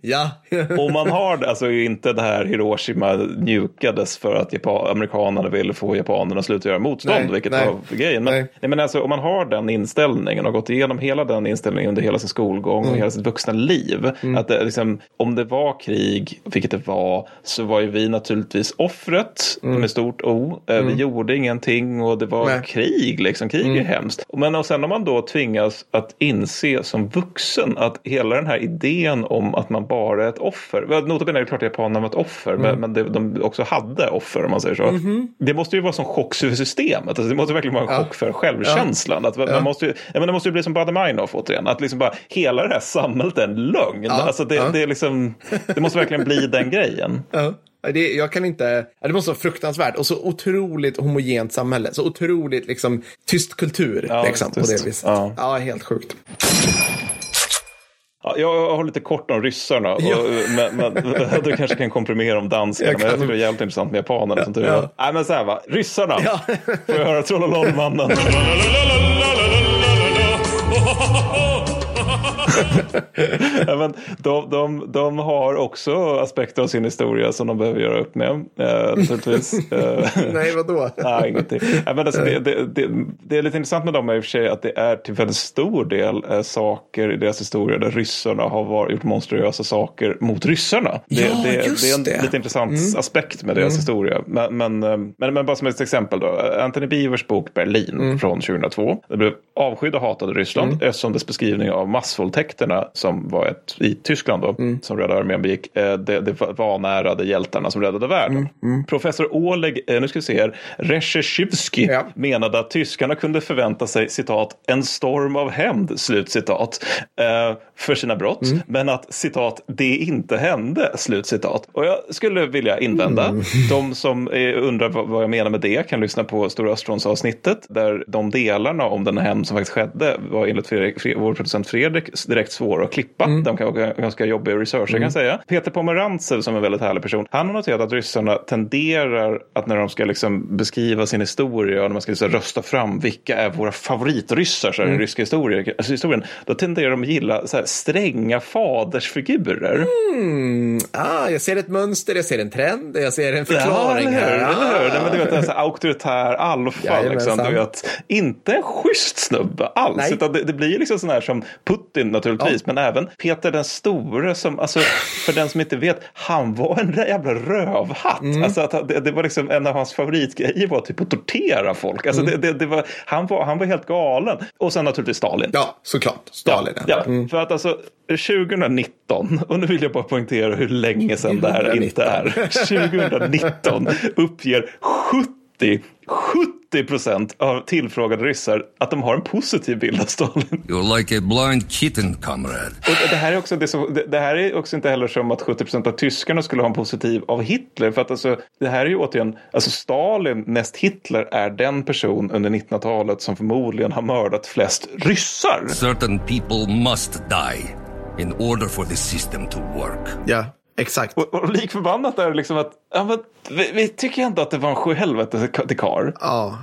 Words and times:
Ja. 0.00 0.30
och 0.78 0.92
man 0.92 1.10
har 1.10 1.36
det, 1.36 1.48
alltså 1.48 1.70
inte 1.70 2.12
det 2.12 2.22
här 2.22 2.44
Hiroshima 2.44 3.12
njukades 3.38 4.18
för 4.18 4.34
att 4.36 4.52
Japan, 4.52 4.86
amerikanerna 4.90 5.48
ville 5.48 5.72
få 5.74 5.96
japanerna 5.96 6.38
att 6.38 6.44
sluta 6.46 6.68
göra 6.68 6.78
motstånd, 6.78 7.16
Nej, 7.20 7.32
vilket 7.32 7.52
nej. 7.52 7.66
var 7.66 7.96
grejen. 7.96 8.24
Men, 8.24 8.34
Nej. 8.34 8.46
nej. 8.60 8.68
men 8.68 8.80
alltså, 8.80 9.00
om 9.02 9.08
man 9.10 9.18
har 9.18 9.44
den 9.44 9.70
inställningen 9.70 10.46
och 10.46 10.52
gått 10.52 10.70
igenom 10.70 10.83
hela 10.90 11.24
den 11.24 11.46
inställningen 11.46 11.88
under 11.88 12.02
hela 12.02 12.18
sin 12.18 12.28
skolgång 12.28 12.82
Mm. 12.82 12.90
och 12.92 12.98
hela 12.98 13.10
sitt 13.10 13.26
vuxna 13.26 13.52
liv. 13.52 14.10
Att 14.36 14.48
det, 14.48 14.64
liksom, 14.64 15.00
om 15.16 15.34
det 15.34 15.44
var 15.44 15.80
krig, 15.80 16.40
vilket 16.44 16.70
det 16.70 16.86
var, 16.86 17.28
så 17.42 17.64
var 17.64 17.80
ju 17.80 17.90
vi 17.90 18.08
naturligtvis 18.08 18.74
offret 18.78 19.58
med 19.62 19.90
stort 19.90 20.22
O. 20.22 20.60
Eh, 20.66 20.80
Vi 20.82 20.92
gjorde 20.94 21.36
ingenting 21.36 22.02
och 22.02 22.18
det 22.18 22.26
var 22.26 22.38
Mm. 22.42 22.46
Nej. 22.46 22.54
Mm. 22.54 22.64
krig, 22.64 23.20
liksom. 23.20 23.48
Krig 23.48 23.76
är 23.76 23.84
hemskt. 23.84 24.24
Men 24.36 24.54
och 24.54 24.66
sen 24.66 24.84
om 24.84 24.90
man 24.90 25.04
då 25.04 25.22
tvingas 25.22 25.84
att 25.90 26.14
inse 26.18 26.82
som 26.82 27.08
vuxen 27.08 27.78
att 27.78 28.00
hela 28.02 28.36
den 28.36 28.46
här 28.46 28.58
idén 28.62 29.24
om 29.24 29.54
att 29.54 29.70
man 29.70 29.86
bara 29.86 30.24
är 30.24 30.28
ett 30.28 30.38
offer. 30.38 31.02
Notabene 31.06 31.38
är 31.38 31.42
det 31.42 31.48
klart 31.48 31.62
att 31.62 31.66
japanerna 31.66 32.00
var 32.00 32.06
ett 32.08 32.14
offer, 32.14 32.52
Mm. 32.54 32.62
men, 32.62 32.80
men 32.80 32.92
det, 32.92 33.02
de 33.02 33.42
också 33.42 33.62
hade 33.62 34.08
offer 34.08 34.44
om 34.44 34.50
man 34.50 34.60
säger 34.60 34.74
så. 34.74 34.90
Mhm. 34.92 35.28
Det 35.38 35.54
måste 35.54 35.76
ju 35.76 35.82
vara 35.82 35.92
som 35.92 36.04
chock 36.04 36.34
för 36.34 36.50
systemet. 36.50 37.08
Alltså, 37.08 37.22
det 37.22 37.34
måste 37.34 37.54
verkligen 37.54 37.74
vara 37.74 37.84
en 37.96 38.04
chock 38.04 38.14
för 38.14 38.32
självkänslan. 38.32 39.24
Att 39.26 39.36
man 39.36 39.62
måste 39.62 39.86
ju, 39.86 39.92
ja, 40.12 40.20
men 40.20 40.26
det 40.26 40.32
måste 40.32 40.48
ju 40.48 40.52
bli 40.52 40.62
som 40.62 40.72
Baader-Meinhof 40.74 41.30
återigen. 41.32 41.66
Att 41.66 41.80
liksom 41.80 41.98
bara, 41.98 42.14
hela 42.28 42.62
det 42.62 42.74
här 42.74 42.80
samhället 42.80 43.38
är 43.38 43.44
en 43.48 43.54
lögn. 43.66 44.10
Alltså 44.10 44.44
det, 44.44 44.54
ja. 44.54 44.68
det, 44.72 44.82
är 44.82 44.86
liksom, 44.86 45.34
det 45.66 45.80
måste 45.80 45.98
verkligen 45.98 46.24
bli 46.24 46.46
den 46.46 46.70
grejen. 46.70 47.22
Ja. 47.30 47.52
Det, 47.92 48.12
jag 48.14 48.32
kan 48.32 48.44
inte, 48.44 48.86
ja, 49.00 49.08
det 49.08 49.14
måste 49.14 49.30
vara 49.30 49.38
fruktansvärt 49.38 49.96
och 49.96 50.06
så 50.06 50.22
otroligt 50.22 50.96
homogent 50.96 51.52
samhälle, 51.52 51.94
så 51.94 52.06
otroligt 52.06 52.66
liksom 52.66 53.02
tyst 53.26 53.56
kultur 53.56 54.06
Ja, 54.08 54.24
liksom, 54.24 54.50
på 54.50 54.60
tyst. 54.60 54.78
det 54.84 54.88
viset. 54.88 55.04
Ja. 55.06 55.32
Ja. 55.36 55.56
helt 55.56 55.82
sjukt. 55.82 56.16
Ja, 58.22 58.34
jag 58.38 58.76
har 58.76 58.84
lite 58.84 59.00
kort 59.00 59.30
om 59.30 59.42
ryssarna. 59.42 59.94
Och, 59.94 60.02
men, 60.56 60.76
men, 60.76 60.94
du 61.44 61.56
kanske 61.56 61.76
kan 61.76 61.90
komprimera 61.90 62.38
om 62.38 62.48
danskarna. 62.48 62.90
Jag 62.90 62.98
Men 62.98 63.06
jag 63.06 63.10
kan. 63.10 63.20
tycker 63.20 63.32
det 63.32 63.38
är 63.38 63.40
jävligt 63.40 63.60
intressant 63.60 63.90
med 63.90 63.98
japanerna. 63.98 64.44
Ja. 64.54 64.80
var. 64.80 64.88
Nej, 64.98 65.12
men 65.12 65.24
så 65.24 65.32
här 65.32 65.44
va. 65.44 65.60
Ryssarna. 65.68 66.16
Ja. 66.24 66.40
Får 66.86 66.94
jag 66.94 67.04
höra 67.04 67.22
Trollololmannen? 67.22 68.10
ho. 70.84 72.04
ja, 73.66 73.76
men 73.76 73.94
de, 74.18 74.50
de, 74.50 74.92
de 74.92 75.18
har 75.18 75.54
också 75.54 76.18
aspekter 76.18 76.62
av 76.62 76.66
sin 76.66 76.84
historia 76.84 77.32
som 77.32 77.46
de 77.46 77.58
behöver 77.58 77.80
göra 77.80 77.98
upp 77.98 78.14
med. 78.14 78.30
Eh, 78.30 78.96
naturligtvis. 78.96 79.54
Eh, 79.74 80.08
Nej, 80.32 80.56
vadå? 80.56 80.90
Nej, 80.96 81.30
ingenting. 81.30 81.60
Ja, 81.86 81.94
men 81.94 82.06
alltså, 82.06 82.24
det, 82.24 82.38
det, 82.38 82.66
det, 82.66 82.88
det 83.22 83.38
är 83.38 83.42
lite 83.42 83.56
intressant 83.56 83.84
med 83.84 83.94
dem 83.94 84.10
i 84.10 84.18
och 84.18 84.24
för 84.24 84.30
sig 84.30 84.48
att 84.48 84.62
det 84.62 84.78
är 84.78 84.96
till 84.96 85.14
väldigt 85.14 85.36
stor 85.36 85.84
del 85.84 86.24
eh, 86.30 86.42
saker 86.42 87.12
i 87.12 87.16
deras 87.16 87.40
historia 87.40 87.78
där 87.78 87.90
ryssarna 87.90 88.42
har 88.42 88.64
var, 88.64 88.90
gjort 88.90 89.02
monstruösa 89.02 89.64
saker 89.64 90.16
mot 90.20 90.46
ryssarna. 90.46 91.00
Det, 91.08 91.20
Ja, 91.22 91.40
det, 91.44 91.64
just 91.64 92.04
det 92.04 92.10
är 92.10 92.16
en 92.16 92.22
lite 92.22 92.36
intressant 92.36 92.72
aspekt 92.98 93.42
med 93.42 93.56
deras 93.56 93.78
historia. 93.78 94.22
Men, 94.26 94.56
men, 94.56 94.82
eh, 94.82 94.96
men, 95.18 95.34
men 95.34 95.46
bara 95.46 95.56
som 95.56 95.66
ett 95.66 95.80
exempel 95.80 96.20
då. 96.20 96.40
Anthony 96.60 96.86
Beavers 96.86 97.26
bok 97.26 97.54
Berlin 97.54 98.18
från 98.18 98.40
2002. 98.40 99.02
Det 99.08 99.16
blev 99.16 99.32
avskydd 99.56 99.94
och 99.94 100.00
hatad 100.00 100.30
i 100.30 100.32
Ryssland 100.32 100.82
eftersom 100.82 101.12
dess 101.12 101.26
beskrivning 101.26 101.70
av 101.70 101.88
massvåldtäkterna 102.18 102.88
som 102.92 103.28
var 103.28 103.46
ett 103.46 103.76
i 103.80 103.94
Tyskland 103.94 104.42
då, 104.42 104.56
som 104.82 104.98
Röda 104.98 105.14
armén 105.14 105.42
begick, 105.42 105.76
eh, 105.76 105.98
det, 105.98 106.20
det 106.20 106.40
vanärade 106.40 107.24
hjältarna 107.24 107.70
som 107.70 107.82
räddade 107.82 108.06
världen. 108.06 108.48
Professor 108.88 109.34
Oleg, 109.34 109.80
eh, 109.86 110.00
nu 110.00 110.08
ska 110.08 110.18
vi 110.18 110.22
se 110.22 110.40
här, 110.40 110.56
Resheshivsky 110.78 111.86
Ja. 111.86 112.06
menade 112.14 112.58
att 112.58 112.70
tyskarna 112.70 113.14
kunde 113.14 113.40
förvänta 113.40 113.86
sig 113.86 114.08
citat 114.08 114.50
en 114.66 114.82
storm 114.82 115.36
av 115.36 115.50
hämnd, 115.50 116.00
slutcitat, 116.00 116.84
eh, 117.20 117.56
för 117.76 117.94
sina 117.94 118.16
brott, 118.16 118.40
men 118.66 118.88
att 118.88 119.14
citat 119.14 119.60
det 119.66 119.96
inte 119.96 120.36
hände, 120.36 120.90
slutcitat. 120.94 121.68
Och 121.72 121.84
jag 121.86 121.96
skulle 122.10 122.46
vilja 122.46 122.78
invända, 122.78 123.34
de 123.70 123.94
som 123.94 124.28
undrar 124.56 124.88
vad, 124.88 125.22
jag 125.22 125.30
menar 125.30 125.50
med 125.50 125.60
det 125.60 125.88
kan 125.88 126.00
lyssna 126.00 126.24
på 126.24 126.48
Stora 126.50 126.72
Östrons 126.72 127.06
avsnittet 127.06 127.66
där 127.68 128.04
de 128.06 128.30
delarna 128.30 128.84
om 128.84 129.04
den 129.04 129.18
hämnd 129.18 129.46
som 129.46 129.56
faktiskt 129.56 129.72
skedde 129.74 130.16
var 130.30 130.46
enligt 130.46 130.66
Fredrik, 130.66 130.98
Fre- 130.98 131.18
vår 131.18 131.34
producent 131.34 131.66
Fredrik 131.66 132.03
direkt 132.28 132.52
svåra 132.52 132.84
att 132.84 132.92
klippa. 132.92 133.26
De 133.44 133.56
kan 133.56 133.74
vara 133.74 133.92
ganska 133.92 134.24
jobbiga 134.24 134.56
researcher 134.56 134.92
kan 134.92 135.02
jag 135.02 135.12
säga. 135.12 135.40
Peter 135.48 135.70
Pomerantsev 135.70 136.40
som 136.40 136.54
är 136.54 136.58
en 136.58 136.62
väldigt 136.62 136.80
härlig 136.80 137.02
person, 137.02 137.26
han 137.30 137.46
har 137.46 137.54
noterat 137.54 137.80
att 137.80 137.92
ryssarna 137.92 138.36
tenderar 138.36 139.40
att 139.52 139.66
när 139.66 139.76
de 139.76 139.88
ska 139.88 140.04
liksom 140.04 140.56
beskriva 140.56 141.06
sin 141.06 141.20
historia 141.20 141.82
och 141.82 141.88
när 141.88 141.92
man 141.92 142.02
ska 142.02 142.12
liksom 142.12 142.28
rösta 142.28 142.62
fram 142.62 142.98
vilka 142.98 143.36
är 143.36 143.50
våra 143.50 143.72
favoritryssar 143.72 144.72
så 144.72 144.82
här, 144.82 144.88
i 144.88 144.90
den 144.90 145.00
ryska 145.00 145.22
historien, 145.22 145.64
alltså 145.78 145.92
historien, 145.92 146.24
då 146.44 146.54
tenderar 146.54 146.90
de 146.90 147.02
att 147.02 147.08
gilla 147.08 147.46
så 147.46 147.56
här, 147.56 147.64
stränga 147.64 148.40
fadersfigurer. 148.40 149.86
Ah, 150.92 151.28
jag 151.30 151.40
ser 151.40 151.56
ett 151.56 151.68
mönster, 151.68 152.14
jag 152.14 152.24
ser 152.24 152.38
en 152.38 152.50
trend, 152.50 152.96
jag 152.96 153.12
ser 153.12 153.32
en 153.32 153.46
förklaring 153.46 154.12
ja, 154.12 154.18
här. 154.18 154.38
eller 154.38 154.46
hur? 154.46 154.74
Eller 154.76 154.82
hur? 154.82 154.88
Nej, 154.88 155.00
men 155.02 155.12
du 155.12 155.18
vet, 155.18 155.48
Ah. 155.48 155.52
här 155.52 155.60
auktoritär 155.60 156.34
alfa. 156.34 156.84
Jajamensan. 156.84 157.36
Liksom, 157.36 157.52
du 157.52 157.58
vet, 157.58 157.86
inte 158.08 158.52
en 158.52 158.62
schysst 158.62 159.18
snubbe 159.18 159.66
alls. 159.66 159.96
Nej. 159.96 160.12
Utan 160.12 160.32
det, 160.32 160.42
det 160.42 160.52
blir 160.52 160.78
liksom 160.78 160.98
sån 160.98 161.10
här 161.10 161.20
som 161.20 161.42
Putin 161.64 161.93
naturligtvis. 161.96 162.66
Men 162.66 162.78
även 162.78 163.08
Peter 163.18 163.52
den 163.52 163.64
store 163.64 164.34
som, 164.34 164.58
alltså, 164.60 164.80
för 165.26 165.32
den 165.32 165.48
som 165.48 165.60
inte 165.60 165.76
vet, 165.76 166.00
han 166.12 166.54
var 166.54 166.78
en 166.80 166.92
jävla 166.92 167.34
rövhatt. 167.34 168.20
Mm. 168.20 168.42
Alltså, 168.44 168.60
att 168.60 168.88
det, 168.88 169.00
det 169.00 169.12
var 169.12 169.22
liksom 169.22 169.50
en 169.50 169.66
av 169.66 169.74
hans 169.74 169.92
favoritgrejer 169.94 170.66
var 170.66 170.80
typ 170.80 171.00
att 171.00 171.10
tortera 171.10 171.74
folk. 171.74 172.06
Alltså, 172.06 172.22
Mm. 172.22 172.40
det, 172.40 172.52
det, 172.52 172.58
det 172.58 172.66
var, 172.66 172.84
han, 173.06 173.26
var, 173.26 173.44
han 173.44 173.58
var 173.58 173.66
helt 173.66 173.86
galen. 173.86 174.38
Och 174.58 174.72
sen 174.72 174.84
naturligtvis 174.84 175.16
Stalin. 175.16 175.50
Ja, 175.52 175.76
såklart. 175.82 176.28
Stalin. 176.30 176.74
Ja, 176.86 177.04
för 177.30 177.36
att 177.36 177.52
alltså 177.52 177.78
2019, 178.08 179.40
och 179.48 179.60
nu 179.60 179.66
vill 179.66 179.82
jag 179.82 179.92
bara 179.92 180.02
poängtera 180.04 180.54
hur 180.54 180.68
länge 180.68 181.16
sedan 181.16 181.40
det 181.40 181.52
här 181.52 181.82
inte 181.82 182.04
är. 182.04 182.30
2019 183.10 183.88
uppger 184.16 184.70
70 184.80 185.80
70 186.06 186.63
procent 186.82 187.34
av 187.38 187.60
tillfrågade 187.60 188.24
ryssar 188.24 188.62
att 188.78 188.90
de 188.90 189.02
har 189.02 189.14
en 189.14 189.22
positiv 189.22 189.78
bild 189.78 190.00
av 190.00 190.04
Stalin. 190.04 190.62
You're 190.68 190.96
like 190.96 191.18
a 191.18 191.20
blind 191.20 191.70
kitten, 191.70 192.14
comrade. 192.14 192.70
Och 192.78 193.08
det 193.10 193.16
här 193.16 193.32
är 193.32 193.38
också, 193.38 193.56
det, 193.56 193.68
som, 193.68 193.94
det, 193.94 194.06
det 194.06 194.18
här 194.18 194.36
är 194.36 194.54
också 194.54 194.76
inte 194.76 194.90
heller 194.90 195.08
som 195.08 195.30
att 195.30 195.42
70 195.42 195.64
procent 195.64 195.86
av 195.86 195.92
tyskarna 195.92 196.42
skulle 196.42 196.62
ha 196.62 196.68
en 196.68 196.74
positiv 196.74 197.22
av 197.28 197.42
Hitler. 197.42 197.92
För 197.92 198.00
att 198.00 198.10
alltså, 198.10 198.38
det 198.60 198.68
här 198.68 198.86
är 198.86 198.90
ju 198.90 198.96
återigen, 198.96 199.36
alltså 199.52 199.70
Stalin 199.70 200.44
näst 200.46 200.76
Hitler 200.76 201.28
är 201.32 201.50
den 201.50 201.82
person 201.82 202.30
under 202.30 202.50
1900-talet 202.50 203.22
som 203.22 203.36
förmodligen 203.36 203.92
har 203.92 204.02
mördat 204.02 204.46
flest 204.46 204.88
ryssar. 204.96 205.68
Certain 205.68 206.18
people 206.18 206.74
must 206.90 207.12
die 207.12 207.74
in 208.18 208.32
order 208.32 208.66
for 208.66 208.84
the 208.84 208.96
system 208.96 209.46
to 209.46 209.58
work. 209.60 210.08
Ja, 210.26 210.44
exakt. 210.76 211.18
Och, 211.18 211.34
och 211.34 211.48
lik 211.52 211.72
förbannat 211.72 212.18
är 212.18 212.28
det 212.28 212.36
liksom 212.36 212.56
att 212.56 212.72
ja, 212.94 213.04
men, 213.04 213.18
vi, 213.50 213.72
vi 213.72 213.88
tycker 213.88 214.22
ändå 214.22 214.42
att 214.42 214.50
det 214.50 214.58
var 214.58 214.70
en 214.70 214.76
sjuhelvete 214.76 215.48
till 215.68 215.76
karl. 215.76 216.12
Ja. 216.20 216.58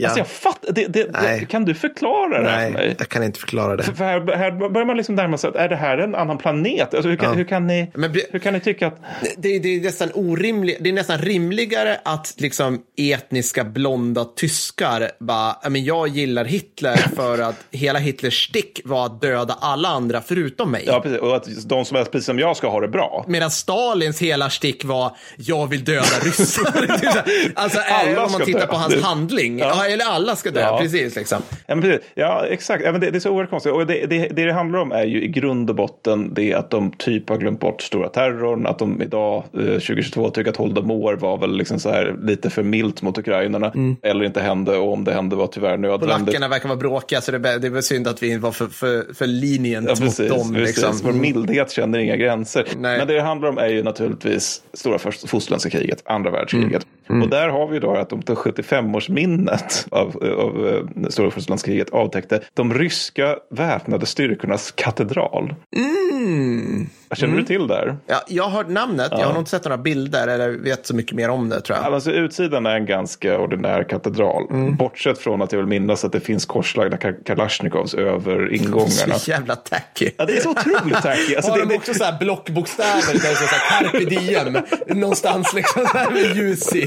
Ja. 0.00 0.08
Alltså 0.08 0.20
jag 0.20 0.28
fattar, 0.28 0.72
det, 0.72 0.86
det, 0.86 1.10
Nej. 1.12 1.40
det, 1.40 1.46
kan 1.46 1.64
du 1.64 1.74
förklara 1.74 2.42
det 2.42 2.50
här 2.50 2.66
för 2.66 2.72
mig? 2.72 2.86
Nej, 2.86 2.96
jag 2.98 3.08
kan 3.08 3.22
inte 3.22 3.40
förklara 3.40 3.76
det. 3.76 3.82
För 3.82 3.92
för 3.92 4.04
här, 4.04 4.36
här 4.36 4.68
börjar 4.70 4.86
man 4.86 4.96
liksom 4.96 5.14
närma 5.14 5.38
sig 5.38 5.48
att 5.50 5.56
är 5.56 5.68
det 5.68 5.76
här 5.76 5.98
en 5.98 6.14
annan 6.14 6.38
planet? 6.38 6.94
Alltså 6.94 7.08
hur, 7.08 7.16
kan, 7.16 7.30
Ja. 7.30 7.36
hur, 7.36 7.44
kan 7.44 7.66
ni, 7.66 7.90
Men 7.94 8.14
hur 8.30 8.38
kan 8.38 8.54
ni 8.54 8.60
tycka 8.60 8.86
att... 8.86 8.98
Det, 9.36 9.58
det 9.58 9.68
är 9.76 9.80
nästan 9.80 10.10
orimligt. 10.14 10.76
Det 10.80 10.88
är 10.88 10.92
nästan 10.92 11.18
rimligare 11.18 12.00
att 12.04 12.34
liksom 12.38 12.82
etniska 12.98 13.64
blonda 13.64 14.24
tyskar 14.24 15.10
bara, 15.20 15.56
"Ja, 15.62 15.68
men 15.68 15.84
jag 15.84 16.08
gillar 16.08 16.44
Hitler 16.44 16.96
för 17.16 17.38
att 17.38 17.56
hela 17.70 17.98
Hitlers 17.98 18.48
stick 18.48 18.80
var 18.84 19.06
att 19.06 19.20
döda 19.20 19.56
alla 19.60 19.88
andra 19.88 20.20
förutom 20.20 20.70
mig. 20.70 20.84
Ja, 20.86 21.00
precis, 21.00 21.18
och 21.20 21.36
att 21.36 21.68
de 21.68 21.84
som 21.84 21.96
är 21.96 22.04
precis 22.04 22.26
som 22.26 22.38
jag 22.38 22.56
ska 22.56 22.68
ha 22.68 22.80
det 22.80 22.88
bra. 22.88 23.24
Medan 23.28 23.50
Stalins 23.50 24.22
hela 24.22 24.50
stick 24.50 24.84
var, 24.84 25.16
jag 25.36 25.66
vill 25.66 25.84
döda 25.84 26.00
ryssar. 26.22 26.70
Alltså, 27.54 27.78
Alla 27.90 28.24
om 28.24 28.32
man 28.32 28.40
tittar 28.44 28.60
dö. 28.60 28.66
på 28.66 28.76
hans 28.76 28.94
Det- 28.94 29.00
handling. 29.02 29.58
Ja 29.58 29.66
eller 29.90 30.04
alla 30.04 30.36
ska 30.36 30.50
dö, 30.50 30.60
ja. 30.60 30.78
precis. 30.82 31.16
Liksom. 31.16 31.42
Ja, 31.66 31.74
precis. 31.74 32.00
ja 32.14 32.46
exakt. 32.46 32.84
Ja, 32.84 32.92
men 32.92 33.00
det, 33.00 33.10
det, 33.10 33.18
är 33.18 33.20
så 33.20 33.30
oerhört 33.30 33.50
konstigt. 33.50 33.72
Och 33.72 33.86
det, 33.86 34.06
det, 34.06 34.28
det, 34.28 34.44
det 34.46 34.52
handlar 34.52 34.78
om 34.78 34.92
är 34.92 35.04
ju 35.04 35.22
i 35.22 35.28
grund 35.28 35.70
och 35.70 35.76
botten 35.76 36.34
det 36.34 36.54
att 36.54 36.70
de 36.70 36.92
typ 36.92 37.28
har 37.28 37.36
glömt 37.36 37.60
bort 37.60 37.82
stora 37.82 38.08
terrorn, 38.08 38.66
att 38.66 38.78
de 38.78 39.02
idag, 39.02 39.44
eh, 39.54 39.60
2022, 39.60 40.30
tycker 40.30 40.50
att 40.50 40.56
Holodomor 40.56 41.16
var 41.16 41.38
väl 41.38 41.56
liksom 41.56 41.80
så 41.80 41.90
här 41.90 42.16
lite 42.22 42.50
för 42.50 42.62
milt 42.62 43.02
mot 43.02 43.18
ukrainarna, 43.18 43.70
mm. 43.70 43.96
eller 44.02 44.24
inte 44.24 44.40
hände, 44.40 44.76
och 44.76 44.92
om 44.92 45.04
det 45.04 45.12
hände 45.12 45.36
var 45.36 45.46
tyvärr 45.46 45.76
nödvändigt. 45.76 46.18
Polackerna 46.18 46.48
verkar 46.48 46.68
vara 46.68 46.78
bråkiga, 46.78 47.20
så 47.20 47.32
det, 47.32 47.58
det 47.58 47.70
var 47.70 47.80
synd 47.80 48.08
att 48.08 48.22
vi 48.22 48.36
var 48.36 48.52
för, 48.52 48.66
för, 48.66 49.14
för 49.14 49.26
linient 49.26 49.90
ja, 49.98 50.04
mot 50.04 50.28
dem. 50.28 50.54
Liksom. 50.54 50.94
Vår 51.02 51.10
mm. 51.10 51.22
mildhet 51.22 51.70
känner 51.70 51.98
inga 51.98 52.16
gränser. 52.16 52.64
Nej. 52.76 52.98
Men 52.98 53.06
det 53.06 53.20
det 53.20 53.26
handlar 53.26 53.48
om 53.48 53.58
är 53.58 53.68
ju 53.68 53.82
naturligtvis 53.82 54.62
stora 54.72 54.98
fosterländska 54.98 55.70
kriget, 55.70 56.02
andra 56.04 56.30
världskriget. 56.30 56.86
Mm. 57.08 57.16
Mm. 57.16 57.22
Och 57.22 57.28
där 57.28 57.48
har 57.48 57.68
vi 57.68 57.78
då 57.78 57.96
att 57.96 58.10
de 58.10 58.22
tar 58.22 58.34
75-årsminnet 58.34 59.79
av, 59.90 60.16
av 60.38 60.68
eh, 60.68 61.08
stora 61.08 61.30
fosterlandskriget 61.30 61.90
avtäckte 61.90 62.40
de 62.54 62.74
ryska 62.74 63.36
väpnade 63.50 64.06
styrkornas 64.06 64.72
katedral. 64.72 65.54
Mm. 65.76 66.86
Känner 67.14 67.36
du 67.36 67.42
till 67.42 67.66
där? 67.66 67.96
Ja, 68.06 68.22
jag 68.28 68.44
har 68.44 68.50
hört 68.50 68.68
namnet, 68.68 69.08
jag 69.10 69.18
har 69.18 69.32
nog 69.32 69.40
inte 69.40 69.50
sett 69.50 69.64
några 69.64 69.78
bilder 69.78 70.28
eller 70.28 70.48
vet 70.50 70.86
så 70.86 70.94
mycket 70.96 71.12
mer 71.16 71.28
om 71.28 71.48
det 71.48 71.60
tror 71.60 71.78
jag. 71.78 71.94
Alltså, 71.94 72.10
utsidan 72.12 72.66
är 72.66 72.76
en 72.76 72.86
ganska 72.86 73.38
ordinär 73.38 73.82
katedral. 73.82 74.46
Mm. 74.50 74.76
Bortsett 74.76 75.18
från 75.18 75.42
att 75.42 75.52
jag 75.52 75.58
vill 75.58 75.66
minnas 75.68 76.04
att 76.04 76.12
det 76.12 76.20
finns 76.20 76.46
korslagda 76.46 76.96
ka- 76.96 77.24
kalasjnikovs 77.24 77.94
över 77.94 78.52
ingångarna. 78.54 79.14
Så 79.18 79.30
jävla 79.30 79.56
tacky. 79.56 80.10
Ja, 80.16 80.24
det 80.24 80.36
är 80.36 80.40
så 80.40 80.50
otroligt 80.50 81.02
tacky. 81.02 81.34
Alltså, 81.36 81.50
har 81.50 81.58
det, 81.58 81.64
de 81.64 81.68
det, 81.68 81.74
också 81.76 81.94
så 81.94 82.04
här 82.04 82.18
blockbokstäver 82.18 83.06
där 83.06 83.12
det 83.12 83.18
står 83.18 83.46
så 83.46 83.54
här 83.54 83.82
carpe 83.82 84.04
diem 84.04 84.58
någonstans 85.00 85.54
liksom 85.54 85.82
så 85.86 85.98
här 85.98 86.10
med 86.10 86.36
ljus 86.36 86.74
i. 86.76 86.86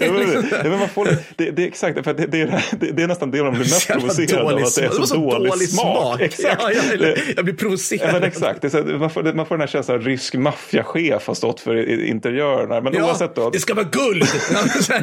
Ja, 0.00 0.12
men, 0.12 0.48
ja, 0.50 0.56
men 0.70 0.78
man 0.78 0.88
får, 0.88 1.08
det, 1.36 1.50
det 1.50 1.62
är 1.62 1.66
exakt, 1.66 2.04
för 2.04 2.14
det, 2.14 2.26
det, 2.26 2.40
är, 2.40 2.64
det, 2.80 2.92
det 2.92 3.02
är 3.02 3.06
nästan 3.06 3.30
det 3.30 3.42
man 3.42 3.50
blir 3.52 3.60
mest 3.60 3.88
Jävla 3.88 4.00
provocerad 4.00 4.40
av. 4.42 4.50
dålig 4.50 4.64
Att 4.64 4.74
det 4.76 4.84
är 4.84 4.90
smak. 4.90 5.08
så, 5.08 5.38
dålig, 5.38 5.68
smak. 5.68 6.20
Exakt. 6.20 6.56
Ja, 6.62 6.70
jag, 6.72 6.98
Det- 7.00 7.16
jag 7.36 7.44
blir 7.44 7.54
provocerad. 7.54 8.08
Ja, 8.08 8.12
men 8.12 8.22
exakt. 8.24 8.62
Det 8.62 8.66
är 8.66 8.70
så, 8.70 8.98
man, 8.98 9.10
får, 9.10 9.32
man 9.32 9.46
får 9.46 9.55
den 9.56 9.60
här 9.60 9.66
känslan 9.68 9.98
att 9.98 10.04
rysk 10.06 10.34
maffiachef 10.34 11.26
har 11.26 11.34
stått 11.34 11.60
för 11.60 12.04
interiörerna. 12.04 12.80
Men 12.80 12.94
Ja, 12.94 13.04
oavsett 13.04 13.34
då. 13.34 13.50
det 13.50 13.58
ska 13.58 13.74
vara 13.74 13.86
guld! 13.92 14.24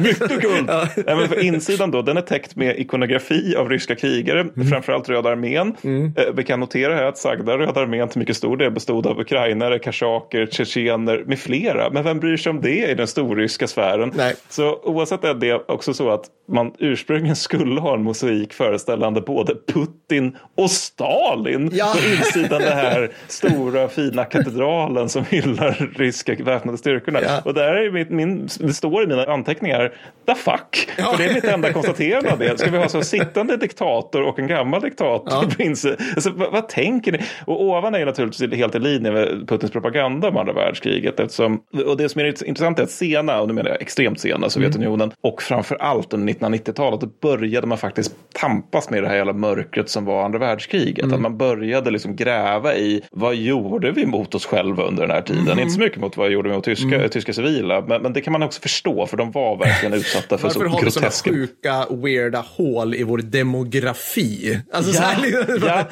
Mycket 0.00 0.40
guld! 0.40 0.64
Ja. 0.68 0.88
Ja, 1.06 1.16
men 1.16 1.28
för 1.28 1.44
insidan 1.44 1.90
då, 1.90 2.02
den 2.02 2.16
är 2.16 2.20
täckt 2.20 2.56
med 2.56 2.78
ikonografi 2.78 3.56
av 3.56 3.68
ryska 3.68 3.94
krigare, 3.94 4.40
Mm. 4.40 4.68
framförallt 4.68 5.08
Röda 5.08 5.30
armén. 5.30 5.74
Eh, 6.16 6.24
vi 6.34 6.44
kan 6.44 6.60
notera 6.60 6.94
här 6.94 7.04
att 7.04 7.18
sagda 7.18 7.58
Röda 7.58 7.80
armén 7.80 8.08
till 8.08 8.18
mycket 8.18 8.36
stor 8.36 8.56
del 8.56 8.70
bestod 8.70 9.06
av 9.06 9.20
ukrainare, 9.20 9.78
kashaker, 9.78 10.46
tjetjener 10.46 11.22
med 11.26 11.38
flera. 11.38 11.90
Men 11.90 12.04
vem 12.04 12.20
bryr 12.20 12.36
sig 12.36 12.50
om 12.50 12.60
det 12.60 12.90
i 12.90 12.94
den 12.94 13.06
storryska 13.06 13.66
sfären? 13.66 14.12
Nej. 14.16 14.34
Så 14.48 14.80
oavsett 14.82 15.24
är 15.24 15.34
det 15.34 15.54
också 15.68 15.94
så 15.94 16.10
att 16.10 16.24
man 16.52 16.72
ursprungligen 16.78 17.36
skulle 17.36 17.80
ha 17.80 17.94
en 17.94 18.02
mosaik 18.02 18.52
föreställande 18.52 19.20
både 19.20 19.54
Putin 19.72 20.36
och 20.56 20.70
Stalin 20.70 21.70
Ja. 21.72 21.94
på 21.96 22.16
insidan 22.16 22.60
det 22.62 22.70
här 22.74 23.10
stora 23.28 23.88
fina 23.88 24.24
katedralen 24.44 25.08
som 25.08 25.24
hyllar 25.24 25.90
ryska 25.96 26.34
väpnade 26.34 26.78
styrkorna. 26.78 27.20
Ja. 27.22 27.40
Och 27.44 27.54
där 27.54 27.74
är 27.74 27.90
min, 27.90 28.06
min, 28.16 28.48
det 28.60 28.72
står 28.72 29.02
i 29.02 29.06
mina 29.06 29.24
anteckningar, 29.24 29.92
the 30.26 30.34
fuck. 30.34 30.88
För 30.96 31.18
det 31.18 31.24
är 31.24 31.34
mitt 31.34 31.44
enda 31.44 31.72
konstaterande 31.72 32.32
av 32.32 32.38
det. 32.38 32.58
Ska 32.58 32.70
vi 32.70 32.78
ha 32.78 32.88
så 32.88 33.02
sittande 33.02 33.56
diktator 33.56 34.22
och 34.22 34.38
en 34.38 34.46
gammal 34.46 34.80
diktator? 34.80 35.46
Ja. 35.58 35.66
Alltså, 35.66 36.30
vad, 36.30 36.52
vad, 36.52 36.68
tänker 36.68 37.12
ni? 37.12 37.18
Och 37.44 37.62
ovan 37.62 37.94
är 37.94 37.98
ju 37.98 38.04
naturligtvis 38.04 38.52
helt 38.52 38.74
i 38.74 38.78
linje 38.78 39.12
med 39.12 39.48
Putins 39.48 39.72
propaganda 39.72 40.28
om 40.28 40.36
andra 40.36 40.52
världskriget. 40.52 41.20
Eftersom, 41.20 41.60
och 41.86 41.96
det 41.96 42.08
som 42.08 42.20
är 42.20 42.44
intressant 42.44 42.78
är 42.78 42.82
att 42.82 42.90
sena, 42.90 43.40
och 43.40 43.48
nu 43.48 43.54
menar 43.54 43.70
jag 43.70 43.82
extremt 43.82 44.20
sena, 44.20 44.50
Sovjetunionen 44.50 45.08
mm. 45.08 45.16
och 45.20 45.42
framför 45.42 45.76
allt 45.76 46.12
under 46.12 46.34
1990-talet, 46.34 47.00
då 47.00 47.08
började 47.20 47.66
man 47.66 47.78
faktiskt 47.78 48.14
tampas 48.32 48.90
med 48.90 49.02
det 49.02 49.08
här 49.08 49.16
jävla 49.16 49.32
mörkret 49.32 49.88
som 49.88 50.04
var 50.04 50.24
andra 50.24 50.38
världskriget. 50.38 51.04
Mm. 51.04 51.14
Att 51.14 51.20
man 51.20 51.38
började 51.38 51.90
liksom 51.90 52.16
gräva 52.16 52.74
i 52.74 53.02
vad 53.10 53.34
gjorde 53.34 53.90
vi 53.90 54.06
mot 54.06 54.33
oss 54.34 54.46
själva 54.46 54.82
under 54.82 55.02
den 55.02 55.10
här 55.10 55.22
tiden? 55.22 55.42
Mm. 55.42 55.58
Inte 55.58 55.74
så 55.74 55.80
mycket 55.80 56.00
mot 56.00 56.16
vad 56.16 56.30
gjorde 56.30 56.48
vi 56.48 56.54
mot 56.54 56.64
tyska, 56.64 56.94
mm. 56.94 57.08
tyska 57.08 57.32
civila, 57.32 57.80
men, 57.80 58.02
men, 58.02 58.12
det 58.12 58.20
kan 58.20 58.32
man 58.32 58.42
också 58.42 58.60
förstå 58.60 59.06
för 59.06 59.16
de 59.16 59.30
var 59.30 59.56
verkligen 59.56 59.94
utsatta 60.00 60.38
för 60.38 60.48
så 60.48 60.60
groteska... 60.60 60.74
Varför 60.74 60.76
har 60.76 60.84
vi 60.84 60.90
sådana 60.90 61.38
sjuka, 61.38 61.86
weirda 61.90 62.44
hål 62.56 62.94
i 62.94 63.02
vår 63.02 63.18
demografi? 63.18 64.60
Alltså, 64.72 64.92
ja, 64.92 65.02
här, 65.02 65.26
ja, 65.66 65.84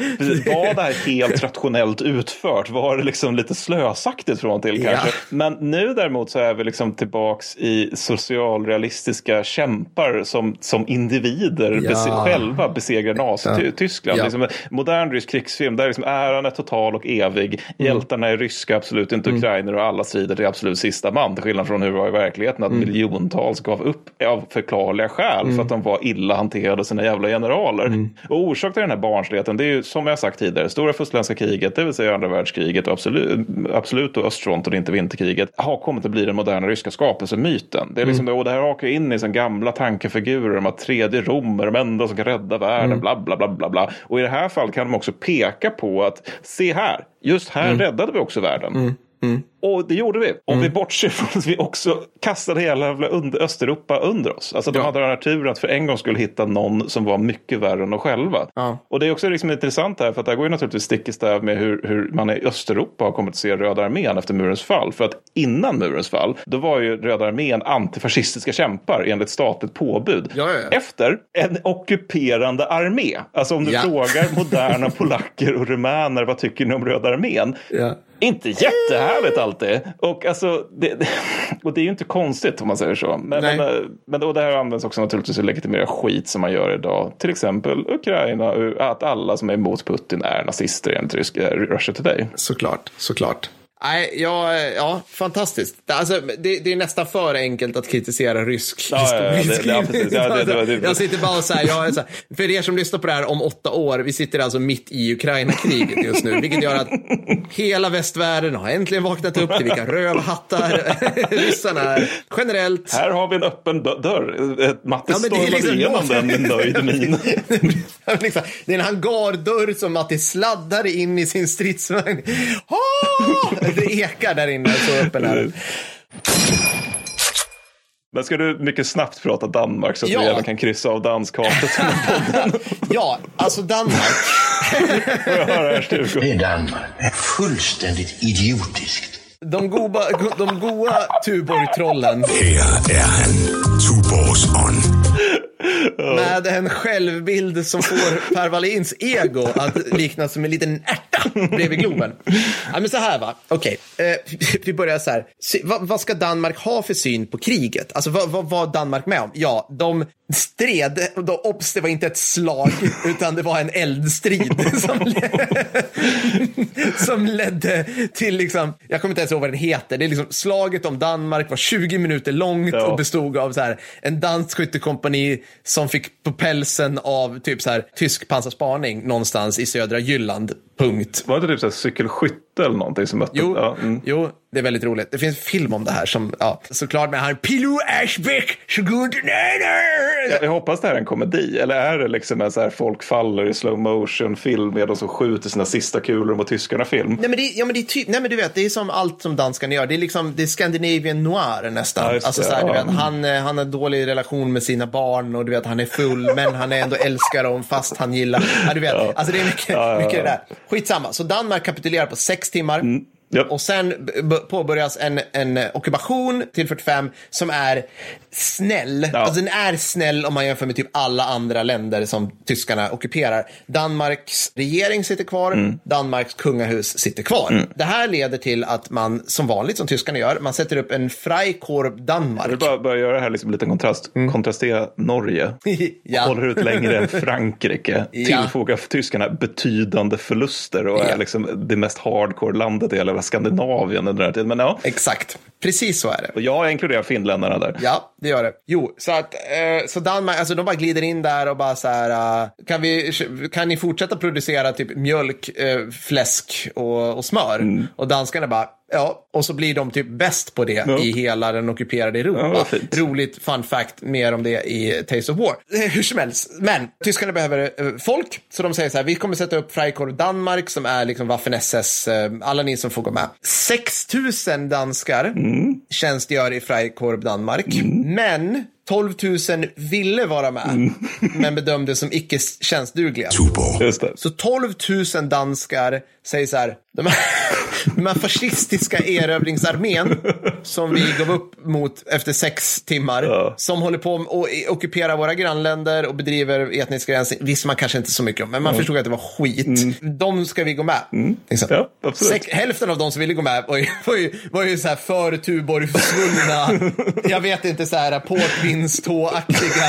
var 0.54 0.74
det 0.74 0.82
här 0.82 1.06
helt 1.06 1.42
rationellt 1.42 2.02
utfört? 2.02 2.70
Var 2.70 2.96
det 2.96 3.02
liksom 3.02 3.36
lite 3.36 3.54
slösaktigt 3.54 4.40
från 4.40 4.60
till 4.60 4.84
kanske? 4.84 5.08
Ja. 5.08 5.14
Men 5.28 5.52
nu 5.52 5.94
däremot 5.94 6.30
så 6.30 6.38
är 6.38 6.54
vi 6.54 6.64
liksom 6.64 6.92
tillbaks 6.94 7.56
i 7.56 7.90
socialrealistiska 7.94 9.44
kämpar 9.44 10.24
som, 10.24 10.56
som 10.60 10.84
individer 10.88 11.72
ja. 11.72 11.88
bes 11.88 12.06
själva 12.06 12.68
besegrar 12.68 13.14
Nazityskland. 13.14 14.18
Ja. 14.18 14.24
Liksom, 14.24 14.48
modern 14.70 15.10
rysk 15.10 15.30
krigsfilm 15.30 15.76
där 15.76 15.86
liksom 15.86 16.04
äran 16.04 16.46
är 16.46 16.50
total 16.50 16.94
och 16.94 17.06
evig. 17.06 17.60
Mm. 17.78 17.92
Är 18.32 18.36
ryska, 18.36 18.76
absolut 18.76 19.12
inte 19.12 19.30
mm. 19.30 19.38
ukrainer 19.38 19.74
och 19.74 19.82
alla 19.82 20.04
strider 20.04 20.36
till 20.36 20.46
absolut 20.46 20.78
sista 20.78 21.10
man. 21.10 21.34
Till 21.34 21.44
skillnad 21.44 21.66
från 21.66 21.82
hur 21.82 21.92
det 21.92 21.98
var 21.98 22.08
i 22.08 22.10
verkligheten 22.10 22.64
att 22.64 22.70
mm. 22.70 22.80
miljontals 22.80 23.60
gav 23.60 23.82
upp 23.82 24.22
av 24.24 24.44
förklarliga 24.50 25.08
skäl 25.08 25.44
mm. 25.44 25.56
för 25.56 25.62
att 25.62 25.68
de 25.68 25.82
var 25.82 25.98
illa 26.02 26.34
hanterade 26.36 26.84
sina 26.84 27.04
jävla 27.04 27.28
generaler. 27.28 27.86
Mm. 27.86 28.10
Och 28.28 28.40
orsak 28.40 28.72
till 28.72 28.80
den 28.80 28.90
här 28.90 28.96
barnsligheten 28.96 29.56
det 29.56 29.64
är 29.64 29.68
ju 29.68 29.82
som 29.82 30.06
jag 30.06 30.18
sagt 30.18 30.38
tidigare, 30.38 30.68
stora 30.68 30.92
fussländska 30.92 31.34
kriget, 31.34 31.76
det 31.76 31.84
vill 31.84 31.94
säga 31.94 32.14
andra 32.14 32.28
världskriget 32.28 32.86
och 32.86 32.92
absolut, 32.92 33.46
absolut 33.72 34.16
och 34.16 34.26
östfronten 34.26 34.74
inte 34.74 34.92
vinterkriget 34.92 35.50
har 35.56 35.76
kommit 35.76 36.04
att 36.04 36.10
bli 36.10 36.24
den 36.24 36.36
moderna 36.36 36.68
ryska 36.68 36.90
skapelsemyten. 36.90 37.92
Det, 37.94 38.02
är 38.02 38.06
liksom, 38.06 38.28
mm. 38.28 38.38
och 38.38 38.44
det 38.44 38.50
här 38.50 38.60
hakar 38.60 38.88
in 38.88 39.06
i 39.06 39.10
liksom 39.10 39.32
gamla 39.32 39.72
tankefigurer 39.72 40.56
om 40.56 40.66
att 40.66 40.78
tredje 40.78 41.20
Rom 41.20 41.60
är 41.60 41.66
de 41.66 41.76
enda 41.76 42.08
som 42.08 42.16
kan 42.16 42.24
rädda 42.24 42.58
världen, 42.58 42.84
mm. 42.84 43.00
bla, 43.00 43.16
bla 43.16 43.36
bla 43.36 43.48
bla 43.48 43.68
bla. 43.68 43.90
Och 44.02 44.18
i 44.18 44.22
det 44.22 44.28
här 44.28 44.48
fallet 44.48 44.74
kan 44.74 44.86
de 44.86 44.94
också 44.94 45.12
peka 45.12 45.70
på 45.70 46.04
att 46.04 46.30
se 46.42 46.74
här, 46.74 47.04
just 47.22 47.48
här 47.48 47.66
mm. 47.66 47.78
räddade 47.78 48.12
vi 48.12 48.18
också 48.18 48.40
världen. 48.40 48.76
Mm. 48.76 48.94
Mm. 49.22 49.42
Och 49.62 49.88
det 49.88 49.94
gjorde 49.94 50.18
vi. 50.18 50.32
Om 50.44 50.54
mm. 50.54 50.62
vi 50.62 50.70
bortser 50.70 51.08
från 51.08 51.40
att 51.40 51.46
vi 51.46 51.56
också 51.58 52.02
kastade 52.20 52.60
hela 52.60 52.94
under 52.94 53.42
Östeuropa 53.42 53.98
under 53.98 54.36
oss. 54.36 54.52
Alltså 54.54 54.70
de 54.70 54.78
ja. 54.78 54.84
hade 54.84 55.00
den 55.00 55.08
här 55.08 55.16
turen 55.16 55.52
att 55.52 55.58
för 55.58 55.68
en 55.68 55.86
gång 55.86 55.98
skulle 55.98 56.18
hitta 56.18 56.46
någon 56.46 56.90
som 56.90 57.04
var 57.04 57.18
mycket 57.18 57.58
värre 57.58 57.82
än 57.82 57.90
de 57.90 57.98
själva. 57.98 58.48
Ja. 58.54 58.78
Och 58.90 59.00
det 59.00 59.06
är 59.06 59.10
också 59.10 59.28
liksom 59.28 59.50
intressant 59.50 60.00
här 60.00 60.12
för 60.12 60.20
att 60.20 60.26
det 60.26 60.32
här 60.32 60.36
går 60.36 60.46
ju 60.46 60.50
naturligtvis 60.50 60.82
stick 60.82 61.08
i 61.08 61.12
stäv 61.12 61.44
med 61.44 61.58
hur, 61.58 61.80
hur 61.84 62.10
man 62.12 62.30
i 62.30 62.40
Östeuropa 62.44 63.04
har 63.04 63.12
kommit 63.12 63.32
att 63.32 63.36
se 63.36 63.56
Röda 63.56 63.84
armén 63.84 64.18
efter 64.18 64.34
murens 64.34 64.62
fall. 64.62 64.92
För 64.92 65.04
att 65.04 65.14
innan 65.34 65.78
murens 65.78 66.08
fall, 66.08 66.36
då 66.46 66.58
var 66.58 66.80
ju 66.80 66.96
Röda 66.96 67.26
armén 67.26 67.62
antifascistiska 67.62 68.52
kämpar 68.52 69.04
enligt 69.08 69.30
statligt 69.30 69.74
påbud. 69.74 70.32
Ja, 70.34 70.48
efter 70.70 71.18
en 71.38 71.58
ockuperande 71.64 72.66
armé. 72.66 73.18
Alltså 73.32 73.56
om 73.56 73.64
du 73.64 73.78
frågar 73.78 74.36
moderna 74.38 74.90
polacker 74.90 75.54
och 75.54 75.66
rumäner 75.66 76.24
vad 76.24 76.38
tycker 76.38 76.66
ni 76.66 76.74
om 76.74 76.84
Röda 76.84 77.08
armén? 77.08 77.56
Inte 78.22 78.48
jättehärligt 78.48 79.38
alltid. 79.52 79.80
Och, 79.98 80.26
alltså, 80.26 80.66
det, 80.70 81.08
och 81.62 81.74
det 81.74 81.80
är 81.80 81.82
ju 81.82 81.90
inte 81.90 82.04
konstigt 82.04 82.60
om 82.60 82.68
man 82.68 82.76
säger 82.76 82.94
så. 82.94 83.18
Men, 83.18 83.42
men, 83.42 83.60
eh, 83.60 83.82
men 84.06 84.22
och 84.22 84.34
det 84.34 84.40
här 84.40 84.52
används 84.52 84.84
också 84.84 85.00
naturligtvis 85.00 85.38
att 85.38 85.44
legitimera 85.44 85.86
skit 85.86 86.28
som 86.28 86.40
man 86.40 86.52
gör 86.52 86.74
idag. 86.74 87.12
Till 87.18 87.30
exempel 87.30 87.84
Ukraina, 87.88 88.52
att 88.78 89.02
alla 89.02 89.36
som 89.36 89.50
är 89.50 89.54
emot 89.54 89.84
Putin 89.84 90.22
är 90.24 90.44
nazister 90.44 90.90
enligt 90.90 91.14
ryska 91.14 91.50
Russia 91.50 91.94
Today. 91.94 92.26
Såklart, 92.34 92.90
såklart. 92.96 93.50
Nej, 93.82 94.14
ja, 94.16 94.54
ja, 94.54 95.02
fantastiskt. 95.08 95.76
Alltså, 95.86 96.20
det, 96.20 96.58
det, 96.58 96.72
är 96.72 96.76
nästan 96.76 97.06
för 97.06 97.34
enkelt 97.34 97.76
att 97.76 97.88
kritisera 97.88 98.44
rysk 98.44 98.88
ja, 98.90 98.98
historieskrivning. 98.98 100.08
Ja, 100.10 100.42
ja, 100.46 100.78
jag 100.82 100.96
sitter 100.96 101.18
bara 101.18 101.38
och 101.38 101.44
så 101.44 101.54
här, 101.54 101.66
jag 101.66 101.94
så 101.94 102.00
här, 102.00 102.36
för 102.36 102.50
er 102.50 102.62
som 102.62 102.76
lyssnar 102.76 102.98
på 102.98 103.06
det 103.06 103.12
här 103.12 103.30
om 103.30 103.42
åtta 103.42 103.70
år, 103.70 103.98
vi 103.98 104.12
sitter 104.12 104.38
alltså 104.38 104.58
mitt 104.58 104.92
i 104.92 105.12
Ukraina-kriget 105.12 106.04
just 106.04 106.24
nu, 106.24 106.40
vilket 106.40 106.62
gör 106.62 106.74
att 106.74 106.88
hela 107.50 107.88
västvärlden 107.88 108.54
har 108.54 108.68
äntligen 108.68 109.02
vaknat 109.02 109.36
upp 109.36 109.56
till 109.56 109.64
vilka 109.64 109.86
rövhattar 109.86 110.96
ryssarna 111.30 111.80
är. 111.80 112.10
Generellt. 112.36 112.92
Här 112.92 113.10
har 113.10 113.28
vi 113.28 113.36
en 113.36 113.42
öppen 113.42 113.82
dörr. 113.82 114.88
Matte 114.88 115.12
ja, 115.12 115.18
stormade 115.18 115.50
liksom 115.50 115.74
igenom 115.74 116.08
den 116.08 116.26
med 116.26 116.40
nöjd 116.40 116.84
min. 116.84 117.16
liksom, 118.20 118.42
det 118.64 118.74
är 118.74 118.78
en 118.78 118.84
hangardörr 118.84 119.74
som 119.74 119.92
Matte 119.92 120.18
sladdar 120.18 120.86
in 120.86 121.18
i 121.18 121.26
sin 121.26 121.48
stridsvagn. 121.48 122.22
Det 123.76 123.92
ekar 123.92 124.34
där 124.34 124.48
inne, 124.48 124.72
så 124.72 124.92
öppen 124.92 125.24
är. 125.24 125.52
Men 128.14 128.24
ska 128.24 128.36
du 128.36 128.58
mycket 128.58 128.86
snabbt 128.86 129.22
prata 129.22 129.46
Danmark 129.46 129.96
så 129.96 130.06
att 130.06 130.12
ja. 130.12 130.20
vi 130.20 130.26
även 130.26 130.44
kan 130.44 130.56
kryssa 130.56 130.88
av 130.88 131.02
danskhatet 131.02 131.70
Ja, 132.90 133.18
alltså 133.36 133.62
Danmark. 133.62 133.94
Det 135.24 135.30
är 135.30 136.38
Danmark. 136.38 136.82
Det 136.98 137.04
är 137.04 137.10
fullständigt 137.10 138.22
idiotiskt. 138.22 139.20
De 139.44 139.70
goa, 139.70 140.04
de 140.38 140.60
goa 140.60 140.94
Tuborg-trollen. 141.24 142.24
Här 142.24 142.94
är 142.94 143.02
han, 143.02 143.32
Tuborgs-on. 143.80 144.74
Med 146.16 146.46
en 146.46 146.68
självbild 146.68 147.66
som 147.66 147.82
får 147.82 148.34
Per 148.34 148.48
Wallins 148.48 148.94
ego 148.98 149.48
att 149.54 149.92
likna 149.92 150.28
som 150.28 150.44
en 150.44 150.50
liten 150.50 150.82
bredvid 151.34 151.78
Globen. 151.78 152.12
Ja, 152.72 152.80
men 152.80 152.88
så 152.88 152.96
här 152.96 153.18
va, 153.18 153.34
okej, 153.48 153.76
okay. 153.94 154.06
eh, 154.06 154.16
vi 154.64 154.72
börjar 154.72 154.98
så 154.98 155.10
här. 155.10 155.26
vad, 155.80 156.00
ska 156.00 156.14
Danmark 156.14 156.58
ha 156.58 156.82
för 156.82 156.94
syn 156.94 157.26
på 157.26 157.38
kriget? 157.38 157.92
Alltså 157.94 158.10
vad, 158.10 158.50
var 158.50 158.72
Danmark 158.72 159.06
med 159.06 159.20
om? 159.20 159.30
Ja, 159.34 159.68
de 159.70 160.04
stred, 160.32 161.08
då, 161.16 161.36
obs, 161.36 161.72
det 161.72 161.80
var 161.80 161.88
inte 161.88 162.06
ett 162.06 162.16
slag, 162.16 162.72
utan 163.06 163.34
det 163.34 163.42
var 163.42 163.60
en 163.60 163.70
eldstrid 163.72 164.70
som, 164.80 164.98
led, 164.98 165.84
som 166.96 167.26
ledde 167.26 167.86
till, 168.14 168.36
liksom, 168.36 168.74
jag 168.88 169.00
kommer 169.00 169.12
inte 169.12 169.20
ens 169.20 169.32
ihåg 169.32 169.40
vad 169.40 169.50
den 169.50 169.58
heter, 169.58 169.98
det 169.98 170.04
är 170.04 170.08
liksom 170.08 170.26
slaget 170.30 170.86
om 170.86 170.98
Danmark 170.98 171.50
var 171.50 171.56
20 171.56 171.98
minuter 171.98 172.32
långt 172.32 172.74
ja. 172.74 172.86
och 172.86 172.96
bestod 172.96 173.36
av 173.36 173.52
så 173.52 173.60
här, 173.60 173.80
en 174.02 174.20
dansk 174.20 174.56
skyttekompani 174.56 175.42
som 175.64 175.88
fick 175.88 176.22
på 176.22 176.32
pälsen 176.32 176.98
av 177.02 177.38
typ 177.38 177.62
så 177.62 177.70
här, 177.70 177.86
tysk 177.96 178.28
pansarspaning 178.28 179.08
någonstans 179.08 179.58
i 179.58 179.66
södra 179.66 179.98
Jylland. 179.98 180.52
Punkt. 180.82 181.24
Var 181.26 181.40
det 181.40 181.46
typ 181.46 181.60
så 181.60 181.66
här 181.66 181.70
cykelskytt 181.70 182.41
cykelskytte 182.52 182.64
eller 182.64 182.78
någonting 182.78 183.06
som 183.06 183.18
mötte? 183.18 183.32
Jo, 183.34 183.56
ja, 183.56 183.76
mm. 183.80 184.00
jo, 184.04 184.30
det 184.52 184.58
är 184.58 184.62
väldigt 184.62 184.84
roligt. 184.84 185.10
Det 185.10 185.18
finns 185.18 185.38
film 185.38 185.74
om 185.74 185.84
det 185.84 185.90
här 185.90 186.06
som, 186.06 186.34
ja, 186.38 186.60
såklart 186.70 187.10
med 187.10 187.20
han 187.20 187.36
Pilou 187.36 187.78
Ashbeck, 188.02 188.58
så 188.68 188.82
good 188.82 189.14
jag, 190.30 190.42
jag 190.42 190.50
hoppas 190.50 190.80
det 190.80 190.86
här 190.86 190.94
är 190.94 190.98
en 190.98 191.04
komedi. 191.04 191.58
Eller 191.58 191.74
är 191.74 191.98
det 191.98 192.08
liksom 192.08 192.40
en 192.40 192.52
så 192.52 192.60
här 192.60 192.70
folk 192.70 193.02
faller 193.02 193.48
i 193.48 193.54
slow 193.54 193.78
motion 193.78 194.36
film 194.36 194.74
med 194.74 194.88
de 194.88 194.96
som 194.96 195.08
skjuter 195.08 195.48
sina 195.48 195.64
sista 195.64 196.00
kulor 196.00 196.34
mot 196.34 196.46
tyskarna 196.46 196.84
film? 196.84 197.16
Nej 197.20 197.28
men, 197.28 197.36
det, 197.36 197.42
ja, 197.42 197.64
men 197.64 197.74
det 197.74 197.80
är 197.80 197.84
typ, 197.84 198.08
nej 198.08 198.20
men 198.20 198.30
du 198.30 198.36
vet, 198.36 198.54
det 198.54 198.64
är 198.64 198.68
som 198.68 198.90
allt 198.90 199.22
som 199.22 199.36
danskarna 199.36 199.74
gör. 199.74 199.86
Det 199.86 199.94
är 199.94 199.98
liksom, 199.98 200.32
det 200.36 200.42
är 200.42 200.46
Scandinavian 200.46 201.22
noir 201.22 201.70
nästan. 201.70 202.04
Ja, 202.04 202.20
alltså, 202.26 202.42
så 202.42 202.54
här, 202.54 202.66
du 202.66 202.72
vet, 202.72 202.96
han, 202.96 203.24
eh, 203.24 203.42
han 203.42 203.58
har 203.58 203.64
dålig 203.64 204.06
relation 204.06 204.52
med 204.52 204.62
sina 204.62 204.86
barn 204.86 205.34
och 205.34 205.44
du 205.44 205.50
vet, 205.50 205.66
han 205.66 205.80
är 205.80 205.86
full, 205.86 206.32
men 206.36 206.54
han 206.54 206.72
är 206.72 206.82
ändå 206.82 206.96
älskar 206.96 207.44
dem 207.44 207.62
fast 207.62 207.96
han 207.96 208.14
gillar. 208.14 208.44
Ja, 208.66 208.74
du 208.74 208.80
vet, 208.80 208.94
alltså 208.94 209.32
det 209.32 209.40
är 209.40 209.44
mycket, 209.44 209.98
mycket 209.98 210.24
det 210.24 210.30
där. 210.30 210.40
Skitsamma, 210.70 211.12
så 211.12 211.22
Danmark 211.22 211.62
kapitulerar 211.62 212.06
på 212.06 212.16
sex 212.16 212.41
sex 212.42 212.50
timmar. 212.50 212.82
Mm. 212.82 213.06
Yep. 213.32 213.50
Och 213.50 213.60
sen 213.60 214.08
påbörjas 214.48 214.98
en, 215.00 215.20
en 215.32 215.58
ockupation 215.74 216.44
till 216.52 216.68
45 216.68 217.10
som 217.30 217.50
är 217.50 217.82
snäll. 218.30 219.08
Ja. 219.12 219.18
Alltså 219.18 219.40
den 219.40 219.48
är 219.48 219.76
snäll 219.76 220.26
om 220.26 220.34
man 220.34 220.46
jämför 220.46 220.66
med 220.66 220.76
typ 220.76 220.88
alla 220.92 221.24
andra 221.24 221.62
länder 221.62 222.04
som 222.06 222.30
tyskarna 222.44 222.90
ockuperar. 222.90 223.44
Danmarks 223.66 224.52
regering 224.54 225.04
sitter 225.04 225.24
kvar, 225.24 225.52
mm. 225.52 225.78
Danmarks 225.84 226.34
kungahus 226.34 226.98
sitter 226.98 227.22
kvar. 227.22 227.48
Mm. 227.50 227.68
Det 227.74 227.84
här 227.84 228.08
leder 228.08 228.38
till 228.38 228.64
att 228.64 228.90
man, 228.90 229.22
som 229.26 229.46
vanligt 229.46 229.76
som 229.76 229.86
tyskarna 229.86 230.18
gör, 230.18 230.38
man 230.40 230.52
sätter 230.52 230.76
upp 230.76 230.92
en 230.92 231.10
Freikorp 231.10 231.96
Danmark. 231.96 232.44
Jag 232.44 232.50
vill 232.50 232.58
bara, 232.58 232.78
bara 232.78 232.98
göra 232.98 233.20
här 233.20 233.30
liksom 233.30 233.50
lite 233.50 233.66
kontrast. 233.66 234.16
Mm. 234.16 234.32
Kontrastera 234.32 234.88
Norge. 234.96 235.52
ja. 236.02 236.22
Håller 236.22 236.46
ut 236.46 236.64
längre 236.64 236.98
än 236.98 237.08
Frankrike. 237.08 238.06
ja. 238.12 238.26
Tillfogar 238.26 238.76
tyskarna 238.88 239.28
betydande 239.28 240.16
förluster 240.18 240.86
och 240.86 241.04
är 241.04 241.16
liksom 241.16 241.66
det 241.68 241.76
mest 241.76 241.98
hardcore 241.98 242.58
landet 242.58 242.92
i 242.92 242.96
hela 242.96 243.12
Skandinavien 243.22 244.08
under 244.08 244.12
den 244.22 244.26
här 244.26 244.32
tiden. 244.32 244.48
Men 244.48 244.58
ja. 244.58 244.78
Exakt. 244.82 245.38
Precis 245.62 246.00
så 246.00 246.08
är 246.10 246.22
det. 246.22 246.28
Och 246.34 246.40
jag 246.40 246.72
inkluderar 246.72 247.02
finländarna 247.02 247.58
där. 247.58 247.76
Ja, 247.82 248.14
det 248.20 248.28
gör 248.28 248.42
det. 248.42 248.52
Jo, 248.66 248.94
så 248.98 249.12
att 249.12 249.34
eh, 249.34 249.86
så 249.88 250.00
Danmark, 250.00 250.38
alltså 250.38 250.54
de 250.54 250.66
bara 250.66 250.74
glider 250.76 251.02
in 251.02 251.22
där 251.22 251.48
och 251.48 251.56
bara 251.56 251.76
så 251.76 251.88
här, 251.88 252.42
eh, 252.44 252.48
kan, 252.66 252.82
vi, 252.82 253.12
kan 253.52 253.68
ni 253.68 253.76
fortsätta 253.76 254.16
producera 254.16 254.72
typ 254.72 254.96
mjölk, 254.96 255.48
eh, 255.58 255.88
fläsk 255.90 256.68
och, 256.74 257.16
och 257.16 257.24
smör? 257.24 257.58
Mm. 257.58 257.86
Och 257.96 258.08
danskarna 258.08 258.46
bara, 258.46 258.68
ja, 258.92 259.26
och 259.32 259.44
så 259.44 259.52
blir 259.54 259.74
de 259.74 259.90
typ 259.90 260.06
bäst 260.08 260.54
på 260.54 260.64
det 260.64 260.84
Ja. 260.86 260.98
i 260.98 261.12
hela 261.12 261.52
den 261.52 261.68
ockuperade 261.68 262.18
Ja, 262.18 262.24
Europa. 262.24 262.64
fint. 262.64 262.98
Roligt 262.98 263.42
fun 263.42 263.62
fact, 263.62 263.94
mer 264.02 264.32
om 264.34 264.42
det 264.42 264.62
i 264.62 265.04
Taste 265.08 265.32
of 265.32 265.38
War. 265.38 265.54
Eh, 265.84 265.90
Hur 265.90 266.02
som 266.02 266.18
helst, 266.18 266.50
men 266.60 266.88
tyskarna 267.04 267.32
behöver 267.32 267.58
eh, 267.58 267.86
folk, 268.00 268.40
så 268.52 268.62
de 268.62 268.74
säger 268.74 268.90
så 268.90 268.96
här, 268.96 269.04
vi 269.04 269.14
kommer 269.14 269.34
sätta 269.34 269.56
upp 269.56 269.72
Freikorps 269.72 270.16
Danmark 270.18 270.70
som 270.70 270.86
är 270.86 271.04
liksom 271.04 271.30
Waffen-SS, 271.30 272.08
alla 272.42 272.62
ni 272.62 272.76
som 272.76 272.90
får 272.90 273.02
gå 273.02 273.10
med. 273.10 273.28
6 273.44 274.06
000 274.48 274.68
danskar 274.68 275.24
Mm. 275.24 275.51
Tjänstgör 275.90 276.50
i 276.52 276.60
Freikorps 276.60 277.24
Danmark, 277.24 277.66
men 278.04 278.64
12 278.88 279.12
000 279.22 279.66
ville 279.76 280.26
vara 280.26 280.50
med, 280.50 280.68
Mm. 280.72 280.94
men 281.34 281.54
bedömdes 281.54 281.98
som 281.98 282.08
icke 282.12 282.38
tjänstdugliga. 282.60 283.30
Så 284.14 284.30
12 284.30 284.72
000 285.14 285.28
danskar 285.28 286.00
säger 286.26 286.46
så 286.46 286.56
här, 286.56 286.74
de 286.96 287.06
här, 287.06 287.16
de 287.96 288.06
här 288.06 288.14
fascistiska 288.14 288.98
erövringsarmén 288.98 290.20
som 290.62 290.94
vi 290.94 291.14
gav 291.18 291.30
upp 291.30 291.66
mot 291.66 292.08
efter 292.08 292.32
sex 292.32 292.82
timmar, 292.82 293.22
Ja. 293.22 293.54
som 293.56 293.82
håller 293.82 293.98
på 293.98 294.16
att 294.16 294.70
ockupera 294.70 295.16
våra 295.16 295.34
grannländer 295.34 296.06
och 296.06 296.14
bedriver 296.14 296.80
etnisk 296.80 297.08
rensning, 297.08 297.38
visste 297.42 297.66
man 297.66 297.76
kanske 297.76 297.98
inte 297.98 298.10
så 298.10 298.22
mycket 298.22 298.44
om, 298.44 298.50
men 298.50 298.62
man 298.62 298.74
förstod 298.74 298.96
att 298.96 299.04
det 299.04 299.10
var 299.10 299.36
skit. 299.38 300.00
De 300.18 300.46
ska 300.46 300.64
vi 300.64 300.74
gå 300.74 300.82
med. 300.82 301.00
Liksom. 301.50 301.68
Mm. 301.70 301.80
Ja, 302.02 302.08
absolut. 302.08 302.32
Sex, 302.32 302.46
hälften 302.48 302.90
av 302.90 302.98
de 302.98 303.12
som 303.12 303.20
ville 303.20 303.34
gå 303.34 303.42
med 303.42 303.64
var 303.68 303.76
ju, 303.76 303.86
var 304.04 304.16
ju, 304.16 304.32
var 304.52 304.64
ju 304.64 304.78
så 304.78 304.88
här 304.88 304.96
för 304.96 305.36
Tuborg 305.36 305.88
svullna, 305.88 306.92
jag 307.28 307.40
vet 307.40 307.64
inte, 307.64 307.86
så 307.86 307.96
här 307.96 308.20
portvinstå-aktiga 308.20 309.84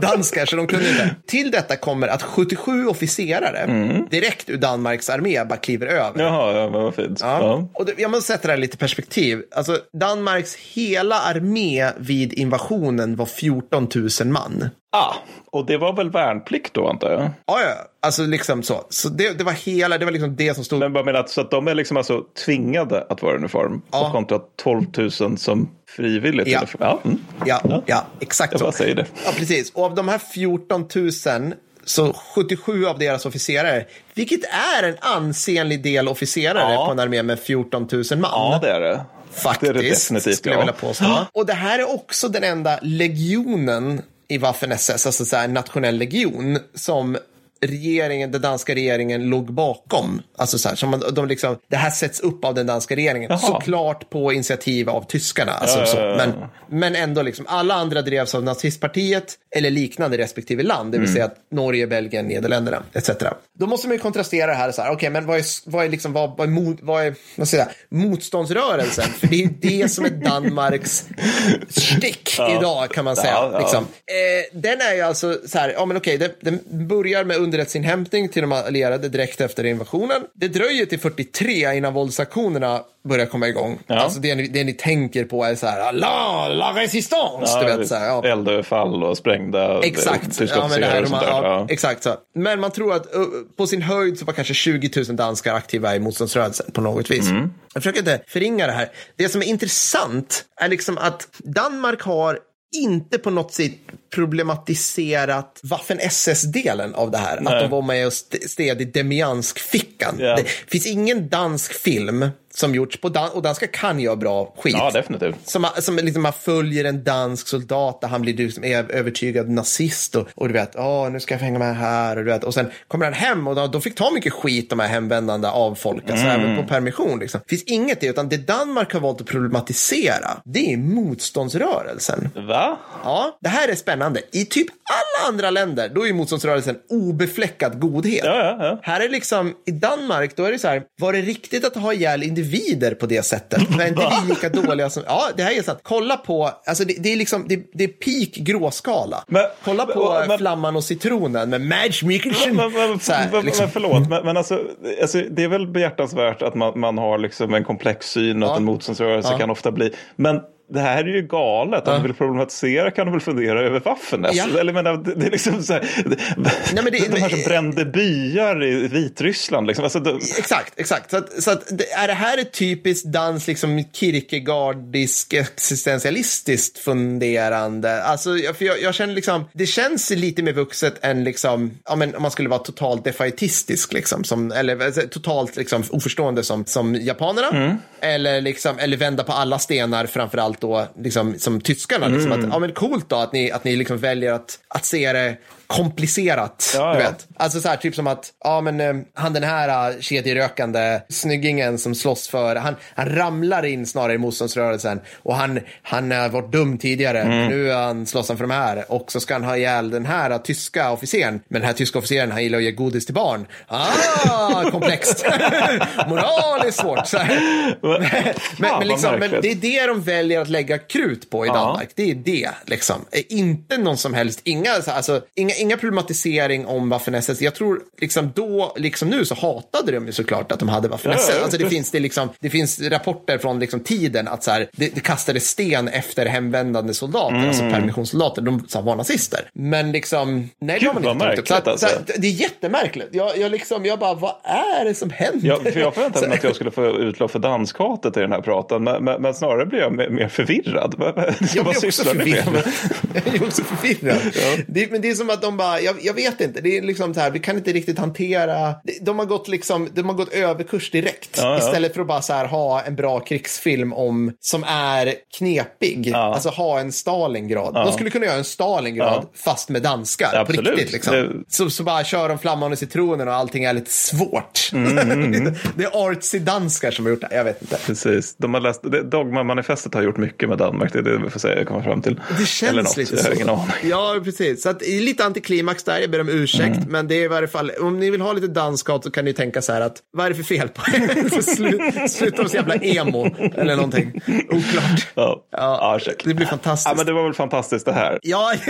danskar, 0.00 0.46
så 0.46 0.56
de 0.56 0.66
kunde 0.66 0.88
inte. 0.88 1.14
Till 1.26 1.50
detta 1.50 1.76
kommer 1.76 2.08
att 2.08 2.22
77 2.22 2.86
officerare 2.86 3.66
direkt 4.10 4.50
ur 4.50 4.56
Danmarks 4.56 5.10
armé 5.14 5.44
bara 5.44 5.56
kliver 5.56 5.86
över. 5.86 6.22
Jaha, 6.22 6.52
ja, 6.52 6.70
men 6.70 6.82
vad 6.82 6.94
fint. 6.94 7.20
Ja. 7.22 7.38
Ja. 7.40 7.68
Och 7.72 7.86
det, 7.86 7.94
jag 7.98 8.10
måste 8.10 8.32
sätta 8.32 8.48
det 8.48 8.52
här 8.52 8.58
lite 8.58 8.74
i 8.74 8.78
perspektiv. 8.78 9.42
Alltså, 9.56 9.78
Danmarks 10.00 10.54
hela 10.56 11.20
armé 11.20 11.90
vid 11.96 12.32
invasionen 12.32 13.16
var 13.16 13.26
14 13.26 13.88
000 13.94 14.28
man. 14.28 14.68
Ah, 14.96 15.14
och 15.52 15.66
det 15.66 15.76
var 15.76 15.92
väl 15.92 16.10
värnplikt 16.10 16.74
då 16.74 16.88
antar 16.88 17.10
jag? 17.10 17.20
Ja, 17.46 17.60
ja, 17.60 17.74
alltså 18.02 18.22
liksom 18.22 18.62
så. 18.62 18.86
Så 18.90 19.08
det, 19.08 19.38
det 19.38 19.44
var 19.44 19.52
hela, 19.52 19.98
det 19.98 20.04
var 20.04 20.12
liksom 20.12 20.36
det 20.36 20.54
som 20.54 20.64
stod. 20.64 20.78
Men 20.78 20.92
bara 20.92 21.04
menar 21.04 21.20
att, 21.20 21.30
så 21.30 21.40
att 21.40 21.50
de 21.50 21.68
är 21.68 21.74
liksom 21.74 21.96
alltså 21.96 22.22
tvingade 22.44 23.06
att 23.08 23.22
vara 23.22 23.36
uniform. 23.36 23.82
Ja. 23.92 24.06
Och 24.06 24.12
kontra 24.12 24.38
12 24.62 24.84
000 25.20 25.38
som 25.38 25.70
frivilligt. 25.96 26.48
Ja. 26.48 26.62
Ja. 26.78 27.00
Mm. 27.04 27.18
Ja, 27.46 27.82
ja, 27.86 28.06
exakt 28.20 28.52
Jag 28.52 28.58
så. 28.58 28.64
bara 28.64 28.72
säger 28.72 28.94
det. 28.94 29.06
Ja, 29.24 29.30
precis. 29.36 29.70
Och 29.74 29.84
av 29.84 29.94
de 29.94 30.08
här 30.08 30.18
14 30.18 30.88
000 30.94 31.54
så 31.84 32.12
77 32.12 32.86
av 32.86 32.98
deras 32.98 33.26
officerare, 33.26 33.84
vilket 34.14 34.40
är 34.78 34.82
en 34.82 34.96
ansenlig 35.00 35.82
del 35.82 36.08
officerare 36.08 36.72
Ja. 36.72 36.86
på 36.86 36.92
en 36.92 36.98
armé 37.00 37.22
med 37.22 37.38
14 37.40 37.88
000 37.92 38.04
man. 38.10 38.20
Ja, 38.22 38.58
det 38.62 38.70
är 38.70 38.80
det. 38.80 39.04
Faktiskt, 39.32 39.72
det 39.72 39.78
är 39.78 39.82
det 39.82 39.90
definitivt, 39.90 40.36
skulle 40.36 40.54
jag 40.54 40.60
ja. 40.60 40.64
vilja 40.64 40.88
påstå. 40.88 41.26
Och 41.32 41.46
det 41.46 41.52
här 41.52 41.78
är 41.78 41.94
också 41.94 42.28
den 42.28 42.44
enda 42.44 42.78
legionen 42.82 44.02
i 44.28 44.38
Waffen-SS, 44.38 45.06
alltså 45.06 45.24
så 45.24 45.36
här, 45.36 45.48
nationell 45.48 45.96
legion, 45.98 46.58
som 46.74 47.16
regeringen, 47.60 48.30
den 48.32 48.40
danska 48.42 48.74
regeringen 48.74 49.28
låg 49.30 49.52
bakom. 49.52 50.22
Alltså 50.38 50.58
så 50.58 50.68
här, 50.68 50.76
som 50.76 50.90
man, 50.90 51.02
de 51.12 51.26
liksom, 51.28 51.56
det 51.70 51.76
här 51.76 51.90
sätts 51.90 52.20
upp 52.20 52.44
av 52.44 52.54
den 52.54 52.66
danska 52.66 52.96
regeringen. 52.96 53.30
Jaha. 53.30 53.38
Såklart 53.38 54.10
på 54.10 54.32
initiativ 54.32 54.88
av 54.90 55.06
tyskarna. 55.06 55.52
Alltså, 55.52 55.78
Ja, 55.78 55.86
så, 55.86 55.96
men, 55.96 56.32
men 56.80 56.96
ändå, 56.96 57.22
liksom, 57.22 57.46
alla 57.48 57.74
andra 57.74 58.02
drevs 58.02 58.34
av 58.34 58.42
nazistpartiet 58.44 59.34
eller 59.56 59.70
liknande 59.70 60.18
respektive 60.18 60.62
land. 60.62 60.92
Det 60.92 60.98
vill 60.98 61.04
Mm. 61.04 61.14
säga 61.14 61.24
att 61.24 61.36
Norge, 61.50 61.86
Belgien, 61.86 62.26
Nederländerna 62.26 62.82
etc. 62.92 63.10
Då 63.58 63.66
måste 63.66 63.88
man 63.88 63.96
ju 63.96 64.00
kontrastera 64.02 64.46
det 64.46 64.54
här. 64.56 64.72
Så 64.72 64.82
här 64.82 64.92
okej, 64.92 65.10
men 65.10 65.26
vad 65.26 65.36
är, 65.38 65.44
vad 65.70 65.84
är, 65.84 65.88
liksom, 65.88 66.12
vad, 66.12 66.36
vad 66.36 66.46
är, 66.48 66.52
mot, 66.52 66.78
vad 66.82 67.02
är 67.02 67.10
vad 67.10 67.16
jag 67.36 67.48
säga, 67.48 67.68
motståndsrörelsen? 67.88 69.04
För 69.04 69.26
det 69.26 69.34
är 69.36 69.40
ju 69.40 69.48
det 69.60 69.88
som 69.88 70.04
är 70.04 70.10
Danmarks 70.10 71.04
stick 71.68 72.38
idag 72.58 72.90
kan 72.90 73.04
man 73.04 73.16
säga. 73.16 73.32
Ja, 73.32 73.50
ja. 73.52 73.58
Liksom. 73.58 73.84
Eh, 73.84 74.60
den 74.60 74.80
är 74.80 74.94
ju 74.94 75.00
alltså 75.00 75.38
så 75.46 75.58
här, 75.58 75.72
ja 75.72 75.84
men 75.86 75.96
okej, 75.96 76.18
den, 76.18 76.30
den 76.40 76.60
börjar 76.88 77.24
med 77.24 77.36
underrättelseinhämtning 77.54 78.28
till 78.28 78.42
de 78.42 78.52
allierade 78.52 79.08
direkt 79.08 79.40
efter 79.40 79.64
invasionen. 79.64 80.22
Det 80.34 80.48
dröjer 80.48 80.86
till 80.86 81.00
43 81.00 81.74
innan 81.76 81.94
våldsaktionerna 81.94 82.80
börjar 83.08 83.26
komma 83.26 83.48
igång. 83.48 83.78
Ja. 83.86 83.94
Alltså 83.94 84.20
det 84.20 84.34
ni, 84.34 84.48
det 84.48 84.64
ni 84.64 84.72
tänker 84.72 85.24
på 85.24 85.44
är 85.44 85.54
så 85.54 85.66
här, 85.66 85.92
la, 85.92 86.48
la 86.48 86.72
resistance, 86.82 87.60
du 87.60 87.76
vet. 87.76 87.88
Så 87.88 87.94
här, 87.94 88.06
ja. 88.06 88.24
Eldöverfall 88.24 89.04
och 89.04 89.16
sprängda 89.16 89.80
Exakt. 89.82 90.38
tyska 90.38 90.56
Ja, 90.58 90.68
men 90.68 90.80
det 90.80 90.86
här, 90.86 91.02
och 91.02 91.08
sånt 91.08 91.20
där. 91.22 91.28
ja, 91.28 91.42
Ja. 91.44 91.66
exakt 91.70 92.02
så. 92.02 92.14
Men 92.34 92.60
man 92.60 92.70
tror 92.70 92.94
att 92.94 93.06
uh, 93.16 93.22
på 93.56 93.66
sin 93.66 93.82
höjd 93.82 94.18
så 94.18 94.24
var 94.24 94.32
kanske 94.32 94.54
20 94.54 94.90
000 95.08 95.16
danskar 95.16 95.54
aktiva 95.54 95.96
i 95.96 96.00
motståndsrörelsen 96.00 96.66
på 96.72 96.80
något 96.80 97.10
vis. 97.10 97.30
Mm. 97.30 97.52
Jag 97.74 97.82
försöker 97.82 97.98
inte 97.98 98.20
förringa 98.26 98.66
det 98.66 98.72
här. 98.72 98.88
Det 99.16 99.28
som 99.28 99.42
är 99.42 99.46
intressant 99.46 100.44
är 100.60 100.68
liksom 100.68 100.98
att 100.98 101.28
Danmark 101.38 102.02
har 102.02 102.38
inte 102.74 103.18
på 103.18 103.30
något 103.30 103.52
sätt 103.54 103.72
problematiserat 104.14 105.60
Waffen-SS-delen 105.62 106.94
av 106.94 107.10
det 107.10 107.18
här. 107.18 107.40
Nej. 107.40 107.54
Att 107.54 107.60
de 107.60 107.70
var 107.70 107.82
med 107.82 108.06
och 108.06 108.12
st- 108.12 108.48
sted 108.48 108.80
i 108.80 108.84
Demiansk-fickan. 108.84 110.16
Ja. 110.18 110.36
Det 110.36 110.44
finns 110.70 110.86
ingen 110.86 111.28
dansk 111.28 111.72
film 111.74 112.28
som 112.54 112.74
gjorts 112.74 113.00
på 113.00 113.08
dan- 113.08 113.30
och 113.30 113.42
danska 113.42 113.66
kan 113.66 114.00
göra 114.00 114.16
bra 114.16 114.54
skit. 114.58 114.74
ja, 114.78 114.90
definitivt. 114.90 115.36
Som, 115.44 115.66
som 115.78 115.96
liksom 115.96 116.22
man 116.22 116.32
följer 116.32 116.84
en 116.84 117.04
dansk 117.04 117.48
soldat 117.48 118.00
där 118.00 118.08
han 118.08 118.22
blir 118.22 118.36
liksom 118.36 118.64
övertygad 118.64 119.50
nazist 119.50 120.14
och, 120.14 120.28
och 120.34 120.48
du 120.48 120.54
vet, 120.54 120.76
åh 120.76 121.10
nu 121.10 121.20
ska 121.20 121.34
jag 121.34 121.40
hänga 121.40 121.58
med 121.58 121.76
här 121.76 122.16
och 122.16 122.24
du 122.24 122.30
vet, 122.30 122.44
och 122.44 122.54
sen 122.54 122.70
kommer 122.88 123.04
han 123.04 123.14
hem 123.14 123.48
och 123.48 123.54
då, 123.54 123.66
då 123.66 123.80
fick 123.80 123.94
ta 123.94 124.10
mycket 124.10 124.32
skit 124.32 124.70
de 124.70 124.80
här 124.80 124.88
hemvändande 124.88 125.48
av 125.48 125.74
folk, 125.74 126.10
alltså 126.10 126.26
även 126.26 126.56
på 126.56 126.62
permission 126.68 127.18
liksom. 127.18 127.40
Finns 127.48 127.62
inget 127.62 128.02
i, 128.02 128.06
utan 128.06 128.28
det 128.28 128.36
Danmark 128.36 128.92
har 128.92 129.00
valt 129.00 129.20
att 129.20 129.26
problematisera, 129.26 130.30
det 130.44 130.72
är 130.72 130.76
motståndsrörelsen. 130.76 132.28
Va? 132.34 132.78
Ja, 133.04 133.38
det 133.40 133.48
här 133.48 133.68
är 133.68 133.74
spännande. 133.74 134.20
I 134.32 134.44
typ 134.44 134.66
alla 134.68 135.28
andra 135.28 135.50
länder, 135.50 135.88
då 135.94 136.06
är 136.06 136.12
motståndsrörelsen 136.12 136.76
obefläckad 136.88 137.80
godhet. 137.80 138.24
Ja, 138.24 138.36
ja, 138.36 138.66
ja. 138.66 138.78
Här 138.82 139.00
är 139.00 139.08
liksom, 139.08 139.54
i 139.66 139.70
Danmark, 139.70 140.36
då 140.36 140.44
är 140.44 140.52
det 140.52 140.58
så 140.58 140.68
här, 140.68 140.82
var 141.00 141.12
det 141.12 141.20
riktigt 141.20 141.64
att 141.64 141.74
ha 141.76 141.92
ihjäl 141.92 142.22
individer 142.22 142.43
på 143.00 143.06
det 143.06 143.24
sättet? 143.26 143.62
Var 143.70 143.86
inte 143.86 144.08
vi 144.22 144.28
lika 144.28 144.48
dåliga 144.48 144.90
som, 144.90 145.02
ja, 145.06 145.28
det 145.36 145.42
här 145.42 145.58
är 145.58 145.62
sant. 145.62 145.78
Kolla 145.82 146.16
på, 146.16 146.50
alltså 146.66 146.84
det, 146.84 146.94
det 146.98 147.12
är 147.12 147.16
liksom, 147.16 147.44
det, 147.48 147.62
det 147.72 147.84
är 147.84 147.88
peak 147.88 148.28
gråskala. 148.46 149.24
Men- 149.26 149.42
Kolla 149.64 149.86
på 149.86 150.24
men- 150.28 150.38
Flamman 150.38 150.76
och 150.76 150.84
citronen 150.84 151.50
med 151.50 151.60
Madge 151.60 152.02
Mikkelsen. 152.04 152.56
Men, 152.56 152.72
men, 152.72 152.98
här, 153.08 153.28
men, 153.32 153.44
liksom. 153.44 153.64
men 153.64 153.72
förlåt, 153.72 154.08
men, 154.08 154.24
men 154.24 154.36
alltså, 154.36 154.60
alltså, 155.02 155.22
det 155.30 155.44
är 155.44 155.48
väl 155.48 155.66
behjärtansvärt 155.66 156.42
att 156.42 156.54
man, 156.54 156.80
man 156.80 156.98
har 156.98 157.18
liksom 157.18 157.54
en 157.54 157.64
komplex 157.64 158.10
syn 158.10 158.42
och 158.42 158.48
Ja. 158.48 158.52
att 158.52 158.58
en 158.58 158.64
motståndsrörelse 158.64 159.28
Ja. 159.32 159.38
kan 159.38 159.50
ofta 159.50 159.72
bli. 159.72 159.90
Men 160.16 160.40
det 160.72 160.80
här 160.80 161.04
är 161.04 161.08
ju 161.08 161.22
galet. 161.22 161.88
Om 161.88 161.96
du 161.96 162.02
vill 162.02 162.14
problematisera 162.14 162.90
kan 162.90 163.06
du 163.06 163.12
väl 163.12 163.20
fundera 163.20 163.60
över 163.60 163.80
Waffen? 163.80 164.26
Ja. 164.32 164.46
Eller 164.60 164.72
menar, 164.72 164.96
det, 164.96 165.14
det 165.14 165.26
är 165.26 165.30
liksom 165.30 165.62
så 165.62 165.72
här, 165.72 165.82
men 166.74 166.84
det- 166.84 167.08
de 167.12 167.20
här 167.20 167.28
som 167.28 167.42
brände 167.46 167.84
byar 167.84 168.64
i 168.64 168.88
Vitryssland. 168.88 169.66
Liksom. 169.66 169.84
Alltså, 169.84 170.00
de, 170.00 170.16
Exakt, 170.38 170.72
exakt. 170.80 171.10
Så, 171.10 171.16
att, 171.16 171.42
så 171.42 171.50
att, 171.50 171.70
är 171.98 172.06
det 172.06 172.14
här 172.14 172.38
ett 172.38 172.52
typiskt 172.52 173.12
dans, 173.12 173.46
liksom 173.46 173.84
Kierkegaardisk 173.92 175.32
existentialistiskt 175.32 176.78
funderande? 176.78 178.02
Alltså, 178.02 178.30
för 178.58 178.64
jag, 178.64 178.82
jag 178.82 178.94
känner 178.94 179.14
liksom, 179.14 179.44
det 179.52 179.66
känns 179.66 180.10
lite 180.10 180.42
mer 180.42 180.52
vuxet 180.52 181.04
än 181.04 181.24
liksom, 181.24 181.78
ja 181.88 181.96
men 181.96 182.14
om 182.16 182.22
man 182.22 182.30
skulle 182.30 182.48
vara 182.48 182.58
totalt 182.60 183.04
defaitistisk 183.04 183.92
liksom, 183.92 184.24
som, 184.24 184.52
eller 184.52 184.84
alltså, 184.86 185.00
totalt 185.10 185.56
liksom 185.56 185.84
oförstående 185.90 186.42
som, 186.42 186.66
som 186.66 186.94
japanerna. 186.94 187.78
Eller 188.00 188.40
liksom, 188.40 188.78
eller 188.78 188.96
vända 188.96 189.24
på 189.24 189.32
alla 189.32 189.58
stenar, 189.58 190.06
framförallt 190.60 190.94
då 190.96 191.02
liksom 191.02 191.38
som 191.38 191.60
tyskarna. 191.60 192.08
Liksom, 192.08 192.32
att, 192.32 192.42
ja 192.52 192.58
men 192.58 192.72
coolt 192.72 193.08
då 193.08 193.16
att 193.16 193.32
ni, 193.32 193.50
att 193.50 193.64
ni 193.64 193.76
liksom 193.76 193.98
väljer 193.98 194.32
att, 194.32 194.58
att 194.68 194.84
se 194.84 195.12
det 195.12 195.36
komplicerat. 195.66 196.72
Ja, 196.76 196.94
du 196.94 197.00
ja. 197.02 197.08
vet. 197.10 197.26
Alltså 197.36 197.60
så 197.60 197.68
här, 197.68 197.76
typ 197.76 197.94
som 197.94 198.06
att, 198.06 198.32
ja 198.44 198.60
men 198.60 198.80
eh, 198.80 198.94
han 199.14 199.32
den 199.32 199.42
här 199.42 199.90
uh, 199.94 200.00
kedjerökande 200.00 201.00
snyggingen 201.08 201.78
som 201.78 201.94
slåss 201.94 202.28
för, 202.28 202.56
han, 202.56 202.76
han 202.94 203.08
ramlar 203.16 203.64
in 203.64 203.86
snarare 203.86 204.14
i 204.14 204.18
motståndsrörelsen 204.18 205.00
och 205.22 205.36
han, 205.36 205.60
han 205.82 206.10
har 206.10 206.28
varit 206.28 206.52
dum 206.52 206.78
tidigare, 206.78 207.20
Mm. 207.24 207.48
nu 207.48 207.70
är 207.70 207.76
han 207.76 208.06
slåss 208.06 208.28
han 208.28 208.36
för 208.36 208.44
de 208.44 208.50
här 208.54 208.92
och 208.92 209.12
så 209.12 209.20
ska 209.20 209.34
han 209.34 209.44
ha 209.44 209.56
ihjäl 209.56 209.90
den 209.90 210.06
här 210.06 210.38
tyska 210.38 210.90
officeren, 210.92 211.40
men 211.48 211.60
den 211.60 211.66
här 211.66 211.72
tyska 211.76 211.98
officeren 211.98 212.30
han 212.32 212.42
gillar 212.42 212.58
att 212.58 212.64
ge 212.64 212.72
godis 212.72 213.06
till 213.06 213.14
barn. 213.14 213.46
Ah, 213.68 213.90
komplext. 214.70 215.26
Moraliskt 216.08 216.78
svårt. 216.78 217.06
Så 217.06 217.18
men, 217.18 218.12
men, 218.58 218.70
vad 218.70 218.86
liksom, 218.86 219.18
men 219.18 219.30
det 219.30 219.50
är 219.50 219.54
det 219.54 219.86
de 219.86 220.02
väljer 220.02 220.40
att 220.40 220.48
lägga 220.48 220.78
krut 220.78 221.30
på 221.30 221.44
i 221.44 221.48
Ja. 221.48 221.54
Danmark. 221.54 221.88
Det 221.94 222.10
är 222.10 222.14
det, 222.14 222.50
liksom. 222.64 223.04
Eh, 223.12 223.22
Inte 223.28 223.78
någon 223.78 223.96
som 223.96 224.14
helst, 224.14 224.40
inga, 224.44 224.70
alltså, 224.88 225.20
inga 225.34 225.53
inga, 225.54 225.66
inga 225.68 225.76
problematisering 225.76 226.66
om 226.66 226.92
Waffen-SS. 226.92 227.42
Jag 227.42 227.54
tror 227.54 227.80
liksom 227.98 228.32
då, 228.34 228.72
liksom 228.76 229.08
nu, 229.08 229.24
så 229.24 229.34
hatade 229.34 229.92
de 229.92 230.06
ju 230.06 230.12
såklart 230.12 230.52
att 230.52 230.58
de 230.58 230.68
hade 230.68 230.88
Waffen-SS. 230.88 231.26
Ja, 231.28 231.34
ja, 231.36 231.42
alltså 231.42 231.58
det 231.58 231.68
finns, 231.68 231.90
det, 231.90 232.00
liksom, 232.00 232.28
det 232.40 232.50
finns 232.50 232.80
rapporter 232.80 233.38
från 233.38 233.58
liksom 233.58 233.80
tiden 233.80 234.28
att 234.28 234.44
så 234.44 234.50
här, 234.50 234.68
det, 234.72 234.94
det 234.94 235.00
kastade 235.00 235.40
sten 235.40 235.88
efter 235.88 236.26
hemvändande 236.26 236.94
soldater, 236.94 237.48
alltså 237.48 237.62
permissionssoldater. 237.62 238.42
De 238.42 238.64
så 238.68 238.78
här, 238.78 238.84
var 238.84 238.96
nazister. 238.96 239.50
Men 239.52 239.92
liksom, 239.92 240.50
nej, 240.58 240.78
det 240.80 240.86
har 240.86 240.94
man 240.94 241.02
Gud, 241.02 241.10
inte 241.10 241.42
tagit 241.42 241.62
upp. 241.62 241.68
Alltså. 241.68 241.88
det 242.16 242.26
är 242.26 242.32
jättemärkligt. 242.32 243.08
Jag, 243.12 243.38
jag, 243.38 243.52
liksom, 243.52 243.84
jag 243.86 243.98
bara, 243.98 244.14
vad 244.14 244.34
är 244.44 244.84
det 244.84 244.94
som 244.94 245.10
händer? 245.10 245.48
Ja, 245.48 245.60
för 245.72 245.80
jag 245.80 245.94
förväntade 245.94 246.28
mig 246.28 246.38
att 246.38 246.44
jag 246.44 246.54
skulle 246.54 246.70
få 246.70 246.98
utlopp 246.98 247.30
för 247.30 247.38
danskhatet 247.38 248.16
i 248.16 248.20
den 248.20 248.32
här 248.32 248.40
pratan, 248.40 248.84
men, 248.84 249.04
men, 249.04 249.22
men 249.22 249.34
snarare 249.34 249.66
blir 249.66 249.78
jag 249.78 249.92
mer, 249.92 250.28
förvirrad. 250.28 250.94
Jag 251.54 251.64
vad 251.64 251.74
blir 251.80 251.86
också 251.86 252.04
förvirrad. 252.04 252.62
Jag 253.14 253.34
är 253.34 253.46
också 253.46 253.64
förvirrad. 253.64 254.18
Det, 254.66 254.90
men 254.90 255.00
det 255.00 255.10
är 255.10 255.14
som 255.14 255.30
att 255.30 255.43
de 255.44 255.56
bara, 255.56 255.80
jag, 255.80 255.96
jag 256.02 256.14
vet 256.14 256.40
inte, 256.40 256.60
det 256.60 256.76
är 256.78 256.82
liksom 256.82 257.14
så 257.14 257.20
här, 257.20 257.30
vi 257.30 257.38
kan 257.38 257.56
inte 257.56 257.72
riktigt 257.72 257.98
hantera, 257.98 258.74
de 259.02 259.18
har 259.18 259.26
gått 259.26 259.48
liksom, 259.48 259.88
de 259.94 260.06
har 260.08 260.14
gått 260.14 260.32
överkurs 260.32 260.90
direkt. 260.90 261.30
Ja, 261.36 261.42
ja. 261.42 261.58
Istället 261.58 261.94
för 261.94 262.00
att 262.00 262.06
bara 262.06 262.22
så 262.22 262.32
här 262.32 262.46
ha 262.46 262.82
en 262.82 262.96
bra 262.96 263.20
krigsfilm 263.20 263.92
om, 263.92 264.32
som 264.40 264.64
är 264.64 265.14
knepig, 265.38 266.12
alltså 266.14 266.48
ha 266.48 266.80
en 266.80 266.92
Stalingrad. 266.92 267.74
De 267.74 267.92
skulle 267.92 268.10
kunna 268.10 268.26
göra 268.26 268.36
en 268.36 268.44
Stalingrad 268.44 269.26
fast 269.44 269.68
med 269.68 269.82
danskar, 269.82 270.34
Absolut. 270.34 270.64
på 270.64 270.70
riktigt 270.70 270.92
liksom. 270.92 271.14
Det- 271.14 271.30
Så, 271.48 271.70
så 271.70 271.82
bara 271.82 272.04
kör 272.04 272.28
de 272.28 272.38
flammande 272.38 272.76
citronen 272.76 273.28
och 273.28 273.34
allting 273.34 273.64
är 273.64 273.72
lite 273.72 273.90
svårt. 273.90 274.70
Mm, 274.72 274.94
det 275.76 275.84
är 275.84 276.08
artsy 276.10 276.38
danskar 276.38 276.90
som 276.90 277.04
har 277.04 277.10
gjort 277.12 277.20
det, 277.20 277.28
jag 277.36 277.44
vet 277.44 277.62
inte. 277.62 277.76
Precis. 277.86 278.34
De 278.36 278.54
har 278.54 278.60
läst, 278.60 278.82
Dogma-manifestet 278.82 279.94
har 279.94 280.02
gjort 280.02 280.16
mycket 280.16 280.48
med 280.48 280.58
Danmark, 280.58 280.92
det 280.92 280.98
är 280.98 281.02
det 281.02 281.18
vi 281.24 281.30
får 281.30 281.40
säga, 281.40 281.64
komma 281.64 281.82
fram 281.82 282.02
till. 282.02 282.20
Det 282.38 282.46
känns 282.46 282.96
lite 282.96 283.14
jag 283.16 283.22
har 283.22 283.28
så. 283.30 283.34
ingen 283.34 283.48
aning. 283.48 283.70
Ja, 283.82 284.20
precis. 284.24 284.62
Så 284.62 284.68
att, 284.68 284.82
lite 284.86 285.24
antiklimax 285.38 285.84
där, 285.84 285.98
jag 285.98 286.10
ber 286.10 286.20
om 286.20 286.28
ursäkt. 286.28 286.76
Mm. 286.76 286.88
Men 286.88 287.08
det 287.08 287.14
är 287.14 287.24
i 287.24 287.28
varje 287.28 287.48
fall, 287.48 287.70
om 287.80 287.98
ni 288.00 288.10
vill 288.10 288.20
ha 288.20 288.32
lite 288.32 288.46
danskat 288.46 289.04
så 289.04 289.10
kan 289.10 289.24
ni 289.24 289.32
tänka 289.32 289.62
så 289.62 289.72
här 289.72 289.80
att, 289.80 289.96
vad 290.12 290.26
är 290.26 290.30
det 290.30 290.36
för 290.36 290.42
fel 290.42 290.68
på 290.68 290.82
er? 290.94 291.28
Så 291.42 291.50
slu- 291.50 292.08
Sluta 292.08 292.36
vara 292.36 292.48
så 292.48 292.56
jävla 292.56 292.74
emo 292.74 293.26
eller 293.54 293.76
någonting. 293.76 294.20
Oklart. 294.48 295.06
Ja, 295.14 295.44
Ja, 295.50 295.98
det 296.24 296.34
blir 296.34 296.46
fantastiskt. 296.46 296.88
Ja, 296.88 296.94
men 296.96 297.06
det 297.06 297.12
var 297.12 297.24
väl 297.24 297.34
fantastiskt 297.34 297.86
det 297.86 297.92
här. 297.92 298.18
Ja, 298.22 298.52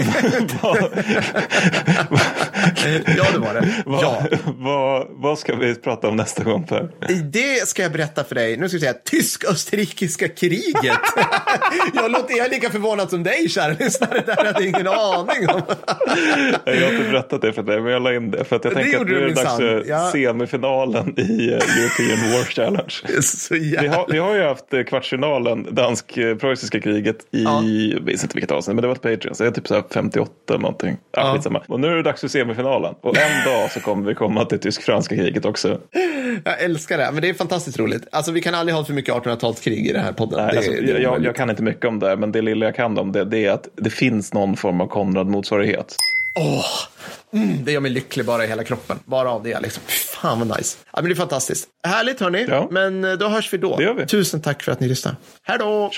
ja 3.17 3.27
det 3.33 3.39
var 3.39 3.55
det. 3.55 3.83
Vad, 3.87 4.03
Ja. 4.03 4.23
vad, 4.59 5.07
vad 5.11 5.39
ska 5.39 5.57
vi 5.57 5.75
prata 5.75 6.09
om 6.09 6.17
nästa 6.17 6.45
gång 6.45 6.67
Per? 6.67 6.91
Det 7.33 7.69
ska 7.69 7.83
jag 7.83 7.93
berätta 7.93 8.25
för 8.25 8.35
dig. 8.35 8.57
Nu 8.57 8.69
ska 8.69 8.77
vi 8.77 8.81
säga 8.81 8.95
tysk-österrikiska 9.05 10.29
kriget. 10.29 10.75
jag, 11.95 12.11
låter, 12.11 12.37
jag 12.37 12.47
är 12.47 12.51
lika 12.51 12.71
förvånad 12.71 13.11
som 13.11 13.23
dig, 13.23 13.49
kära 13.49 13.75
lyssnare. 13.79 14.23
Det 14.27 14.33
här 14.39 14.45
hade 14.45 14.61
jag 14.65 14.69
ingen 14.69 14.89
aning 14.89 15.49
om. 15.49 15.63
Jag 16.65 16.81
har 16.87 16.93
inte 16.93 17.11
berättat 17.11 17.43
det 17.43 17.53
för 17.53 17.63
dig, 17.63 17.81
men 17.81 17.93
jag 17.93 18.03
la 18.03 18.15
in 18.15 18.31
det. 18.31 18.45
För 18.45 18.57
att 18.57 18.65
jag 18.65 18.75
Det 18.75 18.83
tänker 18.83 19.01
att 19.01 19.07
nu 19.07 19.17
är 19.17 19.29
det 19.29 19.35
dags 19.35 19.57
för 19.57 19.85
Ja. 19.89 20.11
semifinalen 20.13 21.15
i 21.21 21.49
eh, 21.49 21.55
European 21.55 22.33
War 22.33 22.45
Challenge. 22.45 22.95
Så 23.23 23.55
Vi 23.55 23.87
har, 23.87 24.07
vi 24.13 24.19
har 24.19 24.35
ju 24.35 24.43
haft 24.43 24.75
eh, 24.75 24.83
kvartsfinalen, 24.83 25.67
dansk-preussiska 25.71 26.81
kriget 26.81 27.17
i, 27.31 27.43
jag 27.93 28.01
vet 28.01 28.23
inte 28.23 28.35
vilket 28.35 28.51
avsnitt, 28.51 28.75
men 28.75 28.83
det 28.83 28.89
var 28.89 28.95
ett 28.95 29.03
Patreon, 29.03 29.35
så 29.35 29.43
det 29.43 29.49
är 29.49 29.53
typ 29.53 29.69
så 29.69 29.75
här 29.75 29.83
58 29.95 30.31
eller 30.49 30.59
någonting. 30.59 30.97
Ja, 31.13 31.39
Ja. 31.45 31.63
Och 31.69 31.81
nu 31.81 31.87
är 31.89 31.97
det 31.97 32.03
dags 32.03 32.21
för 32.21 32.29
semifinalen. 32.29 32.95
Och 33.01 33.17
en 33.19 33.45
dag 33.53 33.71
så 33.71 33.81
kommer 33.81 34.09
vi 34.09 34.15
komma 34.15 34.45
till 34.45 34.59
tysk-franska 34.59 35.17
kriget 35.17 35.45
också. 35.45 35.79
Jag 36.45 36.63
älskar 36.63 36.99
det, 36.99 37.11
men 37.13 37.23
det 37.23 37.29
är 37.29 37.35
fantastiskt 37.35 37.79
roligt. 37.79 38.07
Alltså 38.13 38.33
vi 38.33 38.41
kan 38.41 38.55
aldrig 38.55 38.77
ha 38.77 38.85
för 38.85 38.93
mycket 38.93 39.15
1800-talskrig 39.15 39.89
i 39.89 39.93
den 39.93 40.05
här 40.05 40.13
podden. 40.13 40.39
Nej, 40.45 40.49
det, 40.53 40.57
alltså, 40.59 40.73
det 40.73 41.03
jag, 41.03 41.25
jag 41.25 41.37
kan 41.37 41.51
inte 41.51 41.63
mycket 41.63 41.85
om 41.85 41.99
det, 41.99 42.17
men 42.17 42.33
det 42.33 42.43
lilla 42.43 42.67
jag 42.67 42.75
kan 42.77 42.99
om 42.99 43.13
det, 43.13 43.25
det 43.25 43.45
är 43.45 43.51
att 43.51 43.69
det 43.77 43.91
finns 43.91 44.33
någon 44.35 44.57
form 44.57 44.81
av 44.81 44.87
Konrad-motsvarighet. 44.89 45.97
Det 47.65 47.73
gör 47.73 47.81
mig 47.81 47.91
lycklig 47.91 48.27
bara 48.27 48.45
i 48.45 48.49
hela 48.49 48.65
kroppen. 48.65 48.99
Bara 49.05 49.31
av 49.31 49.43
det. 49.43 49.61
Liksom. 49.61 49.83
Fan 49.87 50.39
vad 50.49 50.59
nice. 50.59 50.79
Ja, 50.93 51.01
men 51.03 51.05
det 51.05 51.13
är 51.13 51.17
fantastiskt. 51.17 51.69
Härligt 51.87 52.21
hörni, 52.21 52.47
Ja. 52.49 52.69
men 52.71 53.05
eh, 53.05 53.13
då 53.13 53.29
hörs 53.29 53.53
vi 53.53 53.59
då. 53.59 53.77
Det 53.77 53.83
gör 53.85 53.95
vi. 53.95 54.07
Tusen 54.07 54.41
tack 54.43 54.63
för 54.63 54.73
att 54.73 54.81
ni 54.81 54.89
lyssnar. 54.89 55.17
Hej 55.43 55.59
då! 55.59 55.91